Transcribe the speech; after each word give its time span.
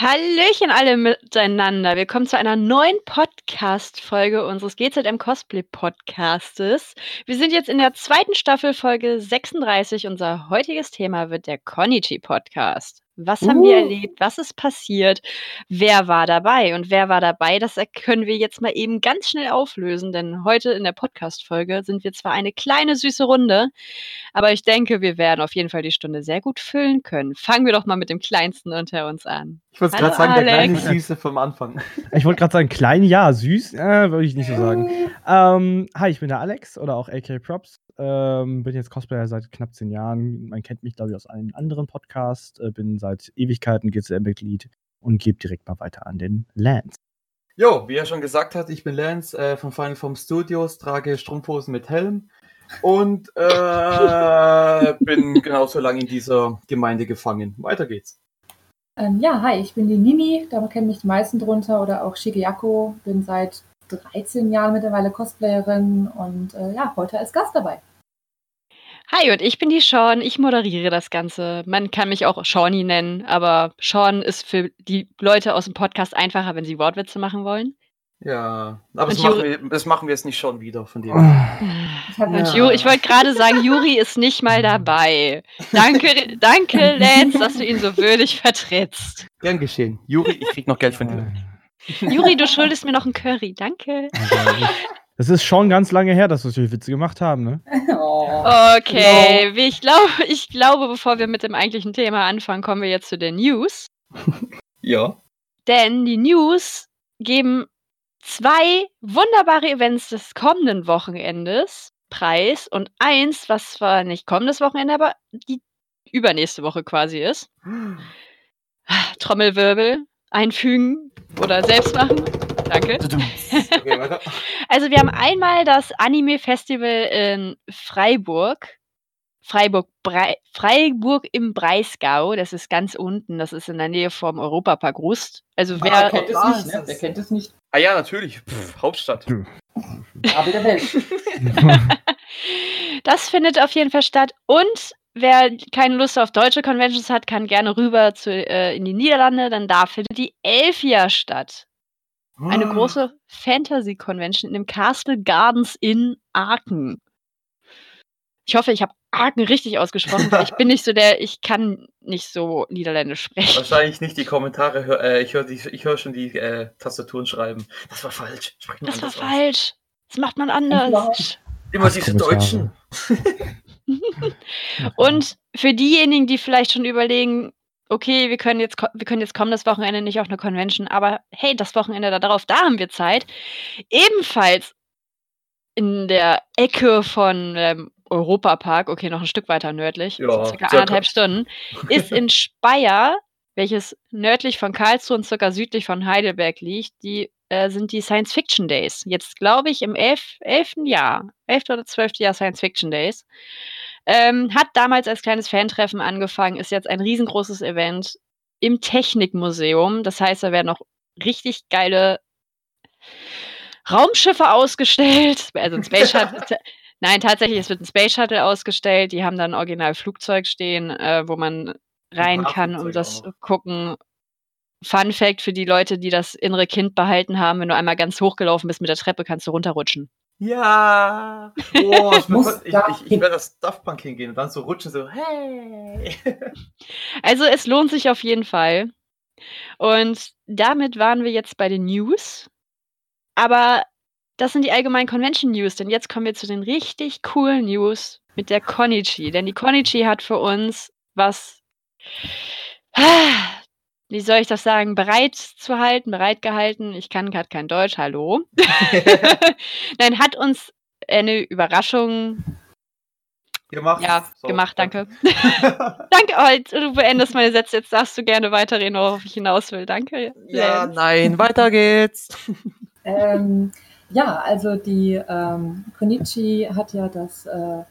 Hallöchen 0.00 0.70
alle 0.70 0.96
miteinander. 0.96 1.96
Willkommen 1.96 2.28
zu 2.28 2.38
einer 2.38 2.54
neuen 2.54 2.98
Podcast-Folge 3.04 4.46
unseres 4.46 4.76
GZM 4.76 5.18
Cosplay 5.18 5.64
Podcastes. 5.64 6.94
Wir 7.26 7.36
sind 7.36 7.52
jetzt 7.52 7.68
in 7.68 7.78
der 7.78 7.94
zweiten 7.94 8.36
Staffel, 8.36 8.74
Folge 8.74 9.20
36. 9.20 10.06
Unser 10.06 10.48
heutiges 10.50 10.92
Thema 10.92 11.30
wird 11.30 11.48
der 11.48 11.58
Konichi 11.58 12.20
Podcast. 12.20 13.02
Was 13.20 13.42
haben 13.42 13.62
wir 13.62 13.76
Uh. 13.76 13.80
erlebt? 13.80 14.20
Was 14.20 14.38
ist 14.38 14.54
passiert? 14.54 15.20
Wer 15.68 16.06
war 16.06 16.26
dabei? 16.26 16.74
Und 16.76 16.88
wer 16.88 17.08
war 17.08 17.20
dabei? 17.20 17.58
Das 17.58 17.76
können 17.94 18.26
wir 18.26 18.36
jetzt 18.36 18.60
mal 18.60 18.70
eben 18.74 19.00
ganz 19.00 19.28
schnell 19.28 19.48
auflösen, 19.50 20.12
denn 20.12 20.44
heute 20.44 20.70
in 20.70 20.84
der 20.84 20.92
Podcast-Folge 20.92 21.82
sind 21.84 22.04
wir 22.04 22.12
zwar 22.12 22.30
eine 22.32 22.52
kleine 22.52 22.94
süße 22.94 23.24
Runde, 23.24 23.68
aber 24.32 24.52
ich 24.52 24.62
denke, 24.62 25.00
wir 25.00 25.18
werden 25.18 25.40
auf 25.40 25.54
jeden 25.56 25.68
Fall 25.68 25.82
die 25.82 25.90
Stunde 25.90 26.22
sehr 26.22 26.40
gut 26.40 26.60
füllen 26.60 27.02
können. 27.02 27.34
Fangen 27.34 27.66
wir 27.66 27.72
doch 27.72 27.86
mal 27.86 27.96
mit 27.96 28.08
dem 28.08 28.20
Kleinsten 28.20 28.72
unter 28.72 29.08
uns 29.08 29.26
an. 29.26 29.60
Ich 29.72 29.80
wollte 29.80 29.96
gerade 29.96 30.16
sagen, 30.16 30.34
der 30.34 30.42
kleine 30.44 30.78
Alex. 30.78 30.84
Süße 30.86 31.16
vom 31.16 31.38
Anfang. 31.38 31.80
Ich 32.12 32.24
wollte 32.24 32.38
gerade 32.38 32.52
sagen, 32.52 32.68
klein, 32.68 33.02
ja, 33.02 33.32
süß, 33.32 33.74
äh, 33.74 34.10
würde 34.12 34.24
ich 34.26 34.34
nicht 34.36 34.46
so 34.48 34.56
sagen. 34.56 34.90
Ähm, 35.26 35.88
hi, 35.96 36.08
ich 36.10 36.20
bin 36.20 36.28
der 36.28 36.38
Alex 36.40 36.78
oder 36.78 36.94
auch 36.96 37.08
AK 37.08 37.40
Props. 37.42 37.80
Ähm, 37.98 38.62
bin 38.62 38.74
jetzt 38.74 38.90
Cosplayer 38.90 39.26
seit 39.26 39.50
knapp 39.50 39.74
zehn 39.74 39.90
Jahren. 39.90 40.48
Man 40.48 40.62
kennt 40.62 40.82
mich, 40.82 40.94
glaube 40.94 41.10
ich, 41.10 41.16
aus 41.16 41.26
einem 41.26 41.50
anderen 41.54 41.86
Podcast. 41.86 42.60
Äh, 42.60 42.70
bin 42.70 42.98
seit 42.98 43.32
Ewigkeiten 43.34 43.90
GCM-Mitglied 43.90 44.68
und 45.00 45.18
gebe 45.18 45.38
direkt 45.38 45.66
mal 45.66 45.78
weiter 45.80 46.06
an 46.06 46.18
den 46.18 46.46
Lance. 46.54 46.98
Jo, 47.56 47.88
wie 47.88 47.96
er 47.96 48.06
schon 48.06 48.20
gesagt 48.20 48.54
hat, 48.54 48.70
ich 48.70 48.84
bin 48.84 48.94
Lance 48.94 49.36
äh, 49.36 49.56
von 49.56 49.72
Final 49.72 49.96
Form 49.96 50.14
Studios, 50.14 50.78
trage 50.78 51.18
Strumpfhosen 51.18 51.72
mit 51.72 51.88
Helm 51.88 52.28
und 52.82 53.30
äh, 53.34 54.94
bin 55.00 55.42
genauso 55.42 55.80
lange 55.80 56.00
in 56.00 56.06
dieser 56.06 56.60
Gemeinde 56.68 57.04
gefangen. 57.04 57.56
Weiter 57.58 57.86
geht's. 57.86 58.20
Ähm, 58.96 59.18
ja, 59.20 59.42
hi, 59.42 59.60
ich 59.60 59.74
bin 59.74 59.88
die 59.88 59.98
Nini, 59.98 60.46
da 60.50 60.64
kennen 60.68 60.86
mich 60.86 61.00
die 61.00 61.08
meisten 61.08 61.40
drunter 61.40 61.82
oder 61.82 62.04
auch 62.04 62.16
Shigeyako, 62.16 62.94
bin 63.04 63.24
seit 63.24 63.62
13 63.88 64.52
Jahren 64.52 64.72
mittlerweile 64.72 65.10
Cosplayerin 65.10 66.08
und 66.08 66.54
äh, 66.54 66.72
ja, 66.74 66.92
heute 66.94 67.18
als 67.18 67.32
Gast 67.32 67.54
dabei. 67.54 67.80
Hi, 69.10 69.30
und 69.30 69.40
ich 69.40 69.58
bin 69.58 69.70
die 69.70 69.80
Sean. 69.80 70.20
Ich 70.20 70.38
moderiere 70.38 70.90
das 70.90 71.08
Ganze. 71.10 71.62
Man 71.66 71.90
kann 71.90 72.10
mich 72.10 72.26
auch 72.26 72.44
Shawnee 72.44 72.84
nennen, 72.84 73.24
aber 73.24 73.72
Sean 73.80 74.20
ist 74.22 74.46
für 74.46 74.70
die 74.80 75.08
Leute 75.20 75.54
aus 75.54 75.64
dem 75.64 75.72
Podcast 75.74 76.14
einfacher, 76.16 76.54
wenn 76.54 76.64
sie 76.64 76.78
Wortwitze 76.78 77.18
machen 77.18 77.44
wollen. 77.44 77.74
Ja, 78.20 78.80
aber 78.96 79.10
das 79.10 79.22
machen, 79.22 79.34
Juri- 79.38 79.62
wir, 79.62 79.68
das 79.70 79.86
machen 79.86 80.08
wir 80.08 80.12
jetzt 80.12 80.26
nicht 80.26 80.36
schon 80.38 80.60
wieder 80.60 80.84
von 80.86 81.02
dem. 81.02 81.10
Ich 82.10 82.18
hab- 82.18 82.26
Und 82.28 82.34
Ja. 82.34 82.54
Ju, 82.54 82.70
ich 82.70 82.84
wollte 82.84 82.98
gerade 82.98 83.32
sagen, 83.32 83.62
Juri 83.62 83.96
ist 83.96 84.18
nicht 84.18 84.42
mal 84.42 84.60
dabei. 84.60 85.42
Danke, 85.72 86.36
danke, 86.38 86.96
Lance, 86.98 87.38
dass 87.38 87.54
du 87.56 87.64
ihn 87.64 87.78
so 87.78 87.96
würdig 87.96 88.40
vertrittst. 88.40 89.26
Gern 89.40 89.58
geschehen. 89.60 90.00
Juri, 90.08 90.32
ich 90.32 90.48
krieg 90.48 90.66
noch 90.66 90.78
Geld 90.80 90.96
von 90.96 91.06
dir. 91.08 91.32
Juri, 92.00 92.36
du 92.36 92.46
schuldest 92.48 92.84
mir 92.84 92.92
noch 92.92 93.04
einen 93.04 93.14
Curry. 93.14 93.54
Danke. 93.54 94.08
Das 95.18 95.28
ist 95.28 95.42
schon 95.42 95.68
ganz 95.68 95.90
lange 95.90 96.14
her, 96.14 96.28
dass 96.28 96.44
wir 96.44 96.52
solche 96.52 96.70
Witze 96.70 96.92
gemacht 96.92 97.20
haben, 97.20 97.42
ne? 97.42 97.60
Oh. 97.98 98.44
Okay, 98.76 99.50
wie 99.54 99.66
ich 99.66 99.80
glaube, 99.80 100.08
ich 100.28 100.48
glaube, 100.48 100.86
bevor 100.86 101.18
wir 101.18 101.26
mit 101.26 101.42
dem 101.42 101.56
eigentlichen 101.56 101.92
Thema 101.92 102.24
anfangen, 102.26 102.62
kommen 102.62 102.82
wir 102.82 102.88
jetzt 102.88 103.08
zu 103.08 103.18
den 103.18 103.36
News. 103.36 103.88
Ja. 104.80 105.20
Denn 105.66 106.04
die 106.06 106.16
News 106.16 106.86
geben 107.18 107.66
zwei 108.22 108.86
wunderbare 109.00 109.68
Events 109.68 110.08
des 110.08 110.34
kommenden 110.34 110.86
Wochenendes 110.86 111.92
preis 112.10 112.68
und 112.68 112.90
eins, 112.98 113.48
was 113.48 113.72
zwar 113.72 114.04
nicht 114.04 114.24
kommendes 114.24 114.60
Wochenende, 114.60 114.94
aber 114.94 115.14
die 115.32 115.60
übernächste 116.10 116.62
Woche 116.62 116.84
quasi 116.84 117.18
ist. 117.18 117.50
Trommelwirbel 119.18 120.06
einfügen 120.30 121.10
oder 121.42 121.62
selbst 121.64 121.94
machen. 121.94 122.24
Danke. 122.68 122.98
Okay, 123.00 123.98
weiter. 123.98 124.20
Also 124.68 124.90
wir 124.90 124.98
haben 124.98 125.08
einmal 125.08 125.64
das 125.64 125.92
Anime-Festival 125.98 127.08
in 127.10 127.56
Freiburg. 127.70 128.68
Freiburg, 129.42 129.88
Brei 130.02 130.36
Freiburg 130.52 131.26
im 131.32 131.54
Breisgau. 131.54 132.36
Das 132.36 132.52
ist 132.52 132.68
ganz 132.68 132.94
unten. 132.94 133.38
Das 133.38 133.54
ist 133.54 133.68
in 133.70 133.78
der 133.78 133.88
Nähe 133.88 134.10
vom 134.10 134.38
Europapark 134.38 134.98
Rust. 134.98 135.42
Also 135.56 135.80
wer, 135.82 135.92
Wer 135.92 136.10
kennt 136.10 136.28
es 136.28 136.36
Ah, 136.36 136.50
nicht, 136.50 136.66
ne? 136.66 136.82
Wer 136.84 136.94
kennt 136.96 137.18
es 137.18 137.30
nicht? 137.30 137.54
Ah 137.72 137.78
ja, 137.78 137.94
natürlich. 137.94 138.40
Pff, 138.40 138.82
Hauptstadt. 138.82 139.26
Aber 140.36 140.50
der 140.52 140.64
Welt. 140.64 140.82
Das 143.04 143.30
findet 143.30 143.58
auf 143.62 143.70
jeden 143.72 143.90
Fall 143.90 144.02
statt. 144.02 144.32
Und 144.46 144.92
wer 145.14 145.50
keine 145.72 145.94
Lust 145.96 146.18
auf 146.18 146.30
deutsche 146.30 146.62
Conventions 146.62 147.08
hat, 147.08 147.26
kann 147.26 147.46
gerne 147.46 147.76
rüber 147.76 148.14
zu, 148.14 148.30
äh, 148.30 148.76
in 148.76 148.84
die 148.84 148.92
Niederlande, 148.92 149.50
denn 149.50 149.68
da 149.68 149.86
findet 149.86 150.18
die 150.18 150.34
Elfia 150.42 151.08
statt. 151.08 151.67
Eine 152.40 152.66
Ah. 152.66 152.72
große 152.72 153.12
Fantasy-Convention 153.26 154.48
in 154.48 154.54
dem 154.54 154.66
Castle 154.66 155.20
Gardens 155.20 155.76
in 155.80 156.16
Aachen. 156.32 157.00
Ich 158.46 158.54
hoffe, 158.54 158.72
ich 158.72 158.80
habe 158.82 158.92
Aachen 159.10 159.42
richtig 159.44 159.78
ausgesprochen, 159.78 160.30
weil 160.30 160.44
ich 160.44 160.50
bin 160.56 160.68
nicht 160.68 160.84
so 160.84 160.92
der, 160.92 161.20
ich 161.20 161.40
kann 161.40 161.86
nicht 162.00 162.28
so 162.28 162.66
Niederländisch 162.70 163.22
sprechen. 163.22 163.56
Wahrscheinlich 163.56 164.00
nicht 164.00 164.16
die 164.16 164.24
Kommentare. 164.24 164.84
hör- 164.84 165.02
Äh, 165.02 165.22
ich 165.22 165.34
höre 165.34 165.48
ich 165.50 165.84
hör 165.84 165.98
schon 165.98 166.12
die 166.12 166.36
äh, 166.38 166.70
Tastaturen 166.78 167.26
schreiben. 167.26 167.66
Das 167.90 168.04
war 168.04 168.10
falsch. 168.10 168.56
Das 168.80 169.02
war 169.02 169.08
aus. 169.08 169.14
falsch. 169.16 169.74
Das 170.08 170.18
macht 170.18 170.38
man 170.38 170.48
anders. 170.50 171.38
Immer 171.72 171.90
diese. 171.90 172.14
Deutschen. 172.16 172.72
Und 174.96 175.36
für 175.54 175.74
diejenigen, 175.74 176.26
die 176.26 176.38
vielleicht 176.38 176.72
schon 176.72 176.84
überlegen, 176.84 177.52
okay, 177.88 178.28
wir 178.30 178.36
können 178.36 178.60
jetzt, 178.60 178.76
wir 178.80 179.04
können 179.04 179.20
jetzt 179.20 179.34
kommendes 179.34 179.66
Wochenende 179.66 180.02
nicht 180.02 180.20
auf 180.20 180.28
eine 180.28 180.36
Convention, 180.36 180.88
aber 180.88 181.20
hey, 181.30 181.56
das 181.56 181.74
Wochenende 181.74 182.10
da 182.10 182.18
darauf, 182.18 182.46
da 182.46 182.56
haben 182.56 182.78
wir 182.78 182.88
Zeit. 182.88 183.26
Ebenfalls 183.90 184.74
in 185.74 186.08
der 186.08 186.42
Ecke 186.56 187.02
von 187.02 187.54
ähm, 187.56 187.90
Europapark, 188.10 188.88
okay, 188.88 189.10
noch 189.10 189.20
ein 189.20 189.26
Stück 189.26 189.48
weiter 189.48 189.72
nördlich, 189.72 190.18
Ja, 190.18 190.44
circa. 190.44 190.66
anderthalb 190.66 191.04
Stunden, 191.04 191.46
ist 191.88 192.10
in 192.12 192.28
Speyer, 192.30 193.16
welches 193.54 193.96
nördlich 194.10 194.58
von 194.58 194.72
Karlsruhe 194.72 195.18
und 195.18 195.24
circa 195.24 195.50
südlich 195.50 195.84
von 195.86 196.06
Heidelberg 196.06 196.60
liegt, 196.60 197.02
die 197.02 197.30
äh, 197.48 197.70
sind 197.70 197.92
die 197.92 198.00
Science 198.00 198.32
Fiction 198.32 198.68
Days. 198.68 199.02
Jetzt 199.06 199.36
glaube 199.36 199.70
ich 199.70 199.82
im 199.82 199.94
elf, 199.94 200.36
elften 200.40 200.86
Jahr, 200.86 201.30
11. 201.46 201.64
oder 201.70 201.84
12. 201.84 202.12
Jahr 202.18 202.34
Science 202.34 202.60
Fiction 202.60 202.90
Days. 202.90 203.24
Ähm, 204.06 204.54
hat 204.54 204.68
damals 204.74 205.06
als 205.06 205.22
kleines 205.22 205.48
Fantreffen 205.48 206.00
angefangen, 206.00 206.56
ist 206.56 206.70
jetzt 206.70 206.88
ein 206.88 207.00
riesengroßes 207.00 207.62
Event 207.62 208.18
im 208.60 208.80
Technikmuseum. 208.80 210.02
Das 210.02 210.20
heißt, 210.20 210.42
da 210.42 210.52
werden 210.52 210.66
noch 210.66 210.80
richtig 211.22 211.68
geile 211.68 212.20
Raumschiffe 213.90 214.52
ausgestellt. 214.52 215.48
Also 215.54 215.76
ein 215.76 215.84
Space 215.84 216.10
Shuttle. 216.10 216.58
Nein, 217.00 217.20
tatsächlich, 217.20 217.60
es 217.60 217.68
wird 217.68 217.80
ein 217.80 217.86
Space 217.86 218.12
Shuttle 218.12 218.44
ausgestellt. 218.44 219.12
Die 219.12 219.24
haben 219.24 219.38
dann 219.38 219.52
ein 219.52 219.58
original 219.58 219.94
Flugzeug 219.94 220.46
stehen, 220.46 220.90
äh, 220.90 221.28
wo 221.28 221.36
man 221.36 221.74
rein 222.12 222.44
kann, 222.44 222.76
um 222.76 222.90
das 222.92 223.22
auch 223.22 223.32
gucken. 223.40 223.96
Fun 224.84 225.12
Fact 225.12 225.42
für 225.42 225.52
die 225.52 225.64
Leute, 225.64 225.98
die 225.98 226.10
das 226.10 226.34
innere 226.34 226.66
Kind 226.66 226.94
behalten 226.94 227.38
haben, 227.38 227.60
wenn 227.60 227.68
du 227.68 227.74
einmal 227.74 227.96
ganz 227.96 228.20
hochgelaufen 228.20 228.68
bist 228.68 228.80
mit 228.80 228.88
der 228.88 228.96
Treppe, 228.96 229.24
kannst 229.24 229.46
du 229.46 229.50
runterrutschen. 229.50 230.08
Ja. 230.38 231.52
Oh, 231.74 232.12
ich, 232.16 232.28
Muss 232.28 232.62
ich, 232.64 232.72
da 232.72 232.86
ich, 232.90 233.02
ich 233.02 233.08
hin. 233.08 233.20
werde 233.20 233.34
das 233.34 233.58
Daft 233.58 233.82
Punk 233.84 234.00
hingehen 234.02 234.30
und 234.30 234.36
dann 234.36 234.50
so 234.50 234.60
rutschen, 234.62 234.92
so, 234.92 235.08
hey. 235.08 236.14
Also 237.22 237.44
es 237.44 237.66
lohnt 237.66 237.90
sich 237.90 238.08
auf 238.08 238.22
jeden 238.22 238.44
Fall. 238.44 238.90
Und 239.78 240.32
damit 240.46 240.98
waren 240.98 241.24
wir 241.24 241.30
jetzt 241.30 241.56
bei 241.56 241.68
den 241.68 241.84
News. 241.84 242.48
Aber 243.34 243.82
das 244.36 244.52
sind 244.52 244.64
die 244.64 244.72
allgemeinen 244.72 245.08
Convention 245.08 245.52
News, 245.52 245.76
denn 245.76 245.90
jetzt 245.90 246.08
kommen 246.08 246.26
wir 246.26 246.34
zu 246.34 246.46
den 246.46 246.62
richtig 246.62 247.22
coolen 247.22 247.66
News 247.66 248.20
mit 248.36 248.50
der 248.50 248.60
Konichi. 248.60 249.30
Denn 249.30 249.46
die 249.46 249.52
Konichi 249.52 250.02
hat 250.02 250.22
für 250.22 250.38
uns 250.38 250.92
was, 251.14 251.60
wie 254.08 254.20
soll 254.20 254.38
ich 254.38 254.46
das 254.46 254.62
sagen, 254.62 254.94
bereit 254.94 255.34
zu 255.34 255.78
halten, 255.78 256.10
bereit 256.10 256.42
gehalten. 256.42 256.92
Ich 256.94 257.08
kann 257.10 257.30
gerade 257.30 257.48
kein 257.48 257.68
Deutsch, 257.68 257.98
hallo. 257.98 258.40
Nein, 259.98 260.18
hat 260.18 260.36
uns 260.36 260.72
eine 261.08 261.40
Überraschung 261.42 262.44
gemacht. 263.70 264.02
ja, 264.02 264.24
So, 264.36 264.48
gemacht, 264.48 264.78
danke. 264.78 265.06
danke. 265.22 266.06
Danke, 266.10 266.34
oh, 266.38 266.78
du 266.80 266.92
beendest 266.94 267.34
meine 267.34 267.52
Sätze. 267.52 267.78
Jetzt 267.78 267.92
darfst 267.92 268.16
du 268.16 268.24
gerne 268.24 268.50
weiterreden, 268.50 268.94
worauf 268.94 269.24
ich 269.24 269.34
hinaus 269.34 269.70
will. 269.72 269.84
Danke. 269.84 270.32
ja, 270.46 270.84
Lance. 270.84 270.94
nein, 270.94 271.38
weiter 271.38 271.70
geht's. 271.70 272.28
Ähm, 273.04 273.72
ja, 274.10 274.36
also 274.40 274.76
die 274.76 275.20
ähm, 275.28 275.84
Konichi 275.98 276.68
hat 276.74 276.94
ja 276.94 277.08
das, 277.08 277.44
äh, 277.46 277.82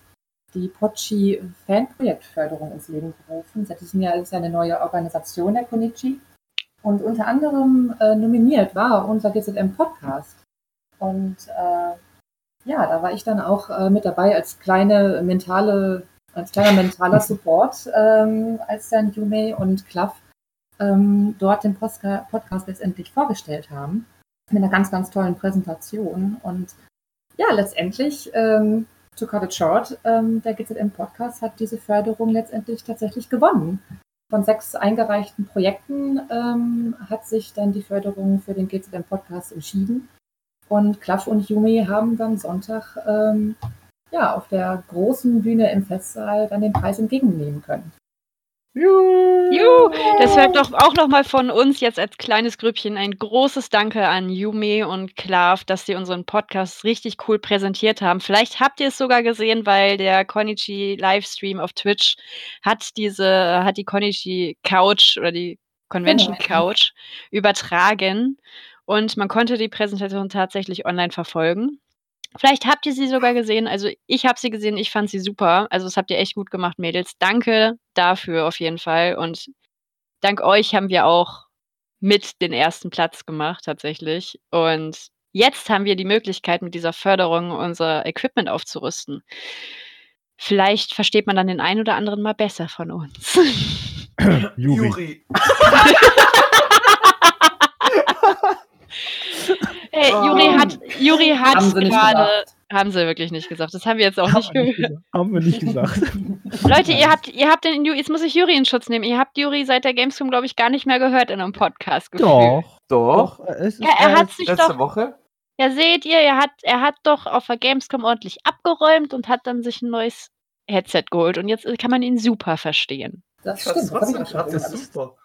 die 0.53 0.67
Pochi 0.67 1.41
Fanprojektförderung 1.65 2.71
ins 2.71 2.88
Leben 2.88 3.13
gerufen. 3.27 3.65
Seit 3.65 3.81
diesem 3.81 4.01
Jahr 4.01 4.15
ist 4.15 4.33
eine 4.33 4.49
neue 4.49 4.79
Organisation 4.79 5.53
der 5.53 5.65
Konichi. 5.65 6.19
Und 6.83 7.01
unter 7.01 7.27
anderem 7.27 7.95
äh, 7.99 8.15
nominiert 8.15 8.75
war 8.75 9.07
unser 9.09 9.31
GZM 9.31 9.73
Podcast. 9.75 10.38
Und 10.99 11.35
äh, 11.47 11.95
ja, 12.65 12.85
da 12.85 13.01
war 13.01 13.13
ich 13.13 13.23
dann 13.23 13.39
auch 13.39 13.69
äh, 13.69 13.89
mit 13.89 14.05
dabei 14.05 14.35
als 14.35 14.59
kleine 14.59 15.21
mentale, 15.21 16.03
als 16.33 16.51
kleiner 16.51 16.73
mentaler 16.73 17.19
Support, 17.19 17.89
ähm, 17.95 18.59
als 18.67 18.89
dann 18.89 19.11
Yume 19.13 19.55
und 19.55 19.88
Klaff 19.88 20.15
ähm, 20.79 21.35
dort 21.39 21.63
den 21.63 21.75
Postka 21.75 22.27
Podcast 22.29 22.67
letztendlich 22.67 23.11
vorgestellt 23.11 23.69
haben. 23.71 24.05
Mit 24.51 24.63
einer 24.63 24.71
ganz, 24.71 24.91
ganz 24.91 25.09
tollen 25.09 25.35
Präsentation. 25.35 26.38
Und 26.43 26.75
ja, 27.38 27.51
letztendlich, 27.53 28.31
ähm, 28.33 28.85
to 29.17 29.27
cut 29.27 29.43
it 29.43 29.53
short, 29.53 29.97
ähm, 30.03 30.41
der 30.41 30.53
GZM-Podcast 30.53 31.41
hat 31.41 31.59
diese 31.59 31.77
Förderung 31.77 32.29
letztendlich 32.29 32.83
tatsächlich 32.83 33.29
gewonnen. 33.29 33.81
Von 34.29 34.43
sechs 34.43 34.75
eingereichten 34.75 35.45
Projekten 35.45 36.19
ähm, 36.29 36.95
hat 37.09 37.27
sich 37.27 37.53
dann 37.53 37.71
die 37.71 37.81
Förderung 37.81 38.41
für 38.41 38.53
den 38.53 38.67
GZM-Podcast 38.67 39.53
entschieden. 39.53 40.09
Und 40.69 40.99
Klaff 40.99 41.27
und 41.27 41.49
Yumi 41.49 41.85
haben 41.87 42.17
dann 42.17 42.37
Sonntag 42.37 42.97
ähm, 43.07 43.55
ja, 44.11 44.35
auf 44.35 44.47
der 44.49 44.83
großen 44.89 45.41
Bühne 45.41 45.71
im 45.71 45.85
Festsaal 45.85 46.47
dann 46.47 46.61
den 46.61 46.73
Preis 46.73 46.99
entgegennehmen 46.99 47.61
können. 47.61 47.91
Juhu! 48.79 49.89
Deshalb 50.19 50.53
doch 50.53 50.71
auch 50.74 50.94
nochmal 50.94 51.24
von 51.24 51.50
uns 51.50 51.79
jetzt 51.79 51.97
als 52.00 52.18
kleines 52.18 52.57
Grüppchen 52.57 52.97
ein 52.97 53.12
großes 53.18 53.69
Danke 53.69 54.07
an 54.07 54.29
Yumi 54.29 54.83
und 54.83 55.15
Klav, 55.15 55.63
dass 55.63 55.85
sie 55.85 55.95
unseren 55.95 56.25
Podcast 56.25 56.83
richtig 56.83 57.18
cool 57.27 57.39
präsentiert 57.39 58.01
haben. 58.01 58.19
Vielleicht 58.19 58.59
habt 58.59 58.79
ihr 58.79 58.89
es 58.89 58.97
sogar 58.97 59.24
gesehen, 59.24 59.65
weil 59.65 59.97
der 59.97 60.25
Konichi 60.25 60.95
Livestream 61.00 61.59
auf 61.59 61.74
Twitch 61.74 62.18
hat 62.62 62.95
diese, 62.97 63.63
hat 63.63 63.77
die 63.77 63.85
Konichi 63.85 64.57
Couch 64.63 65.18
oder 65.18 65.31
die 65.31 65.59
Convention 65.89 66.35
Genau. 66.35 66.47
Couch 66.47 66.91
übertragen 67.31 68.38
und 68.85 69.18
man 69.18 69.27
konnte 69.27 69.57
die 69.57 69.69
Präsentation 69.69 70.29
tatsächlich 70.29 70.85
online 70.85 71.12
verfolgen. 71.12 71.79
Vielleicht 72.39 72.66
habt 72.66 72.86
ihr 72.86 72.94
sie 72.94 73.07
sogar 73.07 73.34
gesehen. 73.34 73.68
Also 73.68 73.89
ich 74.06 74.25
habe 74.25 74.39
sie 74.39 74.50
gesehen, 74.50 74.78
ich 74.78 74.92
fand 74.92 75.10
sie 75.10 75.19
super. 75.19 75.68
Also 75.69 75.86
das 75.86 75.98
habt 75.98 76.12
ihr 76.12 76.19
echt 76.19 76.36
gut 76.36 76.51
gemacht, 76.51 76.80
Mädels. 76.80 77.13
Danke 77.19 77.78
dafür 77.94 78.48
auf 78.48 78.60
jeden 78.60 78.78
Fall. 78.78 79.16
Und 79.16 79.48
dank 80.22 80.42
euch 80.42 80.75
haben 80.75 80.89
wir 80.89 81.06
auch 81.06 81.45
mit 82.00 82.42
den 82.42 82.54
ersten 82.54 82.89
Platz 82.89 83.25
gemacht 83.25 83.66
tatsächlich. 83.66 84.39
Und 84.51 85.07
jetzt 85.31 85.69
haben 85.69 85.86
wir 85.86 85.95
die 85.95 86.06
Möglichkeit, 86.06 86.62
mit 86.62 86.75
dieser 86.75 86.94
Förderung 86.94 87.51
unser 87.51 88.06
Equipment 88.06 88.50
aufzurüsten. 88.50 89.24
Vielleicht 90.38 90.94
versteht 90.94 91.25
man 91.25 91.36
dann 91.36 91.48
den 91.48 91.60
einen 91.60 91.80
oder 91.81 91.95
anderen 91.95 92.22
mal 92.22 92.34
besser 92.34 92.69
von 92.69 92.92
uns. 92.92 93.39
Juri. 94.56 95.25
Hey, 99.99 100.13
Oh. 100.13 100.25
Juri 100.25 100.47
hat, 100.57 100.79
Juri 100.99 101.29
hat 101.38 101.55
Haben 101.55 101.69
sie 101.71 101.79
nicht 101.79 101.91
gerade. 101.91 102.17
gesagt. 102.23 102.53
Haben 102.71 102.91
sie 102.91 102.99
wirklich 103.05 103.31
nicht 103.31 103.47
gesagt. 103.49 103.73
Das 103.73 103.85
haben 103.85 103.97
wir 103.97 104.05
jetzt 104.05 104.19
auch 104.19 104.27
nicht 104.31 104.53
nicht 104.53 104.75
gehört. 104.75 104.75
gesagt. 104.77 105.03
Haben 105.13 105.33
wir 105.33 105.41
nicht 105.41 105.59
gesagt. 105.61 105.99
Leute, 106.63 106.91
ihr 106.91 107.09
habt, 107.09 107.27
ihr 107.29 107.49
habt 107.49 107.63
den, 107.65 107.85
jetzt 107.85 108.09
muss 108.09 108.21
ich 108.21 108.33
Juri 108.35 108.55
in 108.55 108.65
Schutz 108.65 108.89
nehmen. 108.89 109.05
Ihr 109.05 109.17
habt 109.17 109.38
Juri 109.38 109.63
seit 109.65 109.85
der 109.85 109.94
Gamescom, 109.94 110.29
glaube 110.29 110.45
ich, 110.45 110.55
gar 110.55 110.69
nicht 110.69 110.85
mehr 110.85 110.99
gehört 110.99 111.31
in 111.31 111.39
einem 111.41 111.53
Podcast. 111.53 112.11
gefühlt. 112.11 112.29
Doch. 112.29 112.77
Doch. 112.89 113.39
Es 113.47 113.75
ist, 113.79 113.83
Ja, 113.83 113.89
er 113.99 114.09
äh, 114.11 114.15
hat 114.15 114.31
sich 114.31 114.47
letzte 114.47 114.73
doch, 114.73 114.77
Woche. 114.79 115.15
ja 115.57 115.71
seht 115.71 116.05
ihr, 116.05 116.19
er 116.19 116.38
hat, 116.38 116.51
er 116.63 116.81
hat 116.81 116.95
doch 117.03 117.25
auf 117.25 117.47
der 117.47 117.57
Gamescom 117.57 118.03
ordentlich 118.03 118.38
abgeräumt 118.43 119.13
und 119.13 119.27
hat 119.29 119.41
dann 119.45 119.63
sich 119.63 119.81
ein 119.81 119.89
neues 119.89 120.29
Headset 120.69 121.03
geholt. 121.09 121.38
Und 121.38 121.47
jetzt 121.47 121.65
kann 121.79 121.89
man 121.91 122.01
ihn 122.03 122.17
super 122.17 122.57
verstehen. 122.57 123.23
Das 123.43 123.65
Ich 123.65 123.71
stimmt, 123.71 123.91
das 123.93 124.11
das 124.11 124.31
gehört. 124.31 124.61
super. 124.77 125.15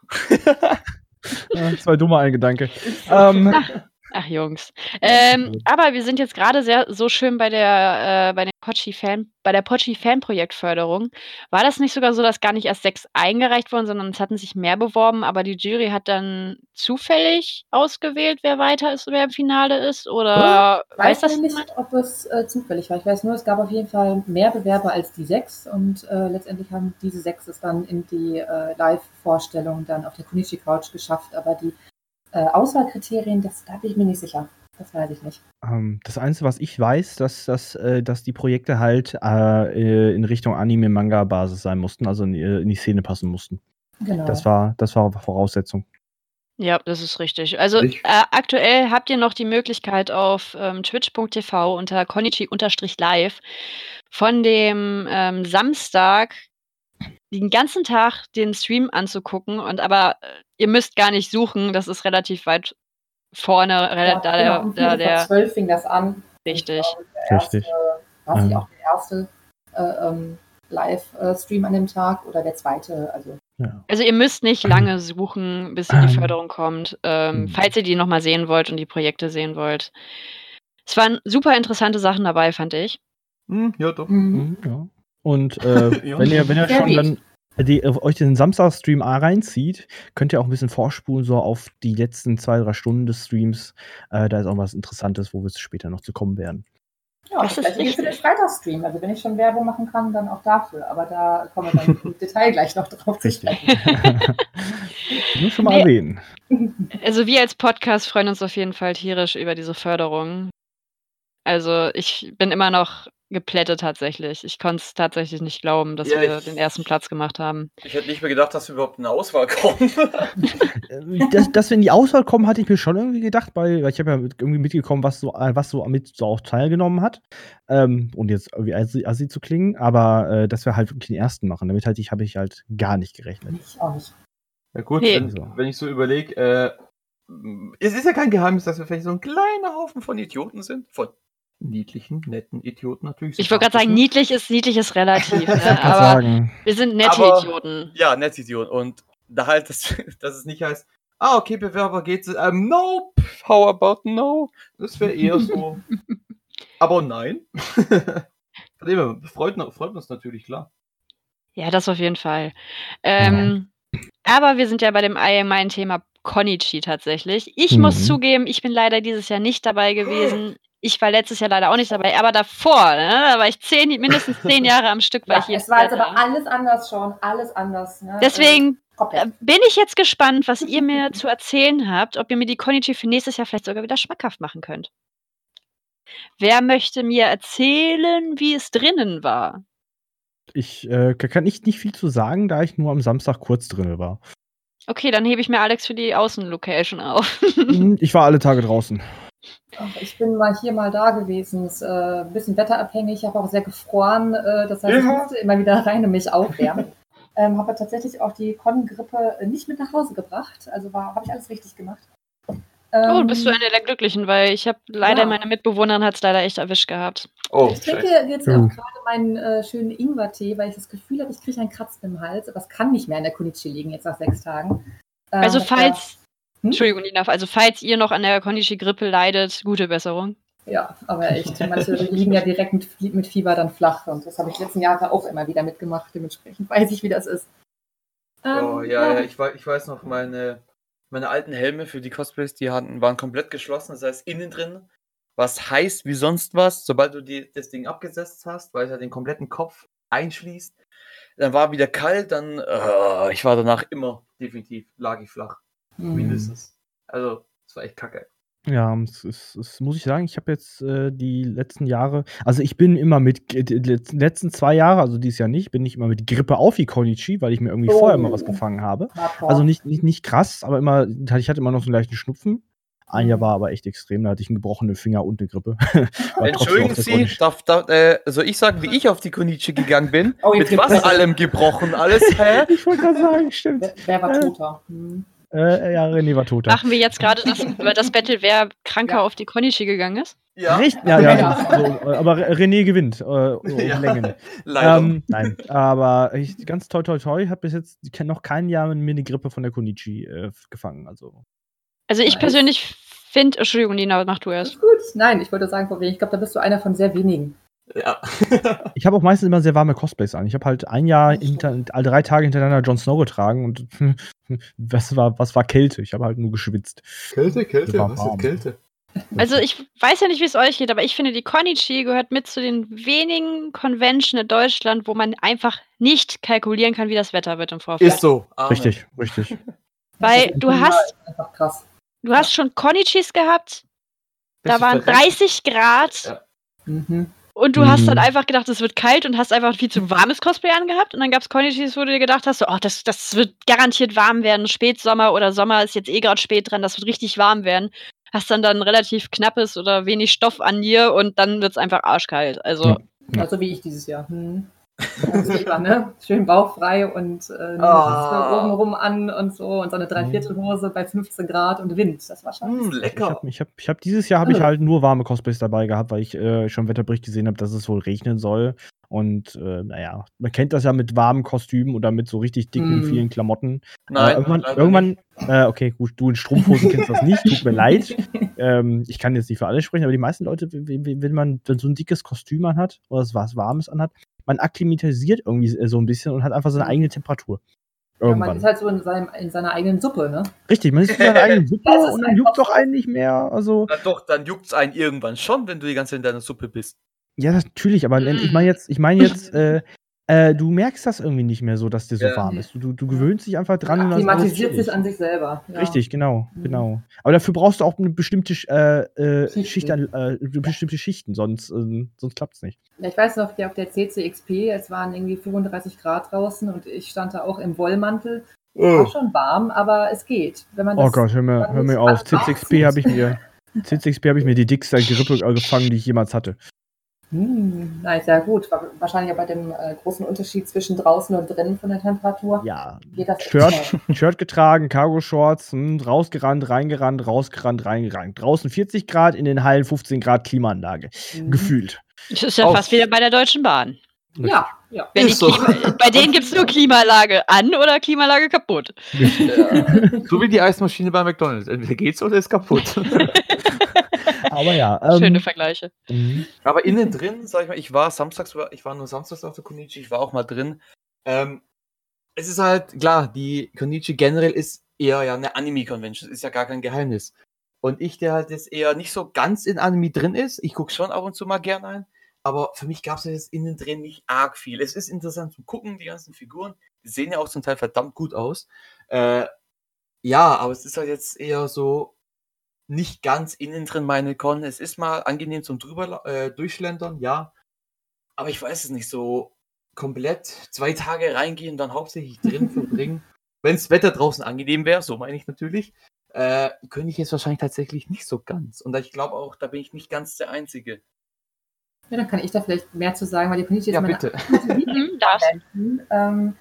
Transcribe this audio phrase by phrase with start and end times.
[1.55, 2.71] äh, zwei dumme ein Gedanke.
[3.11, 3.53] Ähm,
[4.15, 4.73] Ach Jungs.
[5.01, 8.93] Ähm, aber wir sind jetzt gerade sehr so schön bei der äh, bei den Pochi
[8.93, 11.09] Fan bei der Pochi Fan Projektförderung.
[11.51, 14.37] War das nicht sogar so, dass gar nicht erst sechs eingereicht wurden, sondern es hatten
[14.37, 19.31] sich mehr beworben, aber die Jury hat dann zufällig ausgewählt, wer weiter ist, wer im
[19.31, 20.07] Finale ist?
[20.07, 21.73] Oder Ich weiß weiß das nicht, jemand?
[21.77, 22.99] ob es äh, zufällig war.
[22.99, 26.29] Ich weiß nur, es gab auf jeden Fall mehr Bewerber als die sechs und äh,
[26.29, 30.93] letztendlich haben diese sechs es dann in die äh, Live-Vorstellung dann auf der Kunichi Couch
[30.93, 31.35] geschafft.
[31.35, 31.73] Aber die
[32.33, 34.49] äh, Auswahlkriterien, das da bin ich mir nicht sicher.
[34.79, 35.43] Das weiß ich nicht.
[35.65, 40.25] Ähm, das Einzige, was ich weiß, dass, dass, äh, dass die Projekte halt äh, in
[40.25, 43.61] Richtung Anime-Manga-Basis sein mussten, also in, die- in die Szene passen mussten.
[44.01, 44.25] Genau.
[44.25, 45.85] Das war, das war Voraussetzung.
[46.59, 47.59] Ja, das ist richtig.
[47.61, 47.99] Also äh,
[48.31, 53.41] aktuell habt ihr noch die Möglichkeit auf ähm, twitch.tv unter konichi-live
[54.11, 56.35] von dem ähm, Samstag
[57.33, 60.27] den ganzen Tag den Stream anzugucken und aber äh,
[60.59, 62.77] ihr müsst gar nicht suchen, das ist relativ weit
[63.35, 66.23] vorne, ja, da genau, der, um da der, zwölf fing das an.
[66.47, 66.85] richtig.
[67.31, 67.65] Richtig.
[68.27, 68.59] War es nicht Ähm.
[68.59, 69.29] auch der erste
[69.75, 70.39] äh, ähm,
[70.69, 73.13] Live-Stream an dem Tag oder der zweite?
[73.15, 73.83] Also Ja.
[73.89, 76.21] Also ihr müsst nicht lange suchen, bis in die Ähm.
[76.21, 77.49] Förderung kommt, ähm, Mhm.
[77.49, 79.93] falls ihr die nochmal sehen wollt und die Projekte sehen wollt.
[80.87, 82.99] Es waren super interessante Sachen dabei, fand ich.
[83.49, 84.09] Hm, ja, doch.
[84.09, 84.87] Mhm, ja.
[85.23, 87.19] Und äh, wenn ihr, wenn ihr schon dann
[87.59, 91.95] die, äh, euch den Samstag-Stream reinzieht, könnt ihr auch ein bisschen vorspulen, so auf die
[91.95, 93.75] letzten zwei, drei Stunden des Streams.
[94.11, 96.65] Äh, da ist auch was Interessantes, wo wir später noch zu kommen werden.
[97.31, 98.21] Ja, Das ist vielleicht für den richtig.
[98.21, 98.85] Freitagsstream.
[98.85, 100.91] Also wenn ich schon Werbung machen kann, dann auch dafür.
[100.91, 103.49] Aber da kommen wir dann im Detail gleich noch drauf zu Richtig.
[103.51, 104.21] sprechen.
[105.41, 105.81] Nur schon mal Nee.
[105.81, 106.21] erwähnen.
[107.05, 110.51] Also wir als Podcast freuen uns auf jeden Fall tierisch über diese Förderung.
[111.45, 114.45] Also ich bin immer noch geplättet tatsächlich.
[114.45, 117.71] Ich konnte es tatsächlich nicht glauben, dass Ja, wir ich- den ersten Platz gemacht haben.
[117.83, 119.91] Ich hätte nicht mehr gedacht, dass wir überhaupt in eine Auswahl kommen.
[120.89, 123.83] Äh, dass, dass wir in die Auswahl kommen, hatte ich mir schon irgendwie gedacht, weil,
[123.83, 126.41] weil ich habe ja mit- irgendwie mitgekommen, was so, äh, was so mit so auch
[126.41, 127.21] teilgenommen hat.
[127.69, 131.17] Ähm, und jetzt irgendwie assi, assi zu klingen, aber äh, dass wir halt wirklich den
[131.17, 131.69] ersten machen.
[131.69, 133.57] Damit halt ich habe ich halt gar nicht gerechnet.
[133.65, 134.15] Ich auch nicht.
[134.75, 135.17] Ja gut, Nee.
[135.17, 136.71] wenn, wenn ich so überlege, äh,
[137.81, 140.87] es ist ja kein Geheimnis, dass wir vielleicht so ein kleiner Haufen von Idioten sind.
[140.93, 141.09] Von
[141.69, 143.39] niedlichen, netten Idioten natürlich.
[143.39, 145.83] Ich wollte gerade sagen, niedlich ist niedlich ist relativ, ne?
[145.83, 147.91] aber sagen, wir sind nette Aber- Idioten.
[147.95, 148.71] Ja, nette Idioten.
[148.71, 150.87] Und da halt, dass, dass es nicht heißt,
[151.19, 154.51] ah, okay, Bewerber geht ähm, nope, how about no?
[154.79, 155.79] Das wäre eher so.
[156.79, 157.41] Aber nein.
[158.77, 160.73] Von dem her, freut, freut uns natürlich, klar.
[161.55, 162.53] Ja, das auf jeden Fall.
[163.03, 163.71] Ähm,
[164.25, 167.53] Aber wir sind ja bei dem allgemeinen Thema Konichi tatsächlich.
[167.57, 168.05] Ich muss Mhm.
[168.05, 170.57] zugeben, ich bin leider dieses Jahr nicht dabei gewesen.
[170.85, 173.89] Ich war letztes Jahr leider auch nicht dabei, aber davor, ne, da war ich zehn,
[174.01, 177.15] mindestens zehn Jahre am Stück, war Ja, ich es war jetzt aber alles anders schon.
[177.21, 178.03] Alles anders.
[178.03, 178.19] Ne?
[178.21, 179.27] Deswegen Äh, komplett.
[179.29, 182.57] äh, bin ich jetzt gespannt, was ihr mir zu erzählen habt, ob ihr mir die
[182.57, 184.91] Konichi für nächstes Jahr vielleicht sogar wieder schmackhaft machen könnt.
[186.41, 189.63] Wer möchte mir erzählen, wie es drinnen war?
[190.55, 193.99] ich äh, kann nicht, nicht viel zu sagen, da ich nur am Samstag kurz drin
[193.99, 194.21] war.
[194.89, 197.41] Okay, dann hebe ich mir Alex für die Außenlocation auf.
[197.55, 199.01] Hm, Ich war alle Tage draußen.
[199.79, 201.67] Ach, Ich bin mal hier, mal da gewesen.
[201.67, 203.21] Ist äh, ein bisschen wetterabhängig.
[203.23, 204.35] Ich habe auch sehr gefroren.
[204.35, 205.13] Äh, das heißt, ich Ja.
[205.19, 206.93] musste immer wieder rein und mich aufwärmen.
[207.37, 210.69] ähm, habe tatsächlich auch die Con-Grippe nicht mit nach Hause gebracht.
[210.71, 212.03] Also war habe ich alles richtig gemacht.
[212.49, 212.55] Oh,
[212.93, 215.27] Ähm, bist du eine der Glücklichen, weil ich habe leider Ja.
[215.27, 217.31] meine Mitbewohnerin hat es leider echt erwischt gehabt.
[217.51, 218.27] Oh, Ich trinke scheiße.
[218.29, 221.71] jetzt auch gerade meinen äh, schönen Ingwertee, weil ich das Gefühl habe, ich kriege einen
[221.71, 222.51] Kratzen im Hals.
[222.51, 224.85] Aber es kann nicht mehr in der Konichi liegen, jetzt nach sechs Tagen.
[225.33, 226.19] Ähm, Also das war- falls,
[226.63, 226.71] Hm?
[226.71, 230.37] Entschuldigung, Nina, also falls ihr noch an der Konnichi-Grippe leidet, gute Besserung.
[230.65, 231.59] Ja, aber echt.
[231.61, 234.07] Manche liegen ja direkt mit, mit Fieber dann flach.
[234.07, 236.15] Und das habe ich letzten Jahre auch immer wieder mitgemacht.
[236.15, 237.49] Dementsprechend weiß ich, wie das ist.
[238.45, 240.63] Ähm, Oh, ja, ja, ich, ich weiß noch, meine,
[241.11, 244.89] meine alten Helme für die Cosplays, die hatten, waren komplett geschlossen, das heißt innen drin,
[245.37, 248.97] was heißt wie sonst was, sobald du die, das Ding abgesetzt hast, weil es ja
[248.97, 250.75] den kompletten Kopf einschließt,
[251.37, 255.61] dann war wieder kalt, dann, äh, ich war danach immer, definitiv, lag ich flach,
[256.03, 256.17] hm.
[256.17, 256.77] mindestens.
[257.07, 258.27] Also, es war echt kacke.
[258.65, 262.63] Ja, es, ist, es muss ich sagen, ich habe jetzt äh, die letzten Jahre, also
[262.63, 263.79] ich bin immer mit, äh, die
[264.13, 267.41] letzten- zwei Jahre, also dieses Jahr nicht, bin ich immer mit Grippe auf wie Konichi,
[267.41, 267.99] weil ich mir irgendwie Oh.
[267.99, 269.09] vorher immer was gefangen habe.
[269.41, 272.63] Also nicht, nicht, nicht krass, aber immer, ich hatte immer noch so einen leichten Schnupfen.
[273.09, 273.43] Ein Jahr Mhm.
[273.43, 275.77] war aber echt extrem, da hatte ich einen gebrochenen Finger und eine Grippe.
[276.41, 280.35] Entschuldigen Sie, darf, darf, äh, soll ich sagen, wie ich auf die Konichi gegangen bin?
[280.45, 282.63] Oh, Mit jetzt was allem gebrochen, alles, hä?
[282.73, 283.83] Ich wollte gerade sagen, stimmt.
[283.83, 284.41] wer, wer war Äh.
[284.41, 284.83] toter?
[284.89, 285.25] Hm.
[285.53, 286.67] Äh, ja, René war tot.
[286.67, 289.21] Machen wir jetzt gerade das, über das Battle, wer kranker Ja.
[289.23, 290.37] auf die Konnichi gegangen ist?
[290.55, 291.03] Ja, Richtig?
[291.05, 291.39] Ja, ja.
[291.39, 291.79] Ja.
[291.79, 293.21] So, aber René gewinnt.
[293.21, 293.99] Äh, um Ja.
[293.99, 294.35] Längen.
[294.65, 294.97] leider.
[294.99, 298.69] Ähm, nein, aber ich ganz toi toi toi habe bis jetzt ich kenn noch kein
[298.69, 301.07] Jahr mir eine Grippe von der Konichi äh, gefangen.
[301.09, 301.45] Also
[302.09, 302.41] Also ich Nice.
[302.41, 302.95] persönlich
[303.31, 304.75] finde, Entschuldigung, Nina, mach du erst.
[304.75, 304.89] Ist gut.
[305.15, 307.57] Nein, ich wollte sagen, ich glaube, da bist du einer von sehr wenigen.
[307.95, 308.21] Ja.
[308.95, 310.47] ich habe auch meistens immer sehr warme Cosplays an.
[310.47, 313.87] Ich habe halt ein Jahr hinter, all drei Tage hintereinander Jon Snow getragen und
[314.77, 316.03] was war was war Kälte?
[316.03, 317.03] Ich habe halt nur geschwitzt.
[317.33, 318.39] Kälte, Kälte, War was warm.
[318.39, 318.79] ist Kälte?
[319.37, 322.31] Also ich weiß ja nicht, wie es euch geht, aber ich finde, die Konnichi gehört
[322.31, 327.35] mit zu den wenigen Convention in Deutschland, wo man einfach nicht kalkulieren kann, wie das
[327.35, 328.11] Wetter wird im Vorfeld.
[328.11, 328.47] Ist so.
[328.57, 328.69] Amen.
[328.71, 329.59] Richtig, richtig.
[330.19, 331.15] Weil du hast,
[332.23, 333.85] du hast schon Konnichis gehabt,
[334.63, 335.41] Bist da waren verreckt?
[335.41, 336.41] 30 Grad Ja.
[336.87, 337.31] Mhm.
[337.55, 338.07] Und du hast Mhm.
[338.07, 341.21] dann einfach gedacht, es wird kalt und hast einfach viel zu warmes Cosplay angehabt und
[341.21, 344.17] dann gab es Konnichis, wo du dir gedacht hast, so, oh, das, das wird garantiert
[344.17, 347.65] warm werden, Spätsommer oder Sommer ist jetzt eh gerade spät dran, das wird richtig warm
[347.65, 347.91] werden.
[348.33, 352.03] Hast dann dann relativ knappes oder wenig Stoff an dir und dann wird es einfach
[352.03, 352.65] arschkalt.
[352.65, 352.97] Also Ja.
[353.37, 353.47] Ja.
[353.47, 354.27] so wie ich dieses Jahr.
[354.29, 354.67] Hm.
[355.59, 356.13] Lieber, ne?
[356.21, 358.61] Schön bauchfrei und äh, Ah.
[358.65, 362.29] oben rum an und so und so eine Dreiviertelhose bei 15 Grad und Wind.
[362.29, 362.89] Das war schon.
[362.93, 363.31] Ich lecker.
[363.31, 364.65] habe ich hab, ich hab, dieses Jahr habe ich Ah.
[364.65, 367.73] halt nur warme Cosplays dabei gehabt, weil ich äh, schon im Wetterbericht gesehen habe, dass
[367.73, 368.75] es wohl regnen soll.
[369.09, 373.01] Und äh, naja, man kennt das ja mit warmen Kostümen oder mit so richtig dicken,
[373.01, 373.05] Mm.
[373.05, 373.83] vielen Klamotten.
[374.09, 375.17] Nein, äh, irgendwann, irgendwann
[375.49, 378.17] äh, okay, gut, du in Strumpfhosen kennst das nicht, tut mir leid.
[378.59, 381.79] Ähm, ich kann jetzt nicht für alle sprechen, aber die meisten Leute, wenn, man dann
[381.79, 384.13] so ein dickes Kostüm anhat oder was Warmes anhat,
[384.47, 387.61] man akklimatisiert irgendwie äh, so ein bisschen und hat einfach seine eigene Temperatur.
[388.21, 388.57] Ja, man Irgendwann.
[388.59, 390.43] ist halt so in, seinem, in seiner eigenen Suppe, ne?
[390.71, 393.51] Richtig, man ist in seiner eigenen Suppe und dann juckt doch einen nicht mehr.
[393.53, 396.41] Also, Na doch, dann juckt's einen irgendwann schon, wenn du die ganze Zeit in deiner
[396.41, 396.99] Suppe bist.
[397.37, 399.83] Ja, natürlich, aber ich meine jetzt, ich meine jetzt, äh,
[400.29, 402.37] äh, du merkst das irgendwie nicht mehr so, dass dir so Ja.
[402.37, 402.75] warm ist.
[402.75, 404.01] Du, du, gewöhnst dich einfach dran.
[404.01, 405.65] alles Klimatisiert sich an sich selber.
[405.69, 405.81] Ja.
[405.81, 406.63] Richtig, genau, Mhm.
[406.63, 407.03] genau.
[407.25, 409.65] Aber dafür brauchst du auch eine bestimmte äh, äh, Schichten.
[409.65, 412.79] Schicht an, äh, bestimmte Schichten, sonst, ähm, sonst klappt es nicht.
[412.99, 417.09] Ja, ich weiß noch, auf der CCXP, es waren irgendwie 35 Grad draußen und ich
[417.09, 418.45] stand da auch im Wollmantel.
[418.75, 420.65] War schon warm, aber es geht.
[420.79, 422.25] Oh Gott, hör mir, hör mir auf.
[422.25, 423.39] CCXP habe ich mir,
[423.83, 426.57] CCXP habe ich mir die dickste Grippe äh, gefangen, die ich jemals hatte.
[427.33, 428.71] Hm, na, ist ja gut.
[428.71, 432.63] Wa- Wahrscheinlich auch bei dem äh, großen Unterschied zwischen draußen und drinnen von der Temperatur.
[432.65, 433.97] Ja, Geht das echt Shirt.
[434.17, 438.41] Shirt getragen, Cargo-Shorts, hm, rausgerannt, reingerannt, rausgerannt, reingerannt.
[438.41, 441.09] Draußen 40 Grad, in den Hallen 15 Grad Klimaanlage.
[441.35, 441.51] Mhm.
[441.51, 442.01] Gefühlt.
[442.31, 443.97] das ist ja Auf- fast wieder bei der Deutschen Bahn.
[444.39, 445.09] Ja, ja.
[445.13, 445.51] Wenn die Ist so.
[445.51, 448.95] Klima bei denen gibt es nur Klimaanlage an oder Klimaanlage kaputt.
[449.13, 451.69] so wie die Eismaschine bei McDonalds.
[451.69, 452.95] Entweder geht's oder ist kaputt.
[454.53, 455.01] Aber ja.
[455.03, 455.93] Ähm, Schöne Vergleiche.
[456.09, 456.47] mhm.
[456.65, 459.65] Aber innen drin, sag ich mal, ich war samstags, ich war nur samstags auf der
[459.65, 460.81] Konichi, ich war auch mal drin.
[461.25, 461.63] Ähm,
[462.35, 466.67] es ist halt, klar, die Konichi generell ist eher ja eine Anime-Convention, ist ja gar
[466.67, 467.35] kein Geheimnis.
[467.81, 470.93] Und ich, der halt jetzt eher nicht so ganz in Anime drin ist, ich gucke
[470.93, 472.07] schon ab und zu mal gern ein,
[472.45, 474.81] aber für mich gab es jetzt innen drin nicht arg viel.
[474.81, 478.15] Es ist interessant zu gucken, die ganzen Figuren, die sehen ja auch zum Teil verdammt
[478.15, 478.69] gut aus.
[479.09, 479.47] Äh,
[480.23, 482.17] ja, aber es ist halt jetzt eher so
[482.93, 484.63] nicht ganz innen drin meine Con.
[484.63, 487.53] Es ist mal angenehm zum drüber äh, durchschlendern, ja.
[488.37, 489.53] Aber ich weiß es nicht so
[489.95, 493.23] komplett zwei Tage reingehen, dann hauptsächlich drin verbringen.
[493.63, 495.95] wenn das Wetter draußen angenehm wäre, so meine ich natürlich,
[496.35, 498.81] äh, könnte ich es wahrscheinlich tatsächlich nicht so ganz.
[498.81, 501.01] Und ich glaube auch, da bin ich nicht ganz der Einzige.
[502.11, 504.19] Ja, dann kann ich da vielleicht mehr zu sagen, weil die Konnichi ist Ja, meine
[504.19, 504.33] bitte.
[505.73, 506.03] Mhm.
[506.11, 506.57] Ähm,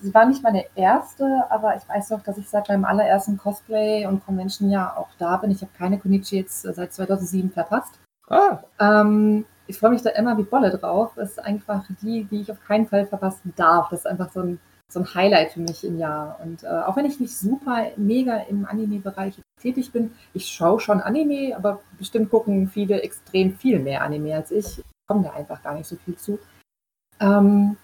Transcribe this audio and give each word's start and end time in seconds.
sie 0.00 0.14
war 0.14 0.26
nicht 0.26 0.42
meine 0.42 0.64
erste, 0.74 1.44
aber 1.50 1.76
ich 1.76 1.88
weiß 1.88 2.10
noch, 2.10 2.22
dass 2.22 2.38
ich 2.38 2.48
seit 2.48 2.68
meinem 2.68 2.84
allerersten 2.84 3.36
Cosplay 3.38 4.06
und 4.06 4.24
Convention 4.24 4.70
ja 4.70 4.96
auch 4.96 5.08
da 5.18 5.36
bin. 5.36 5.50
Ich 5.50 5.62
habe 5.62 5.72
keine 5.76 5.98
Konichi 5.98 6.36
jetzt 6.36 6.62
seit 6.62 6.92
2007 6.92 7.50
verpasst. 7.50 7.94
Ah, 8.28 8.60
Ähm, 8.80 9.44
ich 9.66 9.78
freue 9.78 9.90
mich 9.90 10.02
da 10.02 10.10
immer 10.10 10.36
wie 10.38 10.42
Bolle 10.42 10.70
drauf. 10.70 11.12
Das 11.16 11.30
ist 11.30 11.38
einfach 11.38 11.84
die, 12.02 12.24
die 12.24 12.42
ich 12.42 12.52
auf 12.52 12.62
keinen 12.64 12.86
Fall 12.86 13.06
verpassen 13.06 13.52
darf. 13.56 13.88
Das 13.90 14.00
ist 14.00 14.06
einfach 14.06 14.30
so 14.30 14.40
ein, 14.40 14.60
so 14.92 15.00
ein 15.00 15.14
Highlight 15.14 15.52
für 15.52 15.60
mich 15.60 15.84
im 15.84 15.98
Jahr. 15.98 16.38
Und 16.42 16.62
äh, 16.62 16.68
auch 16.68 16.96
wenn 16.96 17.06
ich 17.06 17.20
nicht 17.20 17.36
super 17.36 17.86
mega 17.96 18.36
im 18.36 18.66
Anime-Bereich 18.66 19.40
tätig 19.60 19.92
bin, 19.92 20.12
ich 20.34 20.46
schaue 20.46 20.80
schon 20.80 21.00
Anime, 21.00 21.56
aber 21.56 21.80
bestimmt 21.98 22.30
gucken 22.30 22.68
viele 22.68 23.02
extrem 23.02 23.56
viel 23.56 23.78
mehr 23.80 24.02
Anime 24.02 24.36
als 24.36 24.50
ich. 24.50 24.78
Ich 24.78 24.84
komme 25.08 25.24
da 25.24 25.30
einfach 25.30 25.62
gar 25.62 25.74
nicht 25.74 25.88
so 25.88 25.96
viel 25.96 26.16
zu. 26.16 26.38
Ähm, 27.20 27.76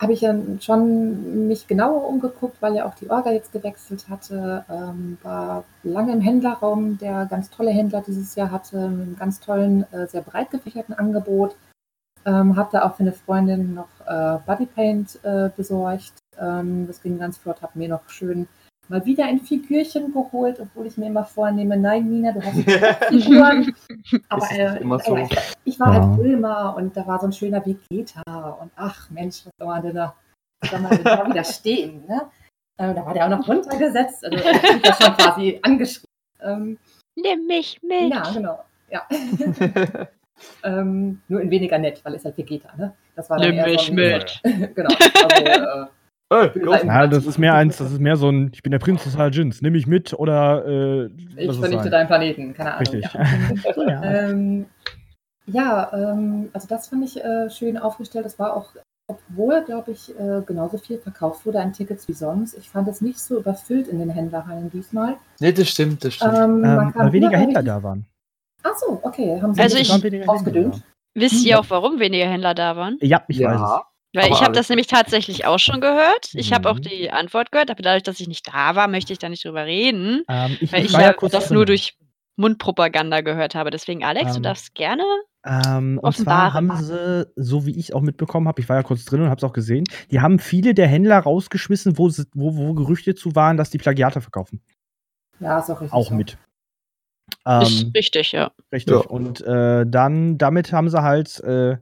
habe 0.00 0.12
ich 0.12 0.20
ja 0.20 0.34
schon 0.60 1.48
mich 1.48 1.66
genauer 1.66 2.06
umgeguckt, 2.06 2.62
weil 2.62 2.76
ja 2.76 2.86
auch 2.86 2.94
die 2.94 3.10
Orga 3.10 3.32
jetzt 3.32 3.52
gewechselt 3.52 4.08
hatte. 4.08 4.64
Ähm, 4.70 5.18
war 5.22 5.64
lange 5.82 6.12
im 6.12 6.20
Händlerraum, 6.20 6.98
der 6.98 7.26
ganz 7.26 7.50
tolle 7.50 7.70
Händler 7.70 8.02
dieses 8.06 8.34
Jahr 8.36 8.50
hatte, 8.50 8.88
mit 8.88 9.06
einem 9.06 9.16
ganz 9.16 9.40
tollen, 9.40 9.92
äh, 9.92 10.06
sehr 10.06 10.22
breit 10.22 10.50
gefächerten 10.50 10.94
Angebot. 10.94 11.56
Ähm, 12.24 12.56
hab 12.56 12.70
da 12.70 12.84
auch 12.84 12.96
für 12.96 13.02
eine 13.02 13.12
Freundin 13.12 13.74
noch 13.74 13.88
äh, 14.06 14.38
Bodypaint 14.46 15.18
äh, 15.24 15.50
besorgt. 15.56 16.12
Ähm, 16.38 16.86
das 16.86 17.02
ging 17.02 17.18
ganz 17.18 17.38
flott, 17.38 17.62
hab 17.62 17.74
mir 17.74 17.88
noch 17.88 18.08
schön 18.08 18.46
mal 18.88 19.04
wieder 19.04 19.24
ein 19.26 19.40
Figürchen 19.40 20.12
geholt, 20.12 20.58
obwohl 20.60 20.86
ich 20.86 20.96
mir 20.96 21.06
immer 21.06 21.24
vornehme, 21.24 21.76
nein, 21.76 22.08
Nina, 22.08 22.32
du 22.32 22.40
hast 22.42 22.54
Figuren. 23.08 23.74
Aber 24.28 24.50
äh, 24.50 24.80
immer 24.80 24.98
so. 24.98 25.16
äh, 25.16 25.28
ich 25.64 25.78
war 25.78 25.94
Ja. 25.94 26.08
halt 26.08 26.18
Ulmer 26.18 26.74
und 26.76 26.96
da 26.96 27.06
war 27.06 27.18
so 27.20 27.26
ein 27.26 27.32
schöner 27.32 27.64
Vegeta 27.64 28.22
und 28.60 28.70
ach 28.76 29.10
Mensch, 29.10 29.44
was 29.46 29.52
soll 29.58 29.68
man 29.68 29.82
denn 29.82 29.94
da, 29.96 30.14
soll 30.70 30.80
man 30.80 30.90
denn 30.92 31.04
da 31.04 31.26
widerstehen? 31.28 32.04
Ne? 32.06 32.22
Äh, 32.78 32.94
da 32.94 33.04
war 33.04 33.14
der 33.14 33.26
auch 33.26 33.30
noch 33.38 33.48
runtergesetzt, 33.48 34.24
also 34.24 34.38
hat 34.38 34.84
ja 34.84 34.94
schon 34.94 35.16
quasi 35.16 35.58
angeschrieben. 35.62 36.08
Ähm, 36.40 36.78
Nimm 37.16 37.46
mich 37.46 37.80
mit. 37.82 38.12
ja, 38.14 38.22
genau. 38.32 38.64
Ja. 38.90 39.02
ähm, 40.62 41.20
nur 41.28 41.40
in 41.40 41.50
weniger 41.50 41.78
nett, 41.78 42.00
weil 42.04 42.14
es 42.14 42.24
halt 42.24 42.38
Vegeta, 42.38 42.74
ne? 42.76 42.94
Das 43.16 43.28
war 43.28 43.38
Nimm 43.40 43.56
mich 43.56 43.80
so 43.82 43.88
ein, 43.90 43.94
mit. 43.96 44.40
genau. 44.74 44.94
Also, 45.28 45.90
Bin 46.30 46.68
Ja, 46.86 47.06
das 47.06 47.24
ist 47.26 47.38
mehr 47.38 47.54
eins, 47.54 47.78
das 47.78 47.90
ist 47.92 48.00
mehr 48.00 48.16
so 48.16 48.28
ein, 48.28 48.50
ich 48.52 48.62
bin 48.62 48.70
der 48.72 48.78
Prinz 48.78 49.04
des 49.04 49.14
Saiyajins, 49.14 49.62
nimm 49.62 49.72
mich 49.72 49.86
mit 49.86 50.12
oder 50.12 50.66
äh, 50.66 51.06
ich 51.36 51.56
vernichte 51.58 51.88
deinen 51.88 52.06
Planeten, 52.06 52.52
keine 52.54 52.74
Ahnung. 52.74 52.80
Richtig. 52.94 53.06
Ja. 53.88 54.02
Ähm, 54.02 54.66
ja, 55.46 55.90
ähm, 55.94 56.50
also 56.52 56.68
das 56.68 56.88
fand 56.88 57.04
ich 57.04 57.24
äh, 57.24 57.48
schön 57.48 57.78
aufgestellt. 57.78 58.26
Das 58.26 58.38
war 58.38 58.54
auch, 58.54 58.66
obwohl, 59.06 59.62
glaube 59.64 59.92
ich, 59.92 60.10
äh, 60.20 60.42
genauso 60.44 60.76
viel 60.76 60.98
verkauft 60.98 61.46
wurde 61.46 61.60
an 61.60 61.72
Tickets 61.72 62.06
wie 62.06 62.12
sonst. 62.12 62.52
Ich 62.58 62.68
fand 62.68 62.86
es 62.88 63.00
nicht 63.00 63.18
so 63.18 63.38
überfüllt 63.38 63.88
in 63.88 63.98
den 63.98 64.10
Händlerhallen 64.10 64.70
diesmal. 64.70 65.16
Nee, 65.40 65.52
das 65.52 65.70
stimmt, 65.70 66.04
das 66.04 66.12
stimmt. 66.14 66.34
Ähm, 66.36 66.62
Ähm, 66.64 66.92
weil 66.94 67.12
weniger 67.14 67.38
Händler 67.38 67.62
da 67.62 67.82
waren. 67.82 68.04
Ach 68.62 68.76
so, 68.76 69.00
okay. 69.02 69.40
Haben 69.40 69.54
sie 69.54 69.62
Also 69.62 69.78
ich- 69.78 70.28
ausgedünnt? 70.28 70.82
Wisst 71.14 71.46
ihr 71.46 71.58
auch, 71.58 71.64
warum 71.70 71.98
weniger 71.98 72.26
Händler 72.26 72.52
da 72.54 72.76
waren? 72.76 72.98
Ja, 73.00 73.22
ich 73.28 73.40
weiß 73.42 73.58
es. 73.58 73.80
Weil 74.14 74.24
Aber 74.26 74.34
ich 74.34 74.40
habe 74.42 74.52
das 74.52 74.68
nämlich 74.70 74.86
tatsächlich 74.86 75.44
auch 75.46 75.58
schon 75.58 75.80
gehört. 75.80 76.30
Ich 76.32 76.52
habe 76.52 76.70
auch 76.70 76.76
Mhm. 76.76 76.82
die 76.82 77.10
Antwort 77.10 77.52
gehört, 77.52 77.70
aber 77.70 77.82
dadurch, 77.82 78.02
dass 78.02 78.20
ich 78.20 78.28
nicht 78.28 78.48
da 78.48 78.74
war, 78.74 78.88
möchte 78.88 79.12
ich 79.12 79.18
da 79.18 79.28
nicht 79.28 79.44
drüber 79.44 79.66
reden. 79.66 80.22
Ähm, 80.28 80.56
ich, 80.60 80.72
Weil 80.72 80.80
ich 80.84 80.92
ich 80.92 80.92
ja 80.98 81.12
das 81.12 81.48
drin. 81.48 81.54
nur 81.54 81.66
durch 81.66 81.96
Mundpropaganda 82.36 83.20
gehört 83.20 83.54
habe. 83.54 83.70
Deswegen, 83.70 84.04
Alex, 84.04 84.32
du 84.32 84.36
Ähm, 84.38 84.42
darfst 84.44 84.74
gerne. 84.74 85.02
Ähm, 85.44 85.98
und 86.02 86.16
zwar 86.16 86.52
haben 86.54 86.70
sie, 86.82 87.26
so 87.36 87.66
wie 87.66 87.78
ich 87.78 87.88
es 87.90 87.92
auch 87.92 88.00
mitbekommen 88.00 88.48
habe, 88.48 88.60
ich 88.60 88.68
war 88.68 88.76
ja 88.76 88.82
kurz 88.82 89.04
drin 89.04 89.22
und 89.22 89.28
habe 89.28 89.38
es 89.38 89.44
auch 89.44 89.52
gesehen, 89.52 89.84
die 90.10 90.20
haben 90.20 90.38
viele 90.38 90.74
der 90.74 90.88
Händler 90.88 91.18
rausgeschmissen, 91.18 91.98
wo, 91.98 92.08
sie, 92.08 92.24
wo, 92.34 92.56
wo 92.56 92.74
Gerüchte 92.74 93.14
zu 93.14 93.34
waren, 93.34 93.56
dass 93.56 93.70
die 93.70 93.78
Plagiate 93.78 94.20
verkaufen. 94.20 94.60
Ja, 95.40 95.58
ist 95.58 95.70
auch 95.70 95.80
richtig. 95.80 95.92
Auch 95.92 96.08
so. 96.08 96.14
mit. 96.14 96.38
ist 97.62 97.82
Ähm, 97.82 97.92
richtig, 97.94 98.32
ja. 98.32 98.50
richtig. 98.72 98.94
Ja. 98.94 99.00
Und 99.02 99.40
äh, 99.42 99.84
dann, 99.86 100.38
damit 100.38 100.72
haben 100.72 100.88
sie 100.90 101.02
halt 101.02 101.40
äh, 101.40 101.76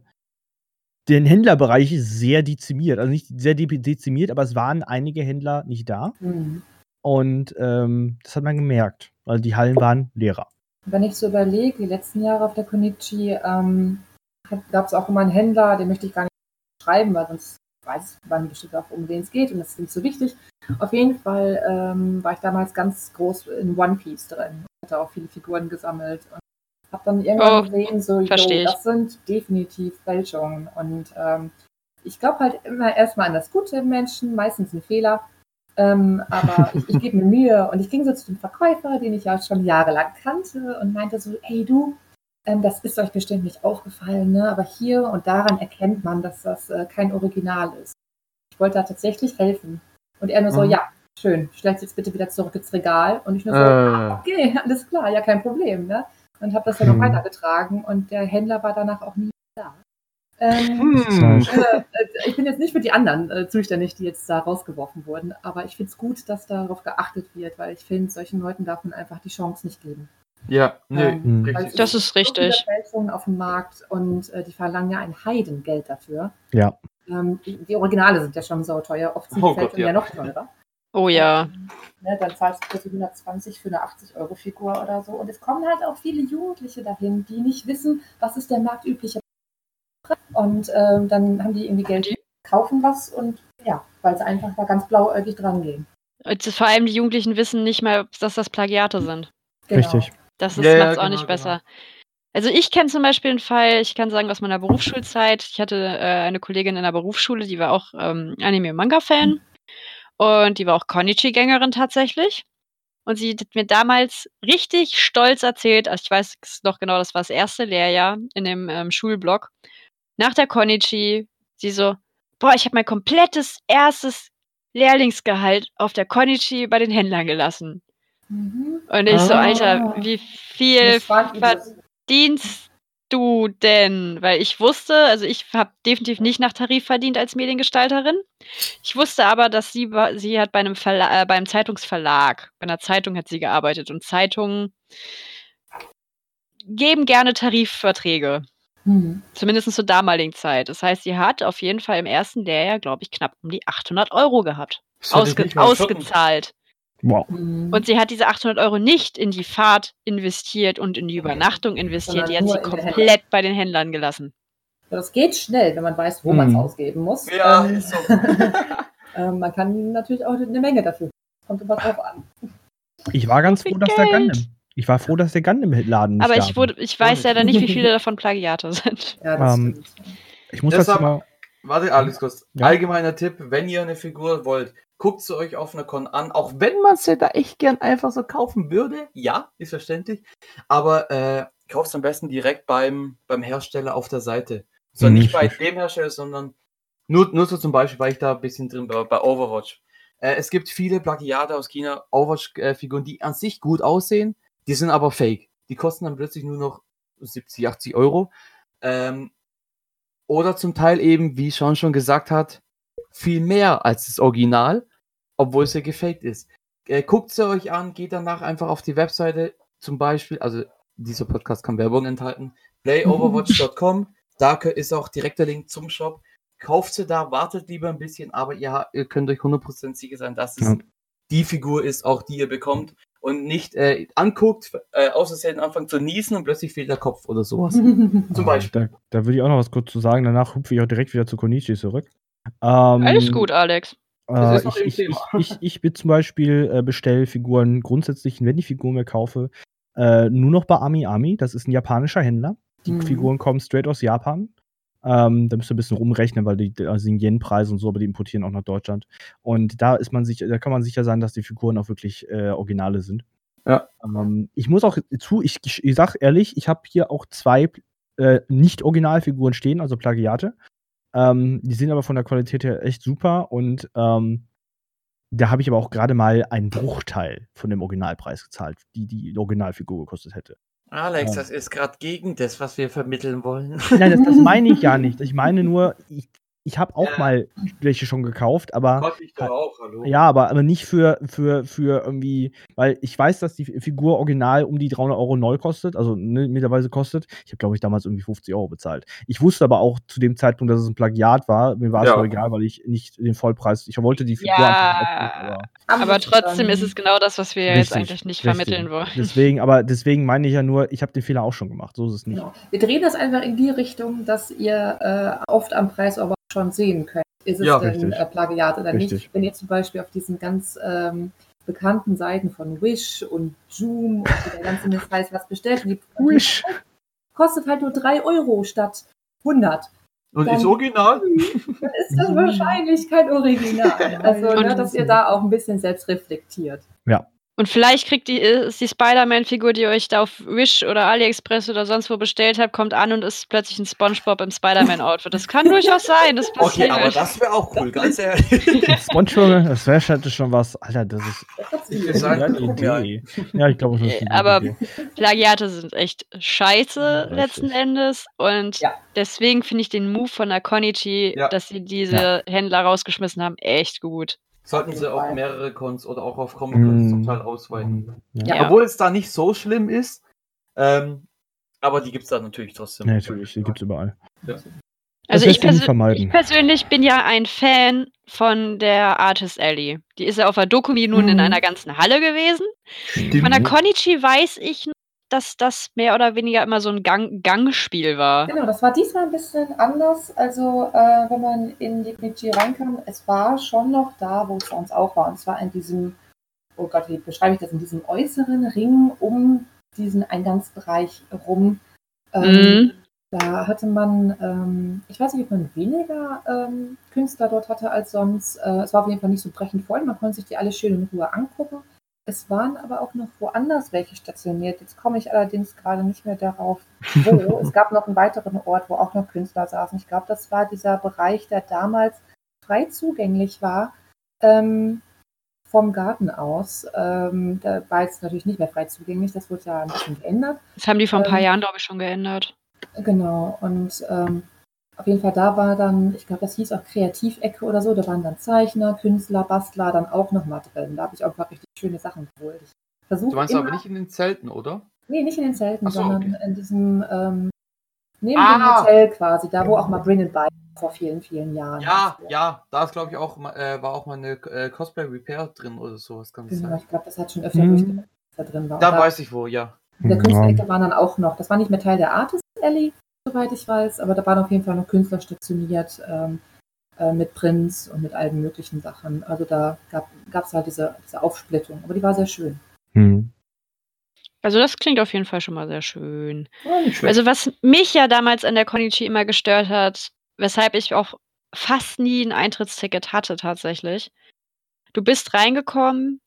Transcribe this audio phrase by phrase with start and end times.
[1.09, 2.99] den Händlerbereich sehr dezimiert.
[2.99, 6.12] Also nicht sehr de dezimiert, aber es waren einige Händler nicht da.
[6.19, 6.62] Hm.
[7.03, 10.49] Und ähm, das hat man gemerkt, weil die Hallen waren leerer.
[10.87, 14.01] Wenn ich so überlege, die letzten Jahre auf der Konichi ähm,
[14.73, 16.33] gab es auch immer einen Händler, den möchte ich gar nicht
[16.83, 19.92] schreiben, weil sonst weiß man bestimmt auch, um wen es geht und das ist nicht
[19.92, 20.37] so wichtig.
[20.81, 24.64] Auf jeden Fall ähm, war ich damals ganz groß in One Piece drin.
[24.85, 26.40] Hatte auch viele Figuren gesammelt und
[26.92, 30.68] habe dann irgendwann Oh, gesehen, so, yo, das sind definitiv Fälschungen.
[30.75, 31.51] Und ähm,
[32.05, 35.22] ich glaube halt immer erstmal an das Gute im Menschen, meistens ein Fehler.
[35.77, 39.12] Ähm, aber ich, ich gebe mir Mühe und ich ging so zu dem Verkäufer, den
[39.12, 41.96] ich ja schon jahrelang kannte und meinte so, ey du,
[42.46, 44.49] ähm, das ist euch bestimmt nicht aufgefallen, ne?
[44.49, 47.92] aber hier und daran erkennt man, dass das äh, kein Original ist.
[48.53, 49.81] Ich wollte da tatsächlich helfen.
[50.20, 50.70] Und er nur so, Mhm.
[50.70, 50.81] ja,
[51.18, 53.20] schön, stell's jetzt bitte wieder zurück ins Regal.
[53.25, 55.88] Und ich nur so, Äh, okay, alles klar, ja, kein Problem.
[55.88, 56.07] Ne?
[56.40, 57.01] Und habe das dann noch Hm.
[57.03, 59.75] weitergetragen und der Händler war danach auch nie da.
[60.38, 61.40] Ähm, hm.
[61.40, 61.83] äh, äh,
[62.27, 65.64] ich bin jetzt nicht für die anderen äh, zuständig, die jetzt da rausgeworfen wurden, aber
[65.64, 68.92] ich finde es gut, dass darauf geachtet wird, weil ich finde, solchen Leuten darf man
[68.92, 70.11] einfach die Chance nicht geben.
[70.49, 71.44] Ja, nee, Ähm, Hm.
[71.44, 71.77] richtig.
[71.77, 72.64] Das ist so viele richtig.
[72.66, 76.33] Fälschungen auf dem Markt und äh, die verlangen ja ein Heidengeld dafür.
[76.53, 76.79] Ja.
[77.09, 79.87] Ähm, die, Originale sind ja schon so teuer, oft sind Oh die Gott, Fälschungen ja.
[79.87, 80.49] ja noch teurer.
[80.97, 81.49] Oh ja.
[82.01, 85.13] Ne, dann zahlst du bitte 120 für eine 80-Euro-Figur oder so.
[85.13, 89.21] Und es kommen halt auch viele Jugendliche dahin, die nicht wissen, was ist der marktübliche
[90.03, 90.19] Preis.
[90.35, 94.55] Und ähm, dann haben die irgendwie Geld, Die- kaufen was und ja, weil sie einfach
[94.57, 95.87] da ganz blauäugig dran gehen.
[96.25, 99.31] Und Vor allem die Jugendlichen wissen nicht mal, dass das Plagiate sind.
[99.69, 99.81] Genau.
[99.91, 100.13] Richtig.
[100.39, 101.27] Das Ja, ja, macht es auch genau, nicht genau.
[101.27, 101.61] besser.
[102.33, 105.77] Also ich kenne zum Beispiel einen Fall, ich kann sagen aus meiner Berufsschulzeit, ich hatte
[105.77, 108.75] äh, eine Kollegin in der Berufsschule, die war auch ähm, Anime-
[110.19, 112.45] und die war auch Konichi-Gängerin tatsächlich.
[113.05, 117.21] Und sie hat mir damals richtig stolz erzählt, also ich weiß noch genau, das war
[117.21, 119.51] das erste Lehrjahr in dem ähm, Schulblock,
[120.17, 121.95] nach der Konichi, sie so,
[122.41, 124.29] boah, ich habe mein komplettes erstes
[124.75, 127.83] Lehrlingsgehalt auf der Konichi bei den Händlern gelassen.
[128.29, 128.81] Mhm.
[128.89, 129.43] Und ich so, Ah.
[129.43, 132.71] Alter, wie viel verdienst
[133.09, 134.19] du denn?
[134.21, 138.21] Weil ich wusste, also ich habe definitiv nicht nach Tarif verdient als Mediengestalterin.
[138.83, 142.79] Ich wusste aber, dass sie, sie hat bei einem, Verla äh, beim Zeitungsverlag, bei einer
[142.79, 144.73] Zeitung hat sie gearbeitet und Zeitungen
[146.66, 148.42] geben gerne Tarifverträge.
[148.85, 149.23] Mhm.
[149.35, 150.69] Zumindest zur damaligen Zeit.
[150.69, 153.66] Das heißt, sie hat auf jeden Fall im ersten Lehrjahr, glaube ich, knapp um die
[153.66, 154.83] 800 Euro gehabt.
[155.11, 156.55] Ausge ausgezahlt.
[157.09, 157.29] Wow.
[157.29, 157.73] Mhm.
[157.73, 161.77] Und sie hat diese 800 Euro nicht in die Fahrt investiert und in die Übernachtung
[161.77, 162.27] investiert.
[162.27, 164.33] Sondern Die hat sie komplett bei den Händlern gelassen.
[164.90, 167.27] Das geht schnell, wenn man weiß, wo man es ausgeben muss.
[167.31, 167.97] Ja, Ähm, ist so.
[169.16, 171.11] ähm, man kann natürlich auch eine Menge dafür.
[171.47, 172.23] Kommt immer drauf an.
[173.12, 174.33] Ich war ganz froh, dass der Geld.
[174.33, 174.47] Gundam.
[174.79, 177.66] Ich war froh, dass der Gundam-Laden nicht Aber ich, wurde, ich weiß leider nicht, wie
[177.69, 179.16] viele davon Plagiate sind.
[179.25, 179.87] Ja, das Ähm, stimmt.
[180.53, 181.23] Ich muss Deshalb- dazu mal.
[181.62, 182.47] Warte, Alex, kurz.
[182.55, 182.66] Ja.
[182.66, 186.55] Allgemeiner Tipp, wenn ihr eine Figur wollt, guckt sie euch auf einer Con an, auch
[186.57, 189.09] wenn man sie da echt gern einfach so kaufen würde.
[189.13, 190.23] Ja, ist verständlich.
[190.69, 194.67] Aber äh, kauft am besten direkt beim, beim Hersteller auf der Seite.
[194.93, 196.55] So nicht bei dem Hersteller, sondern
[197.07, 199.83] nur, nur so zum Beispiel, weil ich da ein bisschen drin war, bei Overwatch.
[200.19, 204.91] Äh, es gibt viele Plagiate aus China, Overwatch-Figuren, die an sich gut aussehen, die sind
[204.91, 205.51] aber fake.
[205.69, 206.83] Die kosten dann plötzlich nur noch
[207.21, 208.33] 70, 80 Euro.
[208.81, 209.31] Ähm,
[210.27, 212.63] oder zum Teil eben, wie Sean schon gesagt hat,
[213.17, 214.87] viel mehr als das Original,
[215.39, 216.49] obwohl es ja gefaked ist.
[216.87, 220.65] Äh, guckt sie euch an, geht danach einfach auf die Webseite, zum Beispiel, also
[220.97, 222.53] dieser Podcast kann Werbung enthalten,
[222.83, 224.07] playoverwatch.com,
[224.39, 226.21] da ist auch direkt der Link zum Shop.
[226.59, 230.35] Kauft sie da, wartet lieber ein bisschen, aber ihr, ihr könnt euch 100% sicher sein,
[230.35, 230.77] dass es Ja.
[231.31, 235.89] die Figur ist, auch die ihr bekommt und nicht äh, anguckt, äh, außer sie anfangen
[235.89, 237.75] zu niesen und plötzlich fehlt der Kopf oder sowas.
[238.35, 238.89] Zum Beispiel.
[238.89, 240.25] Da, da würde ich auch noch was kurz zu sagen.
[240.25, 242.09] Danach hupfe ich auch direkt wieder zu Konichi zurück.
[242.63, 243.97] Ähm, Alles gut, Alex.
[244.29, 245.17] Das ist Äh, noch ich, im ich, Thema.
[245.39, 249.51] ich, ich, ich bin zum Beispiel äh, bestelle Figuren grundsätzlich, wenn ich Figuren mehr kaufe,
[249.97, 251.37] äh, nur noch bei Ami Ami.
[251.37, 252.57] Das ist ein japanischer Händler.
[252.87, 253.03] Die Mhm.
[253.03, 254.49] Figuren kommen straight aus Japan.
[255.05, 258.01] Ähm, da müsst ihr ein bisschen rumrechnen, weil die also sind Yen-Preise und so, aber
[258.01, 259.07] die importieren auch nach Deutschland.
[259.43, 262.29] Und da ist man sich, da kann man sicher sein, dass die Figuren auch wirklich
[262.29, 263.25] äh, Originale sind.
[263.65, 263.89] Ja.
[264.05, 267.71] Ähm, ich muss auch zu, ich, ich, ich sag ehrlich, ich habe hier auch zwei
[268.17, 270.55] äh, Nicht-Originalfiguren stehen, also Plagiate.
[271.17, 274.47] Ähm, die sind aber von der Qualität her echt super und ähm,
[275.31, 279.35] da habe ich aber auch gerade mal einen Bruchteil von dem Originalpreis gezahlt, die die
[279.37, 280.57] Originalfigur gekostet hätte.
[280.91, 281.41] Alex, Ja.
[281.43, 283.81] das ist gerade gegen das, was wir vermitteln wollen.
[283.91, 285.21] Nein, das, das meine ich ja nicht.
[285.21, 286.29] Ich meine nur, ich,
[286.67, 287.19] ich habe auch Ja.
[287.19, 287.49] mal
[287.81, 290.05] welche schon gekauft, aber Gott, ich doch auch, hallo.
[290.05, 294.65] ja, aber, aber nicht für, für, für irgendwie, weil ich weiß, dass die Figur original
[294.65, 297.27] um die 300 Euro neu kostet, also ne, mittlerweile kostet.
[297.45, 299.05] Ich habe, glaube ich, damals irgendwie 50 Euro bezahlt.
[299.27, 301.77] Ich wusste aber auch zu dem Zeitpunkt, dass es ein Plagiat war.
[301.77, 302.23] Mir war es Ja.
[302.23, 305.61] egal, weil ich nicht den Vollpreis, ich wollte die Figur Ja.
[305.87, 308.65] aber Aber trotzdem ist es genau das, was wir jetzt Richtig, eigentlich nicht richtig.
[308.67, 309.09] vermitteln wollen.
[309.17, 311.95] Deswegen, aber deswegen meine ich ja nur, ich habe den Fehler auch schon gemacht.
[311.97, 312.39] So ist es nicht.
[312.39, 312.53] Genau.
[312.71, 316.73] Wir drehen das einfach in die Richtung, dass ihr äh, oft am Preis aber schon
[316.73, 317.25] sehen könnt.
[317.45, 318.15] Ist es Ja, denn richtig.
[318.15, 319.13] äh, Plagiat oder Richtig.
[319.13, 319.35] nicht?
[319.35, 321.31] Wenn ihr zum Beispiel auf diesen ganz ähm,
[321.65, 326.01] bekannten Seiten von Wish und Zoom und der ganze Mist heißt, was bestellt und die,
[326.19, 326.63] Wish.
[327.35, 329.05] kostet halt nur 3 Euro statt
[329.45, 329.85] 100.
[330.35, 331.21] Und Dann- ist original?
[331.81, 334.17] Dann ist das wahrscheinlich kein Original.
[334.23, 336.83] Also, ne, dass ihr da auch ein bisschen selbst reflektiert.
[337.59, 341.71] Und vielleicht kriegt die, ist die Spider-Man-Figur, die ihr euch da auf Wish oder AliExpress
[341.71, 345.33] oder sonst wo bestellt habt, kommt an und ist plötzlich ein Spongebob im Spider-Man-Outfit.
[345.33, 346.37] Das kann durchaus sein.
[346.37, 346.90] Das Okay, passiert.
[346.90, 348.45] aber das wäre auch cool, ganz ehrlich.
[349.03, 350.77] Spongebob, das wäre halt schon was.
[350.83, 351.23] Alter, das
[351.88, 353.23] ist Das eine Idee.
[353.55, 354.77] Ja, ich glaube, das ist eine Aber- Idee.
[355.16, 358.27] Plagiate sind echt scheiße Ja, letzten Endes.
[358.37, 358.92] Und Ja.
[359.16, 361.49] deswegen finde ich den Move von der Konichi, Ja.
[361.49, 364.38] dass sie diese Händler rausgeschmissen haben, echt gut.
[364.67, 367.25] Sollten sie auf mehrere Cons oder auch auf Comic-Cons zum Mm.
[367.25, 368.23] Teil ausweiten.
[368.35, 368.57] Ja.
[368.57, 368.65] Ja.
[368.67, 370.23] Obwohl es da nicht so schlimm ist.
[370.77, 371.27] Ähm,
[371.81, 373.07] aber die gibt es da natürlich trotzdem.
[373.09, 374.17] Ja, natürlich, die gibt es überall.
[375.29, 376.25] Also ich, vermeiden.
[376.25, 379.99] ich persönlich bin ja ein Fan von der Artist Alley.
[380.19, 381.41] Die ist ja auf der Dokumi nun in Mhm.
[381.41, 382.67] einer ganzen Halle gewesen.
[383.09, 383.41] Stimmt.
[383.43, 384.89] Von der Konichi weiß ich,
[385.29, 388.47] dass das mehr oder weniger immer so ein Gang Gangspiel war.
[388.47, 390.37] Genau, das war diesmal ein bisschen anders.
[390.37, 394.67] Also, äh, wenn man in die Knichi reinkam, es war schon noch da, wo es
[394.67, 395.29] sonst auch war.
[395.29, 396.15] Und zwar in diesem,
[396.77, 401.81] oh Gott, wie beschreibe ich das, in diesem äußeren Ring um diesen Eingangsbereich rum.
[402.33, 402.93] Ähm, Mhm.
[403.31, 408.12] Da hatte man, ähm, ich weiß nicht, ob man weniger ähm, Künstler dort hatte als
[408.12, 408.57] sonst.
[408.59, 410.05] Äh, es war auf jeden Fall nicht so brechend voll.
[410.05, 411.83] Man konnte sich die alle schön in Ruhe angucken.
[412.29, 414.81] Es waren aber auch noch woanders welche stationiert.
[414.81, 416.81] Jetzt komme ich allerdings gerade nicht mehr darauf,
[417.15, 417.59] wo.
[417.62, 419.97] es gab noch einen weiteren Ort, wo auch noch Künstler saßen.
[419.97, 422.21] Ich glaube, das war dieser Bereich, der damals
[422.65, 423.95] frei zugänglich war.
[424.43, 425.03] Ähm,
[425.69, 426.87] vom Garten aus.
[426.95, 429.33] Ähm, da war jetzt natürlich nicht mehr frei zugänglich.
[429.33, 430.61] Das wurde ja ein bisschen geändert.
[430.77, 432.55] Das haben die vor ein paar Ähm, Jahren, glaube ich, schon geändert.
[432.97, 434.45] Genau, und ähm,
[434.97, 438.07] auf jeden Fall da war dann, ich glaube, das hieß auch Kreativecke oder so, da
[438.07, 440.97] waren dann Zeichner, Künstler, Bastler dann auch nochmal drin.
[440.97, 442.61] Da habe ich auch ein paar richtig schöne Sachen geholt.
[442.63, 444.83] Ich versuche Du meinst immer, aber nicht in den Zelten, oder?
[445.09, 446.37] Nee, nicht in den Zelten, so, sondern okay.
[446.47, 447.51] in diesem ähm,
[448.23, 448.55] Neben Ah.
[448.57, 450.47] dem Hotel quasi, da wo auch mal Bring It By
[450.79, 451.81] vor vielen, vielen Jahren.
[451.83, 455.05] Ja, ja, da ist glaube ich auch, mal- äh, war auch mal eine äh, Cosplay
[455.05, 456.79] Repair drin oder sowas, kann Genau, sein?
[456.79, 458.79] ich glaube, das hat schon öfter durchgemacht, was da drin war.
[458.79, 459.75] Da Und weiß ich wo, ja.
[460.01, 460.23] in der Ja.
[460.23, 462.93] Künstlerecke waren dann auch noch, das war nicht mehr Teil der Artist Alley,
[463.27, 466.41] soweit ich weiß, aber da waren auf jeden Fall noch Künstler stationiert ähm,
[466.99, 469.25] äh, mit Prints und mit allen möglichen Sachen.
[469.25, 472.61] Also da gab es halt diese, diese Aufsplittung, aber die war sehr schön.
[472.93, 473.31] Hm.
[474.43, 476.49] Also das klingt auf jeden Fall schon mal sehr schön.
[476.65, 477.09] Ja.
[477.09, 481.15] Also was mich ja damals an der Konichi immer gestört hat, weshalb ich auch
[481.53, 484.12] fast nie ein Eintrittsticket hatte tatsächlich.
[484.93, 486.21] Du bist reingekommen,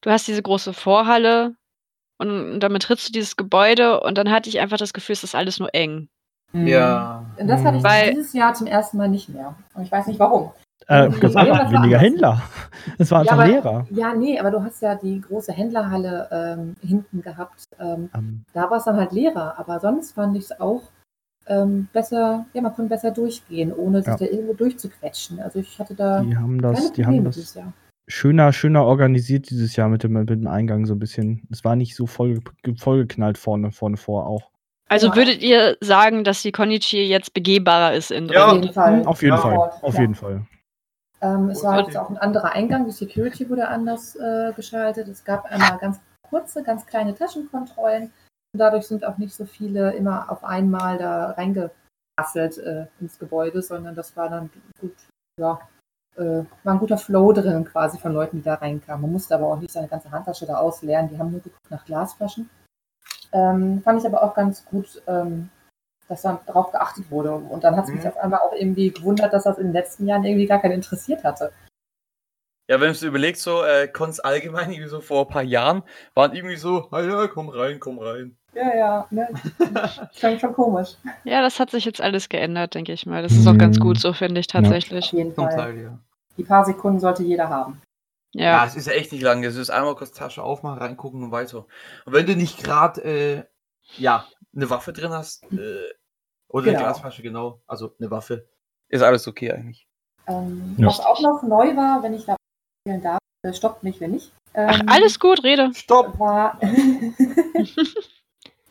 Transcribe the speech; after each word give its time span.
du 0.00 0.10
hast 0.10 0.26
diese 0.26 0.42
große 0.42 0.72
Vorhalle 0.72 1.54
und 2.18 2.58
damit 2.60 2.82
trittst 2.82 3.08
du 3.08 3.12
dieses 3.12 3.36
Gebäude 3.36 4.00
und 4.00 4.18
dann 4.18 4.30
hatte 4.30 4.48
ich 4.48 4.58
einfach 4.58 4.78
das 4.78 4.92
Gefühl, 4.92 5.12
es 5.12 5.24
ist 5.24 5.34
alles 5.34 5.60
nur 5.60 5.72
eng. 5.74 6.08
Ja. 6.54 7.24
Und 7.38 7.48
das 7.48 7.62
hatte 7.64 7.78
ich 7.78 7.84
Weil- 7.84 8.10
dieses 8.12 8.32
Jahr 8.32 8.54
zum 8.54 8.66
ersten 8.66 8.96
Mal 8.96 9.08
nicht 9.08 9.28
mehr. 9.28 9.54
Und 9.74 9.82
ich 9.82 9.92
weiß 9.92 10.06
nicht 10.06 10.18
warum. 10.20 10.50
Äh, 10.86 11.08
Mhm. 11.08 11.20
das 11.20 11.34
war 11.34 11.46
weniger 11.46 11.80
anders. 11.80 12.00
Händler. 12.02 12.42
Es 12.98 13.10
war 13.10 13.24
Ja, 13.24 13.32
einfach 13.32 13.44
aber- 13.44 13.52
leerer. 13.52 13.86
Ja, 13.90 14.14
nee, 14.14 14.38
aber 14.38 14.50
du 14.50 14.62
hast 14.62 14.82
ja 14.82 14.94
die 14.94 15.20
große 15.20 15.52
Händlerhalle 15.52 16.28
ähm, 16.30 16.76
hinten 16.86 17.22
gehabt. 17.22 17.64
Ähm, 17.80 18.10
Ähm, 18.14 18.44
da 18.52 18.68
war 18.70 18.76
es 18.78 18.84
dann 18.84 18.96
halt 18.96 19.12
leerer, 19.12 19.54
aber 19.58 19.80
sonst 19.80 20.12
fand 20.12 20.36
ich 20.36 20.44
es 20.44 20.60
auch 20.60 20.82
ähm, 21.46 21.88
besser, 21.92 22.46
ja, 22.54 22.62
man 22.62 22.74
konnte 22.74 22.88
besser 22.88 23.10
durchgehen, 23.10 23.70
ohne 23.70 23.98
sich 23.98 24.06
Ja. 24.06 24.16
da 24.16 24.24
irgendwo 24.24 24.54
durchzuquetschen. 24.54 25.40
Also 25.40 25.58
ich 25.58 25.78
hatte 25.78 25.94
da 25.94 26.20
die 26.22 26.34
haben 26.36 26.58
keine 26.58 26.74
das, 26.74 26.92
die 26.92 27.04
haben 27.04 27.22
dieses 27.24 27.52
das 27.52 27.54
Jahr. 27.62 27.72
schöner, 28.08 28.50
schöner 28.54 28.84
organisiert 28.84 29.50
dieses 29.50 29.76
Jahr 29.76 29.90
mit 29.90 30.02
dem, 30.04 30.12
mit 30.14 30.30
dem 30.30 30.46
Eingang 30.46 30.86
so 30.86 30.94
ein 30.94 30.98
bisschen. 30.98 31.46
Es 31.50 31.62
war 31.62 31.76
nicht 31.76 31.96
so 31.96 32.06
voll, 32.06 32.40
vollgeknallt 32.78 33.36
vorne, 33.36 33.72
vorne 33.72 33.98
vor 33.98 34.26
auch. 34.26 34.50
Also 34.88 35.08
Ja. 35.08 35.16
würdet 35.16 35.42
ihr 35.42 35.76
sagen, 35.80 36.24
dass 36.24 36.42
die 36.42 36.52
Konichi 36.52 37.02
jetzt 37.04 37.32
begehbarer 37.34 37.94
ist 37.94 38.10
in 38.10 38.28
Ja. 38.28 38.48
Auf 38.48 38.52
jeden 38.52 38.72
Fall. 38.72 39.06
Auf 39.06 39.22
jeden 39.22 39.34
Ja. 39.36 39.40
Fall. 39.40 39.72
Auf 39.82 39.94
ja. 39.94 40.00
jeden 40.00 40.14
Fall. 40.14 40.46
Ähm, 41.22 41.48
es 41.48 41.62
war 41.64 41.80
jetzt 41.80 41.96
auch 41.96 42.10
ein 42.10 42.18
anderer 42.18 42.52
Eingang, 42.52 42.84
die 42.84 42.90
Security 42.90 43.48
wurde 43.48 43.68
anders 43.68 44.14
äh, 44.16 44.52
geschaltet. 44.54 45.08
Es 45.08 45.24
gab 45.24 45.46
einmal 45.46 45.78
ganz 45.78 45.98
kurze, 46.28 46.62
ganz 46.62 46.84
kleine 46.84 47.14
Taschenkontrollen. 47.14 48.12
Und 48.52 48.58
dadurch 48.58 48.86
sind 48.86 49.04
auch 49.06 49.16
nicht 49.16 49.34
so 49.34 49.46
viele 49.46 49.92
immer 49.94 50.30
auf 50.30 50.44
einmal 50.44 50.98
da 50.98 51.30
reingerasselt 51.30 52.58
äh, 52.58 52.86
ins 53.00 53.18
Gebäude, 53.18 53.62
sondern 53.62 53.94
das 53.94 54.16
war 54.16 54.28
dann 54.28 54.50
gut, 54.80 54.94
ja, 55.40 55.58
äh, 56.16 56.44
war 56.62 56.74
ein 56.74 56.78
guter 56.78 56.98
Flow 56.98 57.32
drin 57.32 57.64
quasi 57.64 57.98
von 57.98 58.12
Leuten, 58.12 58.36
die 58.36 58.42
da 58.44 58.54
reinkamen. 58.54 59.02
Man 59.02 59.12
musste 59.12 59.34
aber 59.34 59.46
auch 59.46 59.58
nicht 59.58 59.72
seine 59.72 59.88
ganze 59.88 60.10
Handtasche 60.10 60.46
da 60.46 60.58
ausleeren. 60.58 61.08
Die 61.08 61.18
haben 61.18 61.30
nur 61.32 61.40
geguckt 61.40 61.70
nach 61.70 61.84
Glasflaschen. 61.86 62.50
Ähm, 63.34 63.82
fand 63.82 64.00
ich 64.00 64.06
aber 64.06 64.22
auch 64.22 64.32
ganz 64.34 64.64
gut, 64.64 65.02
ähm, 65.06 65.50
dass 66.08 66.22
dann 66.22 66.38
darauf 66.46 66.70
geachtet 66.70 67.10
wurde. 67.10 67.32
Und 67.34 67.64
dann 67.64 67.76
hat 67.76 67.86
es 67.86 67.90
mich 67.92 68.02
Mhm. 68.02 68.08
auf 68.08 68.16
einmal 68.16 68.40
auch 68.40 68.52
irgendwie 68.52 68.90
gewundert, 68.90 69.32
dass 69.32 69.42
das 69.44 69.58
in 69.58 69.64
den 69.66 69.72
letzten 69.72 70.06
Jahren 70.06 70.24
irgendwie 70.24 70.46
gar 70.46 70.60
keinen 70.60 70.72
interessiert 70.72 71.24
hatte. 71.24 71.52
Ja, 72.70 72.80
wenn 72.80 72.86
du 72.88 72.92
es 72.92 73.02
überlegst, 73.02 73.42
so 73.42 73.62
äh, 73.62 73.88
Cons 73.88 74.20
allgemein, 74.20 74.70
irgendwie 74.70 74.88
so 74.88 75.00
vor 75.02 75.26
ein 75.26 75.28
paar 75.32 75.42
Jahren, 75.42 75.82
waren 76.14 76.32
irgendwie 76.34 76.56
so, 76.56 76.88
ah 76.92 77.02
ja, 77.02 77.26
komm 77.26 77.50
rein, 77.50 77.78
komm 77.80 77.98
rein. 77.98 78.36
Ja, 78.54 78.74
ja, 78.74 79.06
ne? 79.10 79.28
Klingt 80.16 80.40
schon 80.40 80.54
komisch. 80.54 80.94
Ja, 81.24 81.42
das 81.42 81.58
hat 81.60 81.70
sich 81.70 81.84
jetzt 81.84 82.00
alles 82.00 82.28
geändert, 82.28 82.74
denke 82.74 82.92
ich 82.92 83.04
mal. 83.04 83.22
Das 83.22 83.32
ist 83.32 83.46
auch 83.48 83.58
ganz 83.58 83.78
Mhm. 83.78 83.82
gut 83.82 83.98
so, 83.98 84.12
finde 84.12 84.40
ich 84.40 84.46
Auf 84.46 84.52
tatsächlich. 84.52 85.10
jeden 85.12 85.34
Zum 85.34 85.44
Fall. 85.46 85.54
Teil, 85.56 85.78
ja. 85.82 85.98
Die 86.36 86.44
paar 86.44 86.64
Sekunden 86.64 87.00
sollte 87.00 87.22
jeder 87.22 87.48
haben. 87.48 87.80
Ja. 88.34 88.44
Ja. 88.44 88.66
es 88.66 88.76
ist 88.76 88.86
ja 88.86 88.92
echt 88.92 89.12
nicht 89.12 89.22
lange. 89.22 89.46
Es 89.46 89.56
ist 89.56 89.70
einmal 89.70 89.94
kurz 89.94 90.12
Tasche 90.12 90.42
aufmachen, 90.42 90.78
reingucken 90.78 91.22
und 91.22 91.32
weiter. 91.32 91.66
Und 92.04 92.12
wenn 92.12 92.26
du 92.26 92.36
nicht 92.36 92.62
gerade, 92.62 93.02
äh, 93.02 93.44
ja, 93.96 94.26
eine 94.54 94.68
Waffe 94.70 94.92
drin 94.92 95.12
hast, 95.12 95.44
äh, 95.52 95.88
oder 96.48 96.64
eine 96.64 96.72
Genau. 96.72 96.84
Glasflasche, 96.84 97.22
genau, 97.22 97.60
also 97.66 97.94
eine 97.98 98.10
Waffe, 98.10 98.46
ist 98.88 99.02
alles 99.02 99.26
okay 99.26 99.52
eigentlich. 99.52 99.86
Ähm, 100.26 100.74
Ja. 100.78 100.86
Was 100.88 101.00
auch 101.00 101.20
noch 101.20 101.42
neu 101.42 101.74
war, 101.76 102.02
wenn 102.02 102.14
ich 102.14 102.24
da 102.24 102.36
erzählen 102.86 103.02
darf, 103.02 103.18
äh, 103.44 103.52
stoppt 103.52 103.82
mich, 103.82 104.00
wenn 104.00 104.12
nicht. 104.12 104.32
Ach, 104.54 104.80
Ähm, 104.80 104.88
alles 104.88 105.18
gut, 105.18 105.42
rede. 105.42 105.72
Stopp! 105.74 106.18
War. 106.18 106.58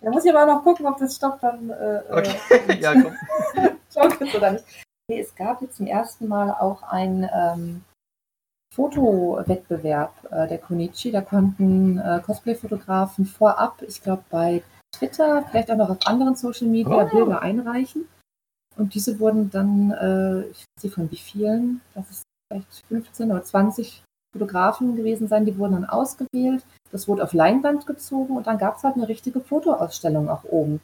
da 0.02 0.10
muss 0.10 0.26
ich 0.26 0.34
aber 0.34 0.43
auch 0.43 0.58
noch 0.58 0.63
gucken, 0.63 0.86
ob 0.86 0.97
das 0.97 1.15
stoppt 1.15 1.43
dann. 1.43 1.69
Äh, 1.69 2.02
Okay, 2.10 2.36
äh, 2.69 2.76
ja, 2.82 2.93
komm. 3.02 3.15
Schaut 3.93 4.21
es 4.21 4.36
oder 4.36 4.52
nicht. 4.52 4.65
Nee, 5.10 5.19
es 5.19 5.36
gab 5.36 5.62
jetzt 5.62 5.78
zum 5.78 5.88
ersten 5.88 6.28
Mal 6.28 6.52
auch 6.52 6.82
ein 6.84 7.30
ähm, 7.34 7.84
Fotowettbewerb 8.73 10.13
äh, 10.31 10.47
der 10.47 10.57
Konichi. 10.57 11.12
Da 11.12 11.21
konnten 11.21 11.97
äh, 11.99 12.21
Cosplay-Fotografen 12.25 13.25
vorab, 13.25 13.81
ich 13.88 14.01
glaube 14.01 14.23
bei 14.29 14.63
Twitter, 14.95 15.43
vielleicht 15.49 15.71
auch 15.71 15.77
noch 15.77 15.89
auf 15.89 16.05
anderen 16.05 16.36
Social 16.36 16.67
Media 16.67 17.05
Oh. 17.05 17.09
Bilder 17.09 17.41
einreichen. 17.41 18.07
Und 18.77 18.95
diese 18.95 19.19
wurden 19.19 19.49
dann, 19.51 19.91
äh, 19.91 20.41
ich 20.47 20.65
weiß 20.77 20.83
nicht 20.83 20.95
von 20.95 21.12
wie 21.12 21.17
vielen, 21.17 21.81
das 21.93 22.09
ist 22.09 22.23
vielleicht 22.51 22.86
15 22.88 23.31
oder 23.31 23.43
20 23.43 24.03
Fotografen 24.36 24.95
gewesen 24.95 25.27
sein, 25.27 25.45
die 25.45 25.57
wurden 25.57 25.73
dann 25.73 25.86
ausgewählt. 25.86 26.65
Das 26.91 27.07
wurde 27.07 27.23
auf 27.23 27.33
Leinwand 27.33 27.86
gezogen 27.86 28.36
und 28.36 28.47
dann 28.47 28.57
gab 28.57 28.77
es 28.77 28.83
halt 28.83 28.95
eine 28.95 29.07
richtige 29.07 29.39
Fotoausstellung 29.41 30.29
auch 30.29 30.43
oben 30.43 30.79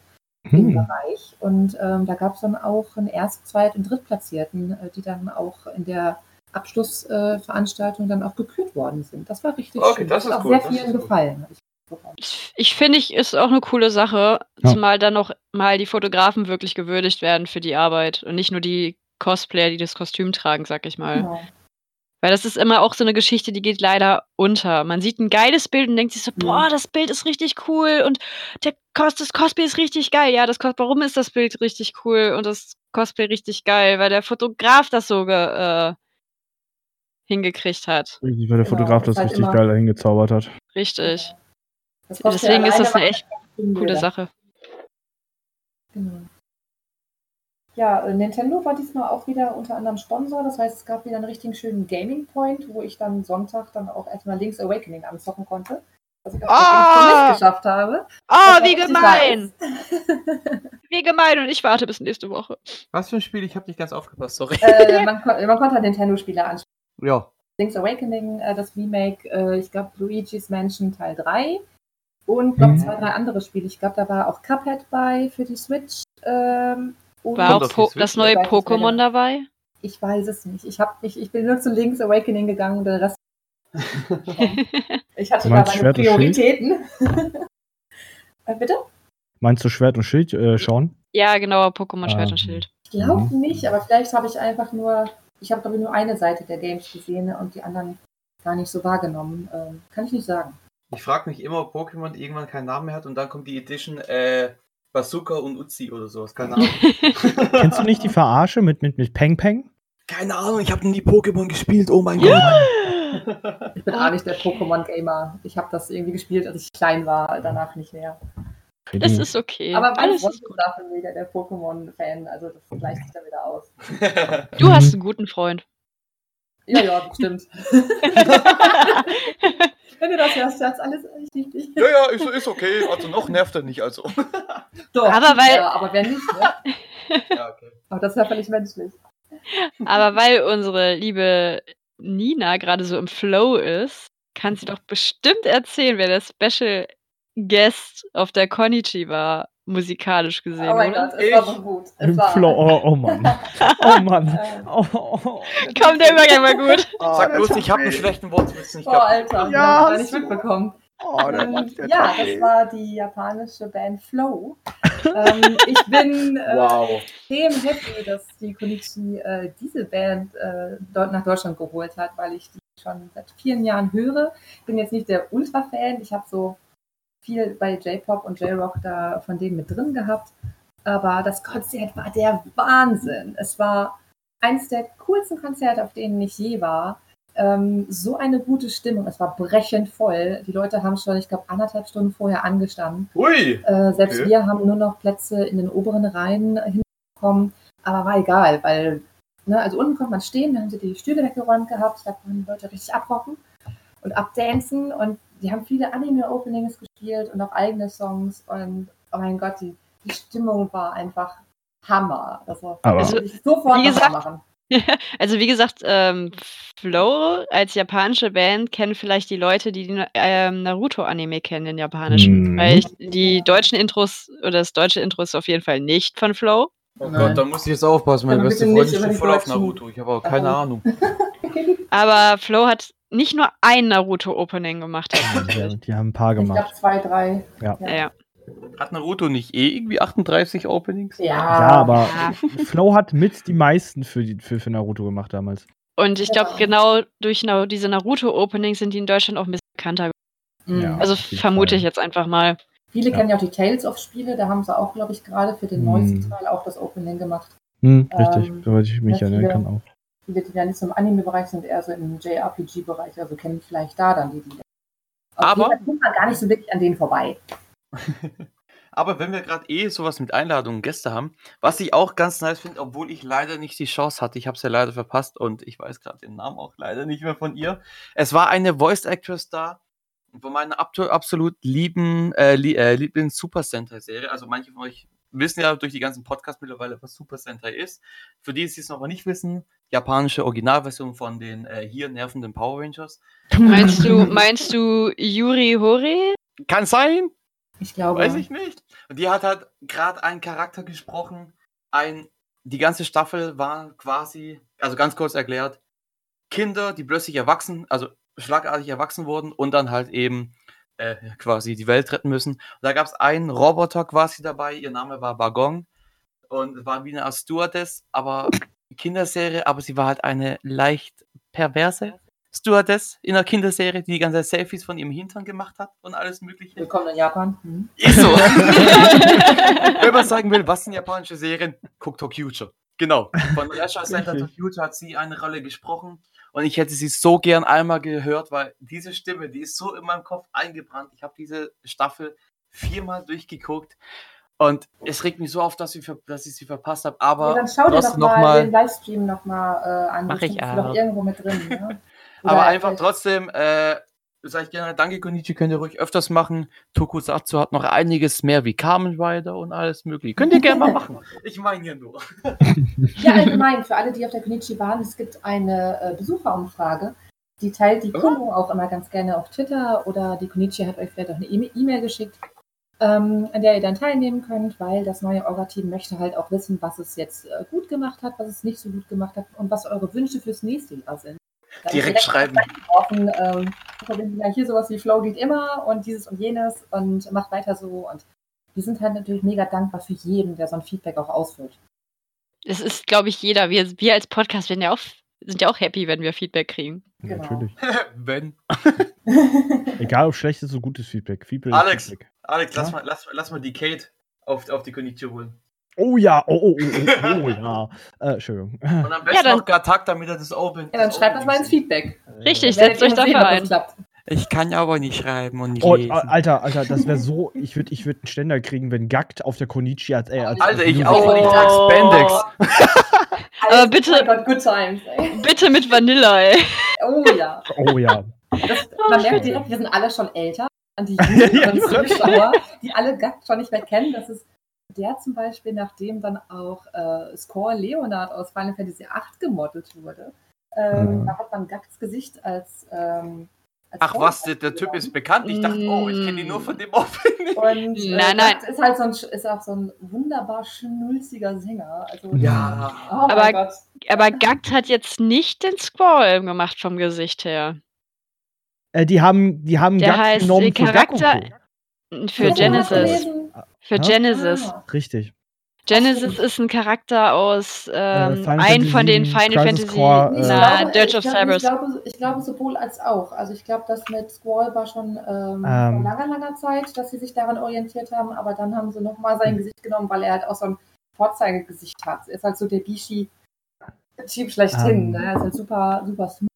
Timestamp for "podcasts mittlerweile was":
286.24-287.14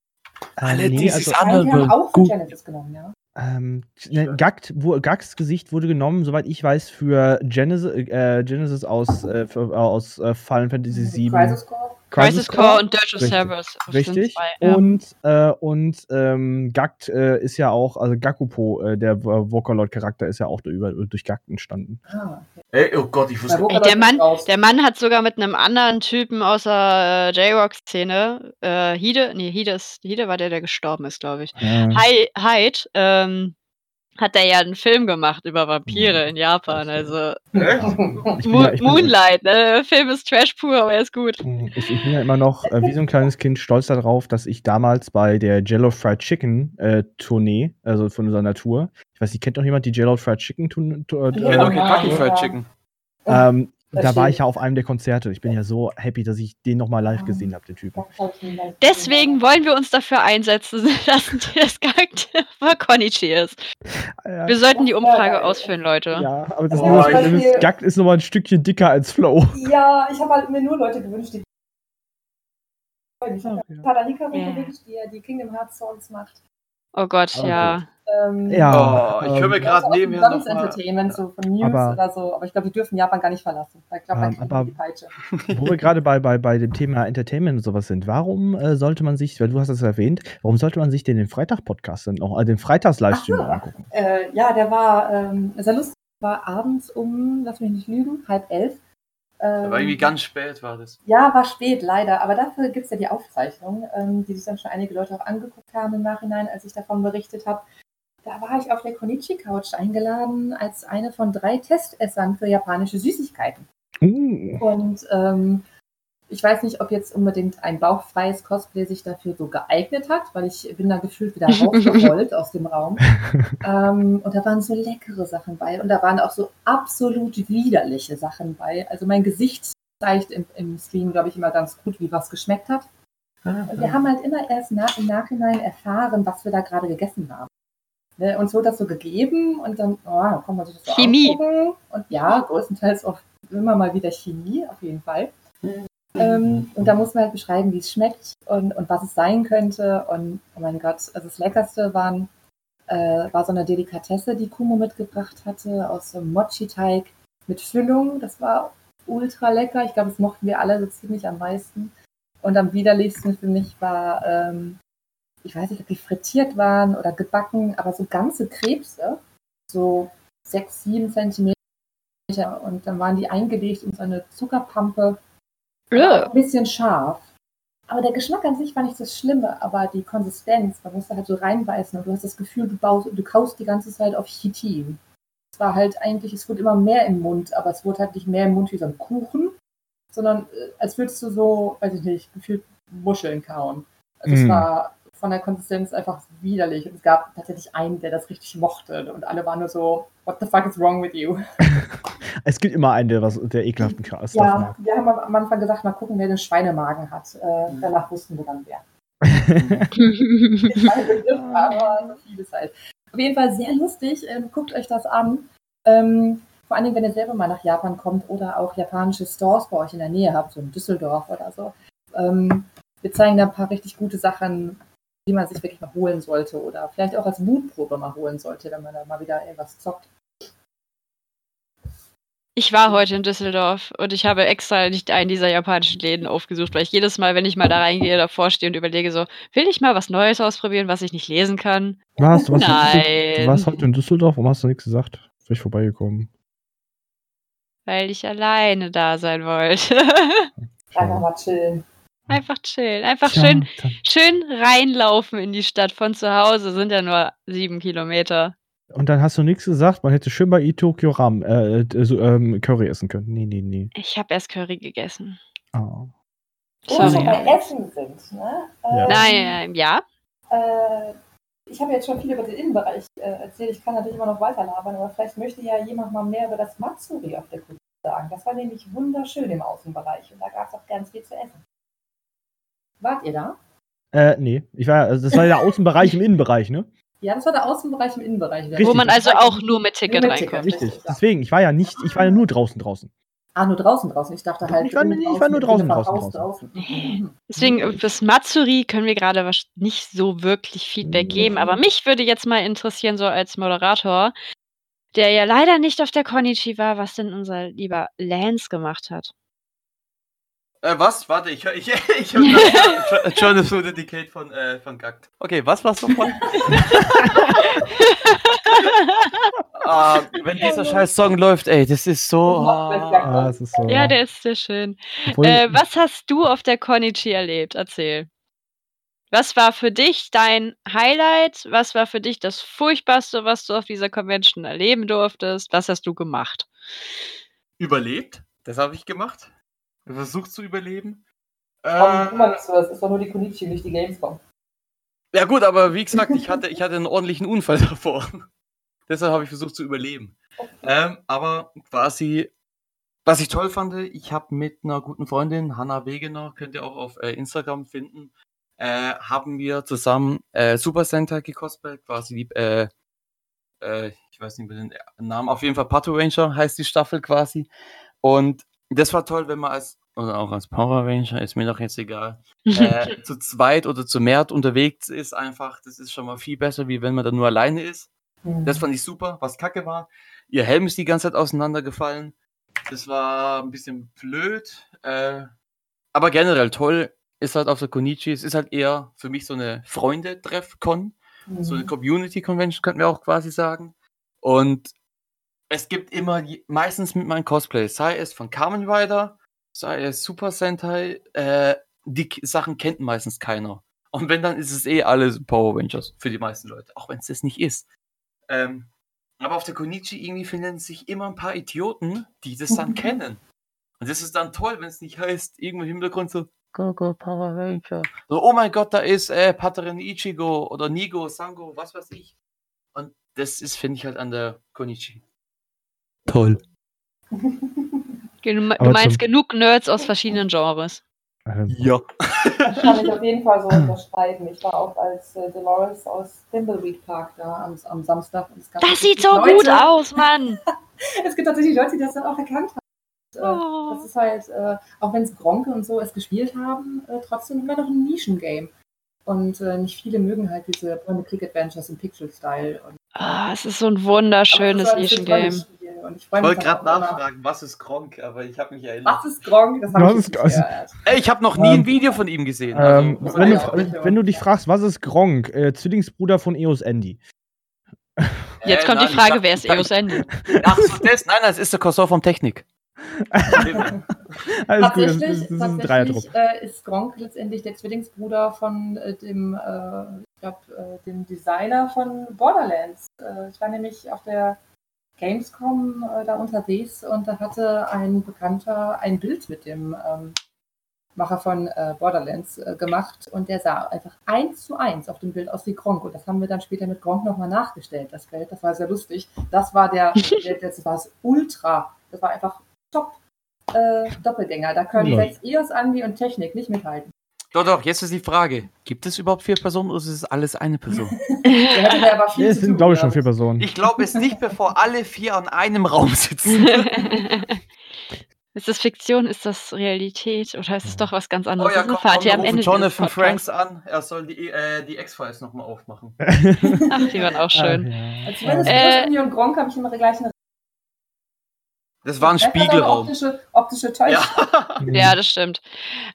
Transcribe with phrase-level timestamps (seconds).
[0.58, 2.30] Alle Äh, nee, dieses also, Nein, die haben auch von gut.
[2.32, 3.13] Genesis genommen, ja.
[3.36, 8.84] Ähm, ne, Gackt, wo, Gacks Gesicht wurde genommen, soweit ich weiß, für Genesis, äh, Genesis
[8.84, 11.30] aus, äh, für, aus äh, Final Fantasy VII.
[11.30, 11.96] Crisis Core.
[12.14, 13.30] Crisis Core und Dirge of Richtig.
[13.30, 13.78] Cerberus.
[13.92, 14.34] Richtig.
[14.34, 14.76] zwei, ja.
[14.76, 20.28] Und, äh, und ähm, Gackt äh, ist ja auch, also Gakupo, äh, der äh, Vocaloid-Charakter,
[20.28, 22.00] ist ja auch über, durch Gackt entstanden.
[22.08, 22.66] Ah, okay.
[22.92, 23.66] Ey, oh Gott, ich wusste.
[23.70, 24.20] Ey, der Mann-.
[24.48, 29.52] Der Mann hat sogar mit einem anderen Typen aus der äh, J-Rock-Szene, äh, Hide, nee,
[29.52, 31.52] Hide, ist, Hide war der, der gestorben ist, glaube ich.
[31.56, 33.56] Hy- Hyde, ähm,
[34.20, 36.30] hat er ja einen Film gemacht über Vampire Mhm.
[36.30, 36.88] in Japan.
[36.90, 39.52] Also Mo ja- Moonlight, ne?
[39.54, 41.36] Der Film ist Trash pur, aber er ist gut.
[41.76, 44.46] Ich, ich bin ja immer noch äh, wie so ein kleines Kind stolz darauf, dass
[44.46, 49.32] ich damals bei der Jello Fried Chicken äh, Tournee, also von unserer Tour, ich weiß
[49.34, 50.96] nicht, kennt noch jemand die Jello Fried Chicken Tour?
[51.08, 51.70] Tour Ich äh, Ja.
[51.70, 52.16] Kentucky Ja.
[52.16, 52.66] Fried Chicken.
[53.26, 55.32] ähm, da war ich ja auf einem der Konzerte.
[55.32, 57.26] Ich bin ja so happy, dass ich den nochmal live Ah.
[57.26, 58.04] gesehen habe, den Typen.
[58.82, 63.56] Deswegen wollen wir uns dafür einsetzen, dass das Charakter Konichi ist.
[64.26, 66.18] Ja, Wir sollten die Umfrage ausführen, Leute.
[66.22, 69.12] ja, aber das Oh, nur, ich- das ist, Gackt ist nochmal ein Stückchen dicker als
[69.12, 69.46] Flow.
[69.70, 71.44] Ja, ich habe halt mir nur Leute gewünscht, die.
[73.36, 73.82] Ich habe Ja.
[73.84, 74.52] Tadalika Ja.
[74.52, 76.42] gewünscht, die ja die Kingdom Hearts Songs macht.
[76.94, 77.88] Oh Gott, Aber ja.
[78.28, 80.56] Ähm, Ja, Oh, ich höre mir gerade also nebenher sonst noch.
[80.62, 82.36] Entertainment, so von News Aber- oder so.
[82.36, 83.82] Aber ich glaube, die dürfen Japan gar nicht verlassen.
[83.96, 85.08] Ich glaube, Ähm, aber- die Peitsche.
[85.58, 89.04] Wo wir gerade bei, bei, bei dem Thema Entertainment und sowas sind, warum äh, sollte
[89.04, 92.16] man sich, weil du hast es erwähnt, warum sollte man sich denn den Freitag-Podcast dann
[92.16, 93.44] noch, äh, den Freitags-Livestream so.
[93.44, 93.86] angucken?
[93.90, 95.94] Äh, ja, der war ähm, sehr lustig.
[96.20, 98.74] War abends um, lass mich nicht lügen, halb elf.
[99.44, 100.98] Ähm, Aber irgendwie ganz spät war das.
[101.06, 102.22] Ja, war spät, leider.
[102.22, 105.26] Aber dafür gibt es ja die Aufzeichnung, ähm, die sich dann schon einige Leute auch
[105.26, 107.62] angeguckt haben im Nachhinein, als ich davon berichtet habe.
[108.24, 113.68] Da war ich auf der Konichi-Couch eingeladen als eine von drei Testessern für japanische Süßigkeiten.
[114.02, 115.64] Uh, Und ähm,
[116.34, 120.46] ich weiß nicht, ob jetzt unbedingt ein bauchfreies Cosplay sich dafür so geeignet hat, weil
[120.46, 122.98] ich bin da gefühlt wieder rausgerollt aus dem Raum.
[123.66, 128.18] Ähm, und da waren so leckere Sachen bei und da waren auch so absolut widerliche
[128.18, 128.86] Sachen bei.
[128.90, 129.72] Also mein Gesicht
[130.02, 132.88] zeigt im, im Stream, glaube ich, immer ganz gut, wie was geschmeckt hat.
[133.46, 137.30] Und wir haben halt immer erst nach, im Nachhinein erfahren, was wir da gerade gegessen
[137.30, 137.48] haben.
[138.18, 140.94] Ne, uns wurde das so gegeben und dann, oh, dann kann man sich das so
[140.94, 141.32] Chemie.
[141.32, 141.74] angucken.
[141.90, 143.20] Und ja, größtenteils auch
[143.50, 145.32] immer mal wieder Chemie, auf jeden Fall.
[146.16, 149.44] Ähm, und da muss man halt beschreiben, wie es schmeckt und, und was es sein
[149.44, 150.06] könnte.
[150.10, 152.30] Und oh mein Gott, also das Leckerste waren,
[152.88, 157.06] äh, war so eine Delikatesse, die Kumo mitgebracht hatte, aus so einem Mochi-Teig
[157.48, 158.20] mit Füllung.
[158.20, 158.74] Das war
[159.08, 159.84] ultra lecker.
[159.84, 161.92] Ich glaube, das mochten wir alle so ziemlich am meisten.
[162.42, 164.80] Und am widerlichsten für mich war, ähm,
[165.44, 169.18] ich weiß nicht, ob die frittiert waren oder gebacken, aber so ganze Krebse,
[169.72, 170.12] so
[170.46, 171.54] sechs, sieben Zentimeter.
[172.64, 175.18] Und dann waren die eingelegt in so eine Zuckerpampe.
[176.26, 177.22] Ein bisschen scharf.
[177.88, 181.28] Aber der Geschmack an sich war nicht das Schlimme, aber die Konsistenz, man musste halt
[181.28, 184.26] so reinbeißen und du hast das Gefühl, du, baust, du kaust die ganze Zeit auf
[184.26, 184.98] Chitin.
[185.54, 188.26] Es war halt eigentlich, es wurde immer mehr im Mund, aber es wurde halt nicht
[188.26, 189.52] mehr im Mund wie so ein Kuchen,
[190.12, 193.86] sondern äh, als würdest du so, weiß ich nicht, gefühlt Muscheln kauen.
[194.20, 194.50] Also es Mm.
[194.50, 196.86] war von der Konsistenz einfach widerlich.
[196.86, 199.14] Und es gab tatsächlich einen, der das richtig mochte.
[199.14, 201.38] Und alle waren nur so, what the fuck is wrong with you?
[202.44, 205.86] es gibt immer einen, der, was, der ekelhaften Chaos Ja, wir haben am Anfang gesagt,
[205.86, 207.36] mal gucken, wer den Schweinemagen hat.
[207.36, 208.80] Äh, danach wussten wir dann wer.
[211.56, 212.74] Aber vieles halt.
[213.14, 214.26] Auf jeden Fall sehr lustig.
[214.28, 215.40] Ähm, guckt euch das an.
[215.88, 219.70] Ähm, vor allen Dingen, wenn ihr selber mal nach Japan kommt oder auch japanische Stores
[219.70, 221.72] bei euch in der Nähe habt, so in Düsseldorf oder so.
[222.14, 222.66] Ähm,
[223.02, 224.78] wir zeigen da ein paar richtig gute Sachen.
[225.28, 228.70] Die man sich wirklich mal holen sollte oder vielleicht auch als Mutprobe mal holen sollte,
[228.72, 230.08] wenn man da mal wieder irgendwas zockt.
[232.56, 236.76] Ich war heute in Düsseldorf und ich habe extra nicht einen dieser japanischen Läden aufgesucht,
[236.76, 239.68] weil ich jedes Mal, wenn ich mal da reingehe, davor stehe und überlege so, will
[239.68, 242.00] ich mal was Neues ausprobieren, was ich nicht lesen kann?
[242.18, 242.46] Was?
[242.46, 243.36] Du warst, Nein.
[243.38, 245.18] Du warst heute in Düsseldorf, warum hast du nichts gesagt?
[245.48, 246.30] Bin ich vorbeigekommen.
[247.86, 249.98] Weil ich alleine da sein wollte.
[250.96, 251.84] Einfach mal chillen.
[252.28, 253.04] Einfach chillen.
[253.04, 256.72] Einfach Tja, schön, dann- schön reinlaufen in die Stadt von zu Hause.
[256.72, 258.56] Sind ja nur sieben Kilometer.
[258.94, 262.20] Und dann hast du nichts gesagt, man hätte schön bei Itokyo Ram, äh, äh, so,
[262.20, 263.26] ähm, Curry essen können.
[263.28, 263.90] Nee, nee, nee.
[263.96, 265.40] Ich habe erst Curry gegessen.
[265.76, 266.08] Oh.
[266.88, 268.32] Wo wir bei Essen sind.
[268.34, 268.70] Ne?
[268.84, 269.04] Ja.
[269.04, 270.02] Ähm, Nein, ja.
[270.52, 271.14] Äh,
[271.70, 273.72] ich habe jetzt schon viel über den Innenbereich äh, erzählt.
[273.72, 276.58] Ich kann natürlich immer noch weiter labern, aber vielleicht möchte ja jemand mal mehr über
[276.58, 278.28] das Matsuri auf der Kultur sagen.
[278.30, 281.66] Das war nämlich wunderschön im Außenbereich und da gab es auch ganz viel zu essen.
[283.04, 283.58] Wart ihr da?
[284.12, 284.64] Äh, nee.
[284.74, 286.86] Ich war, also das war der Außenbereich im Innenbereich, ne?
[287.22, 288.66] Ja, das war der Außenbereich im Innenbereich.
[288.70, 288.86] Richtig.
[288.88, 290.54] Wo man also auch nur mit Ticket Nur mit Ticket.
[290.54, 290.74] reinkommt.
[290.74, 290.90] Richtig.
[290.90, 291.04] Richtig.
[291.08, 293.10] Deswegen, ich war ja nicht, ich war ja nur draußen draußen.
[293.56, 294.36] Ah, nur draußen draußen.
[294.36, 294.88] Ich dachte halt.
[294.88, 297.32] Ich war- ich war nur draußen, viele draußen, verhaust draußen.
[297.48, 301.58] Deswegen, äh, fürs Matsuri können wir gerade nicht so wirklich Feedback geben.
[301.58, 304.34] Aber mich würde jetzt mal interessieren, so als Moderator,
[305.16, 309.32] der ja leider nicht auf der Konichi war, was denn unser lieber Lance gemacht hat.
[310.84, 311.28] Äh, was?
[311.30, 311.88] Warte, ich höre ich,
[312.20, 312.42] ich hör
[313.38, 315.30] John of the Decade von, äh, von Gackt.
[315.40, 316.28] Okay, was war's nochmal?
[319.86, 322.68] ah, wenn dieser scheiß Song läuft, ey, das ist so.
[322.68, 323.88] Ah, das ist so.
[323.88, 324.98] ja, der ist sehr schön.
[325.38, 327.76] Äh, was hast du auf der Konichi erlebt?
[327.76, 328.28] Erzähl.
[329.32, 331.66] Was war für dich dein Highlight?
[331.70, 335.72] Was war für dich das Furchtbarste, was du auf dieser Convention erleben durftest?
[335.72, 336.68] Was hast du gemacht?
[337.78, 338.44] Überlebt?
[338.66, 339.50] Das habe ich gemacht.
[340.06, 341.26] Versucht zu überleben.
[341.84, 344.40] Mal Äh, nicht so, das ist doch nur die Konichi, nicht die Gamescom.
[345.34, 348.28] ja gut, aber wie gesagt, ich hatte, ich hatte einen ordentlichen Unfall davor.
[349.10, 350.38] Deshalb habe ich versucht zu überleben.
[350.82, 352.52] Ähm, aber quasi,
[353.26, 356.96] was ich toll fand, ich habe mit einer guten Freundin, Hanna Wegener, könnt ihr auch
[356.96, 358.32] auf äh, Instagram finden,
[358.78, 362.88] äh, haben wir zusammen äh, Super Sentai gecosplayt, quasi die, äh,
[363.82, 367.22] äh, ich weiß nicht mehr den Namen, auf jeden Fall Pato Ranger heißt die Staffel
[367.22, 367.68] quasi.
[368.22, 368.64] Und
[369.00, 371.98] das war toll, wenn man als, oder auch als Power Ranger, ist mir doch jetzt
[371.98, 376.58] egal, äh, zu zweit oder zu mehr unterwegs ist, einfach, das ist schon mal viel
[376.58, 378.10] besser, wie wenn man da nur alleine ist.
[378.44, 379.38] Das fand ich super.
[379.40, 380.10] Was kacke war,
[380.50, 382.34] ihr Helm ist die ganze Zeit auseinandergefallen.
[382.90, 384.86] Das war ein bisschen blöd.
[385.02, 385.44] Äh,
[386.12, 388.32] aber generell toll ist halt auf der Konichi.
[388.32, 391.14] Es ist halt eher für mich so eine Freunde-Treff-Con.
[391.48, 391.64] Mhm.
[391.64, 393.96] So eine Community-Convention könnten wir auch quasi sagen.
[394.42, 394.92] Und
[395.74, 399.40] es gibt immer, meistens mit meinen Cosplays, sei es von Kamen Rider,
[399.76, 403.84] sei es Super Sentai, äh, die Sachen kennt meistens keiner.
[404.12, 407.18] Und wenn, dann ist es eh alles Power Rangers für die meisten Leute, auch wenn
[407.18, 407.88] es das nicht ist.
[408.50, 408.86] Ähm,
[409.40, 413.38] aber auf der Konichi irgendwie finden sich immer ein paar Idioten, die das dann kennen.
[414.00, 416.46] Und das ist dann toll, wenn es nicht heißt, irgendwo im Hintergrund so,
[416.76, 418.02] Go, go, Power Ranger.
[418.28, 422.36] So, oh mein Gott, da ist äh, Paterin Ichigo oder Nigo, Sango, was weiß ich.
[422.94, 425.24] Und das ist, finde ich halt an der Konichi.
[426.26, 426.58] Toll.
[427.30, 431.04] Du Aber meinst genug Nerds aus verschiedenen Genres.
[431.48, 432.00] äh, Ja.
[432.58, 434.48] Das kann ich auf jeden Fall so unterschreiben.
[434.52, 438.50] Ich war auch als äh, Dolores aus Thimbleweed Park da am, am Samstag.
[438.54, 440.60] Und es gab Das sieht so Leute, gut aus, Mann.
[441.26, 442.80] Es gibt tatsächlich Leute, die das dann auch erkannt haben.
[443.36, 443.96] Und, äh, Oh.
[443.96, 447.60] Das ist halt, äh, auch wenn es Gronke und so es gespielt haben, äh, trotzdem
[447.60, 448.70] immer noch ein Nischengame.
[449.26, 452.80] Und äh, nicht viele mögen halt diese Point-and-Click-Adventures im Pixel-Style.
[453.14, 455.66] Ah, es ist so ein wunderschönes Nischengame.
[456.04, 459.16] Und ich wollte gerade nachfragen, was ist Gronk, aber ich habe mich erinnert.
[459.18, 459.82] Was ist Gronk?
[459.82, 460.92] Das habe ich nicht also- gehört.
[461.06, 462.78] Ey, ich habe noch nie Ähm, ein Video von ihm gesehen.
[462.80, 465.50] ähm, Also, wenn, ja auch du, wenn du dich fragst, was ist Gronk?
[465.56, 467.18] Äh, Zwillingsbruder von Eos Andy.
[468.66, 470.24] Jetzt Äh, kommt nein, die Frage, wer ist Eos Andy?
[470.64, 471.26] Ach so, das?
[471.26, 472.66] Nein, das ist der Cousin vom Technik.
[473.32, 474.04] Alles gut,
[474.68, 474.80] das,
[475.18, 476.24] Tatsächlich, ist- das ist ein Dreierdruck.
[476.34, 480.04] äh, ist Gronk letztendlich der Zwillingsbruder von äh, dem, äh,
[480.36, 483.08] ich glaub, äh, dem Designer von Borderlands.
[483.22, 484.58] Äh, ich war nämlich auf der
[485.20, 490.34] Gamescom äh, da unterwegs und da hatte ein Bekannter ein Bild mit dem ähm,
[491.16, 495.32] Macher von äh, Borderlands äh, gemacht und der sah einfach eins zu eins auf dem
[495.32, 498.26] Bild aus wie Gronk und das haben wir dann später mit Gronk nochmal nachgestellt, das
[498.26, 499.30] Bild, das war sehr lustig.
[499.52, 502.60] Das war der, der das war das Ultra, das war einfach
[502.92, 503.14] top
[503.74, 507.13] äh, Doppelgänger, da können selbst EOS, Andi und Technik nicht mithalten.
[507.54, 508.70] Doch, doch, jetzt ist die Frage.
[508.84, 511.10] Gibt es überhaupt vier Personen oder ist es alles eine Person?
[511.46, 513.62] Ja aber viel Ja, es sind, tun, glaube ich, schon vier Personen.
[513.62, 516.66] Ich glaube es nicht, bevor alle vier an einem Raum sitzen.
[518.56, 519.26] Ist das Fiktion?
[519.26, 520.54] Ist das Realität?
[520.54, 520.98] Oder ist es Ja.
[520.98, 521.74] doch was ganz Oh anderes?
[521.74, 523.10] ja, das komm, komm, am Ende Jonathan.
[523.10, 523.82] Franks an.
[523.86, 526.14] Er soll die, äh, die X-Files nochmal aufmachen.
[526.20, 527.92] Ach, die waren auch schön.
[527.92, 528.64] Ach, Also ja.
[528.64, 530.30] zumindest Äh, und Gronk habe ich immer gleich eine
[532.04, 533.00] Das war ein Spiegelraum.
[533.08, 534.24] Optische, optische Täuschung.
[534.94, 535.10] Ja.
[535.10, 535.62] Ja, das stimmt.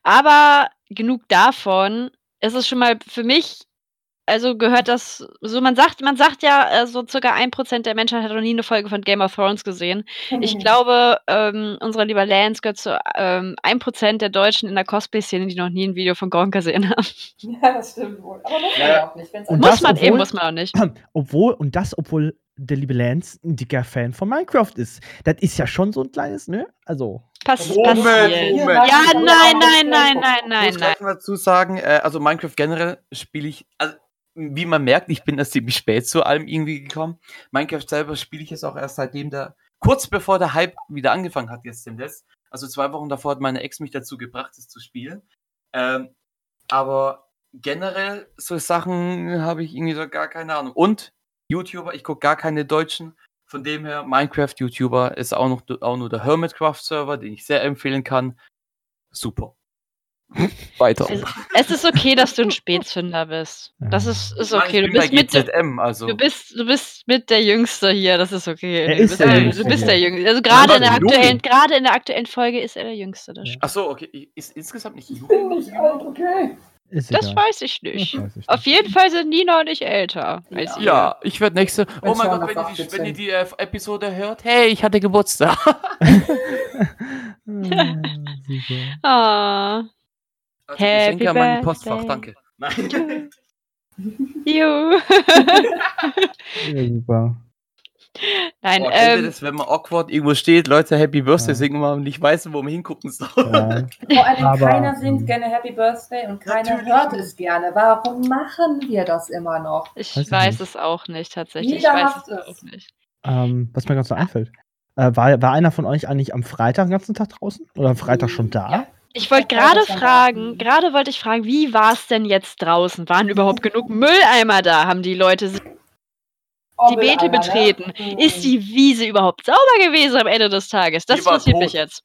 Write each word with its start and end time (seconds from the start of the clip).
Aber 0.04 0.68
genug 0.90 1.22
davon. 1.28 2.10
Es 2.40 2.54
ist 2.54 2.68
schon 2.68 2.78
mal 2.78 2.98
für 3.06 3.24
mich, 3.24 3.62
also 4.26 4.58
gehört 4.58 4.88
das, 4.88 5.26
so 5.40 5.60
man 5.62 5.74
sagt, 5.74 6.02
man 6.02 6.16
sagt 6.16 6.42
ja, 6.42 6.82
äh, 6.82 6.86
so 6.86 7.04
circa 7.06 7.32
ein 7.32 7.50
Prozent 7.50 7.86
der 7.86 7.94
Menschheit 7.94 8.22
hat 8.22 8.30
noch 8.30 8.42
nie 8.42 8.50
eine 8.50 8.62
Folge 8.62 8.88
von 8.90 9.00
Game 9.00 9.22
of 9.22 9.34
Thrones 9.34 9.64
gesehen. 9.64 10.04
Ich 10.40 10.58
glaube, 10.58 11.18
ähm, 11.26 11.78
unser 11.80 12.04
lieber 12.04 12.26
Lance 12.26 12.60
gehört 12.60 12.76
zu 12.76 12.98
ähm, 13.16 13.56
1% 13.62 14.18
der 14.18 14.28
Deutschen 14.28 14.68
in 14.68 14.74
der 14.74 14.84
Cosplay-Szene, 14.84 15.46
die 15.46 15.54
noch 15.56 15.70
nie 15.70 15.88
ein 15.88 15.94
Video 15.94 16.14
von 16.14 16.28
Gronk 16.30 16.52
gesehen 16.52 16.90
haben. 16.90 17.06
Ja, 17.38 17.72
das 17.74 17.92
stimmt 17.92 18.22
wohl. 18.22 18.40
Aber 18.44 18.60
muss 18.60 18.78
man 18.78 18.88
Ja. 18.88 19.08
auch 19.10 19.14
nicht. 19.16 19.32
wenn's 19.32 19.48
Und 19.48 19.60
muss 19.60 19.70
das, 19.70 19.80
man 19.82 19.96
eben, 19.96 20.06
obwohl- 20.08 20.18
muss 20.18 20.32
man 20.34 20.42
auch 20.44 20.52
nicht. 20.52 20.74
Obwohl, 21.14 21.54
und 21.54 21.74
das, 21.74 21.96
obwohl 21.96 22.38
der 22.60 22.76
liebe 22.76 22.92
Lance 22.92 23.38
ein 23.44 23.56
dicker 23.56 23.84
Fan 23.84 24.12
von 24.12 24.28
Minecraft 24.28 24.72
ist. 24.76 25.00
Das 25.24 25.36
ist 25.40 25.56
ja 25.58 25.66
schon 25.66 25.92
so 25.92 26.02
ein 26.02 26.10
kleines, 26.12 26.48
ne? 26.48 26.66
Also. 26.84 27.22
Pass, 27.44 27.68
Moment, 27.68 28.04
passiert. 28.04 28.56
Moment. 28.56 28.88
Ja, 28.88 29.02
nein, 29.14 29.58
nein, 29.58 29.88
nein, 29.88 30.16
nein, 30.20 30.42
Ich 30.44 30.48
nein, 30.48 30.66
muss 30.66 30.74
nein. 30.74 30.76
gleich 30.76 31.00
mal 31.00 31.14
dazu 31.14 31.36
sagen, 31.36 31.78
äh, 31.78 32.00
also 32.02 32.20
Minecraft 32.20 32.54
generell 32.56 32.98
spiele 33.12 33.48
ich, 33.48 33.66
also 33.78 33.94
wie 34.34 34.66
man 34.66 34.84
merkt, 34.84 35.10
ich 35.10 35.24
bin 35.24 35.38
erst 35.38 35.52
ziemlich 35.52 35.76
spät 35.76 36.06
zu 36.08 36.22
allem 36.22 36.46
irgendwie 36.46 36.82
gekommen. 36.84 37.18
Minecraft 37.50 37.88
selber 37.88 38.16
spiele 38.16 38.42
ich 38.42 38.50
jetzt 38.50 38.64
auch 38.64 38.76
erst 38.76 38.96
seitdem 38.96 39.30
der, 39.30 39.56
kurz 39.78 40.06
bevor 40.06 40.38
der 40.38 40.54
Hype 40.54 40.76
wieder 40.88 41.12
angefangen 41.12 41.50
hat, 41.50 41.64
jetzt 41.64 41.86
demnächst. 41.86 42.24
Also 42.50 42.66
zwei 42.68 42.92
Wochen 42.92 43.08
davor 43.08 43.32
hat 43.32 43.40
meine 43.40 43.62
Ex 43.62 43.80
mich 43.80 43.90
dazu 43.90 44.16
gebracht, 44.16 44.52
es 44.56 44.68
zu 44.68 44.80
spielen. 44.80 45.22
Ähm, 45.72 46.14
aber 46.68 47.28
generell 47.52 48.30
so 48.36 48.58
Sachen 48.58 49.42
habe 49.42 49.64
ich 49.64 49.74
irgendwie 49.74 49.94
so 49.94 50.08
gar 50.08 50.28
keine 50.28 50.56
Ahnung. 50.56 50.72
Und 50.72 51.12
YouTuber, 51.48 51.94
ich 51.94 52.04
gucke 52.04 52.20
gar 52.20 52.36
keine 52.36 52.64
Deutschen. 52.64 53.16
Von 53.48 53.64
dem 53.64 53.86
her, 53.86 54.04
Minecraft-YouTuber 54.04 55.16
ist 55.16 55.34
auch 55.34 55.48
noch 55.48 55.62
auch 55.80 55.96
nur 55.96 56.10
der 56.10 56.22
Hermitcraft-Server, 56.22 57.16
den 57.16 57.32
ich 57.32 57.46
sehr 57.46 57.62
empfehlen 57.62 58.04
kann. 58.04 58.38
Super. 59.10 59.56
Weiter. 60.78 61.08
Es, 61.10 61.22
es 61.54 61.70
ist 61.70 61.84
okay, 61.86 62.14
dass 62.14 62.34
du 62.34 62.42
ein 62.42 62.50
Spätzünder 62.50 63.24
bist. 63.24 63.72
Das 63.78 64.04
ist, 64.04 64.38
ist 64.38 64.52
okay. 64.52 64.82
Du 64.82 64.92
bist, 64.92 65.10
mit, 65.10 65.32
der- 65.32 65.44
GZM, 65.44 65.78
also. 65.78 66.06
du, 66.06 66.14
bist, 66.14 66.54
du 66.54 66.66
bist 66.66 67.08
mit 67.08 67.30
der 67.30 67.42
Jüngste 67.42 67.90
hier, 67.90 68.18
das 68.18 68.32
ist 68.32 68.46
okay. 68.46 68.82
Er 68.84 68.96
du 68.96 69.02
ist 69.02 69.10
bist, 69.12 69.20
der 69.20 69.40
Jüngste 69.40 69.62
du 69.62 69.68
bist 69.70 69.86
der 69.86 69.98
Jüngste. 69.98 70.28
Also 70.28 70.42
gerade 70.42 70.74
in, 70.74 70.80
der 70.82 70.92
aktuellen, 70.92 71.38
gerade 71.38 71.76
in 71.76 71.84
der 71.84 71.94
aktuellen 71.94 72.26
Folge 72.26 72.60
ist 72.60 72.76
er 72.76 72.84
der 72.84 72.96
Jüngste. 72.96 73.32
Das. 73.32 73.48
Ach 73.60 73.68
so, 73.70 73.88
okay. 73.88 74.30
Ist 74.34 74.54
insgesamt 74.54 74.96
nicht 74.96 75.10
Ich 75.10 75.26
bin 75.26 75.48
nicht 75.48 75.72
alt, 75.72 76.02
okay. 76.02 76.58
Ist 76.90 77.12
das 77.12 77.30
egal. 77.30 77.44
weiß 77.44 77.62
ich 77.62 77.82
nicht. 77.82 78.18
Weiß 78.18 78.36
ich 78.36 78.48
Auf 78.48 78.64
nicht. 78.64 78.66
jeden 78.66 78.90
Fall 78.90 79.10
sind 79.10 79.28
Nina 79.28 79.60
und 79.60 79.68
ich 79.68 79.82
älter 79.84 80.42
als 80.50 80.76
ihr. 80.78 80.82
Ja, 80.84 81.16
ich 81.22 81.40
werde 81.40 81.56
nächste. 81.56 81.86
Oh 82.02 82.14
mein 82.14 82.28
Gott, 82.28 82.48
wenn 82.48 82.56
auf 82.58 82.70
ihr 82.70 82.76
die, 82.76 82.82
18. 82.84 82.98
wenn 82.98 83.06
ihr 83.06 83.12
die 83.12 83.30
äh, 83.30 83.46
Episode 83.58 84.14
hört, 84.14 84.44
hey, 84.44 84.68
ich 84.68 84.82
hatte 84.82 84.98
Geburtstag. 85.00 85.56
Ah, 85.66 85.76
super. 88.46 88.74
Ah, 89.02 89.82
Also 90.66 90.84
Happy 90.84 91.16
Geschenke 91.18 91.30
an 91.30 91.36
mein 91.36 91.60
Birthday. 91.62 91.90
Postfach, 91.90 92.04
danke. 92.04 92.34
Juhu. 94.44 94.98
Ja, 96.72 96.84
super. 96.88 97.36
Nein, 98.62 98.82
Boah, 98.82 98.92
ähm, 98.92 99.24
das, 99.24 99.42
wenn 99.42 99.54
man 99.54 99.66
awkward 99.68 100.10
irgendwo 100.10 100.34
steht, 100.34 100.66
Leute 100.68 100.96
Happy 100.96 101.22
Birthday 101.22 101.52
Ja. 101.52 101.54
singen 101.54 101.80
mal 101.80 101.94
und 101.94 102.02
nicht 102.02 102.20
weiß, 102.20 102.52
wo 102.52 102.62
man 102.62 102.72
hingucken 102.72 103.10
soll. 103.10 103.28
Ja. 103.36 103.86
Vor 104.14 104.26
allem 104.26 104.46
Aber, 104.46 104.58
keiner 104.68 104.94
singt 104.96 105.20
ähm, 105.20 105.26
gerne 105.26 105.46
Happy 105.46 105.72
Birthday 105.72 106.26
und 106.26 106.40
keiner 106.40 106.70
Natürlich 106.70 106.92
hört 106.92 107.12
es 107.14 107.36
gerne. 107.36 107.70
Warum 107.74 108.22
machen 108.28 108.80
wir 108.88 109.04
das 109.04 109.30
immer 109.30 109.58
noch? 109.58 109.88
ich 109.94 110.16
Weiß 110.16 110.26
ich 110.26 110.30
weiß 110.32 110.60
es 110.60 110.76
auch 110.76 111.06
nicht, 111.08 111.32
tatsächlich. 111.32 111.76
Ich 111.76 111.82
Jeder 111.82 111.94
weiß 111.94 112.02
macht 112.16 112.28
es 112.28 112.38
auch 112.46 112.62
nicht. 112.62 112.90
Ähm, 113.24 113.70
was 113.74 113.88
mir 113.88 113.94
gerade 113.94 114.08
so 114.08 114.14
einfällt. 114.14 114.50
Äh, 114.96 115.10
war, 115.14 115.40
war 115.40 115.52
einer 115.52 115.70
von 115.70 115.84
euch 115.86 116.08
eigentlich 116.08 116.34
am 116.34 116.42
Freitag 116.42 116.86
den 116.86 116.90
ganzen 116.92 117.14
Tag 117.14 117.28
draußen? 117.30 117.66
Oder 117.76 117.90
am 117.90 117.96
Freitag 117.96 118.30
schon 118.30 118.50
da? 118.50 118.70
Ja. 118.70 118.86
Ich 119.12 119.30
wollte 119.30 119.46
Ich 119.50 119.58
gerade 119.60 119.80
fragen, 119.86 120.58
gerade 120.58 120.92
wollte 120.92 121.10
ich 121.10 121.18
fragen, 121.20 121.44
wie 121.44 121.72
war 121.72 121.92
es 121.92 122.06
denn 122.08 122.24
jetzt 122.24 122.62
draußen? 122.62 123.08
Waren 123.08 123.28
überhaupt 123.28 123.62
genug 123.62 123.88
Mülleimer 123.88 124.62
da? 124.62 124.86
Haben 124.86 125.02
die 125.02 125.14
Leute 125.14 125.48
sich 125.48 125.62
die 126.90 126.96
Beete 126.96 127.26
Mülleimer, 127.26 127.40
betreten? 127.40 127.92
Ne? 127.98 128.24
Ist 128.24 128.44
die 128.44 128.60
Wiese 128.66 129.04
überhaupt 129.06 129.44
sauber 129.46 129.58
gewesen 129.84 130.16
am 130.16 130.26
Ende 130.26 130.48
des 130.48 130.68
Tages? 130.68 131.06
Das 131.06 131.18
interessiert 131.18 131.58
mich 131.58 131.72
jetzt. 131.72 132.02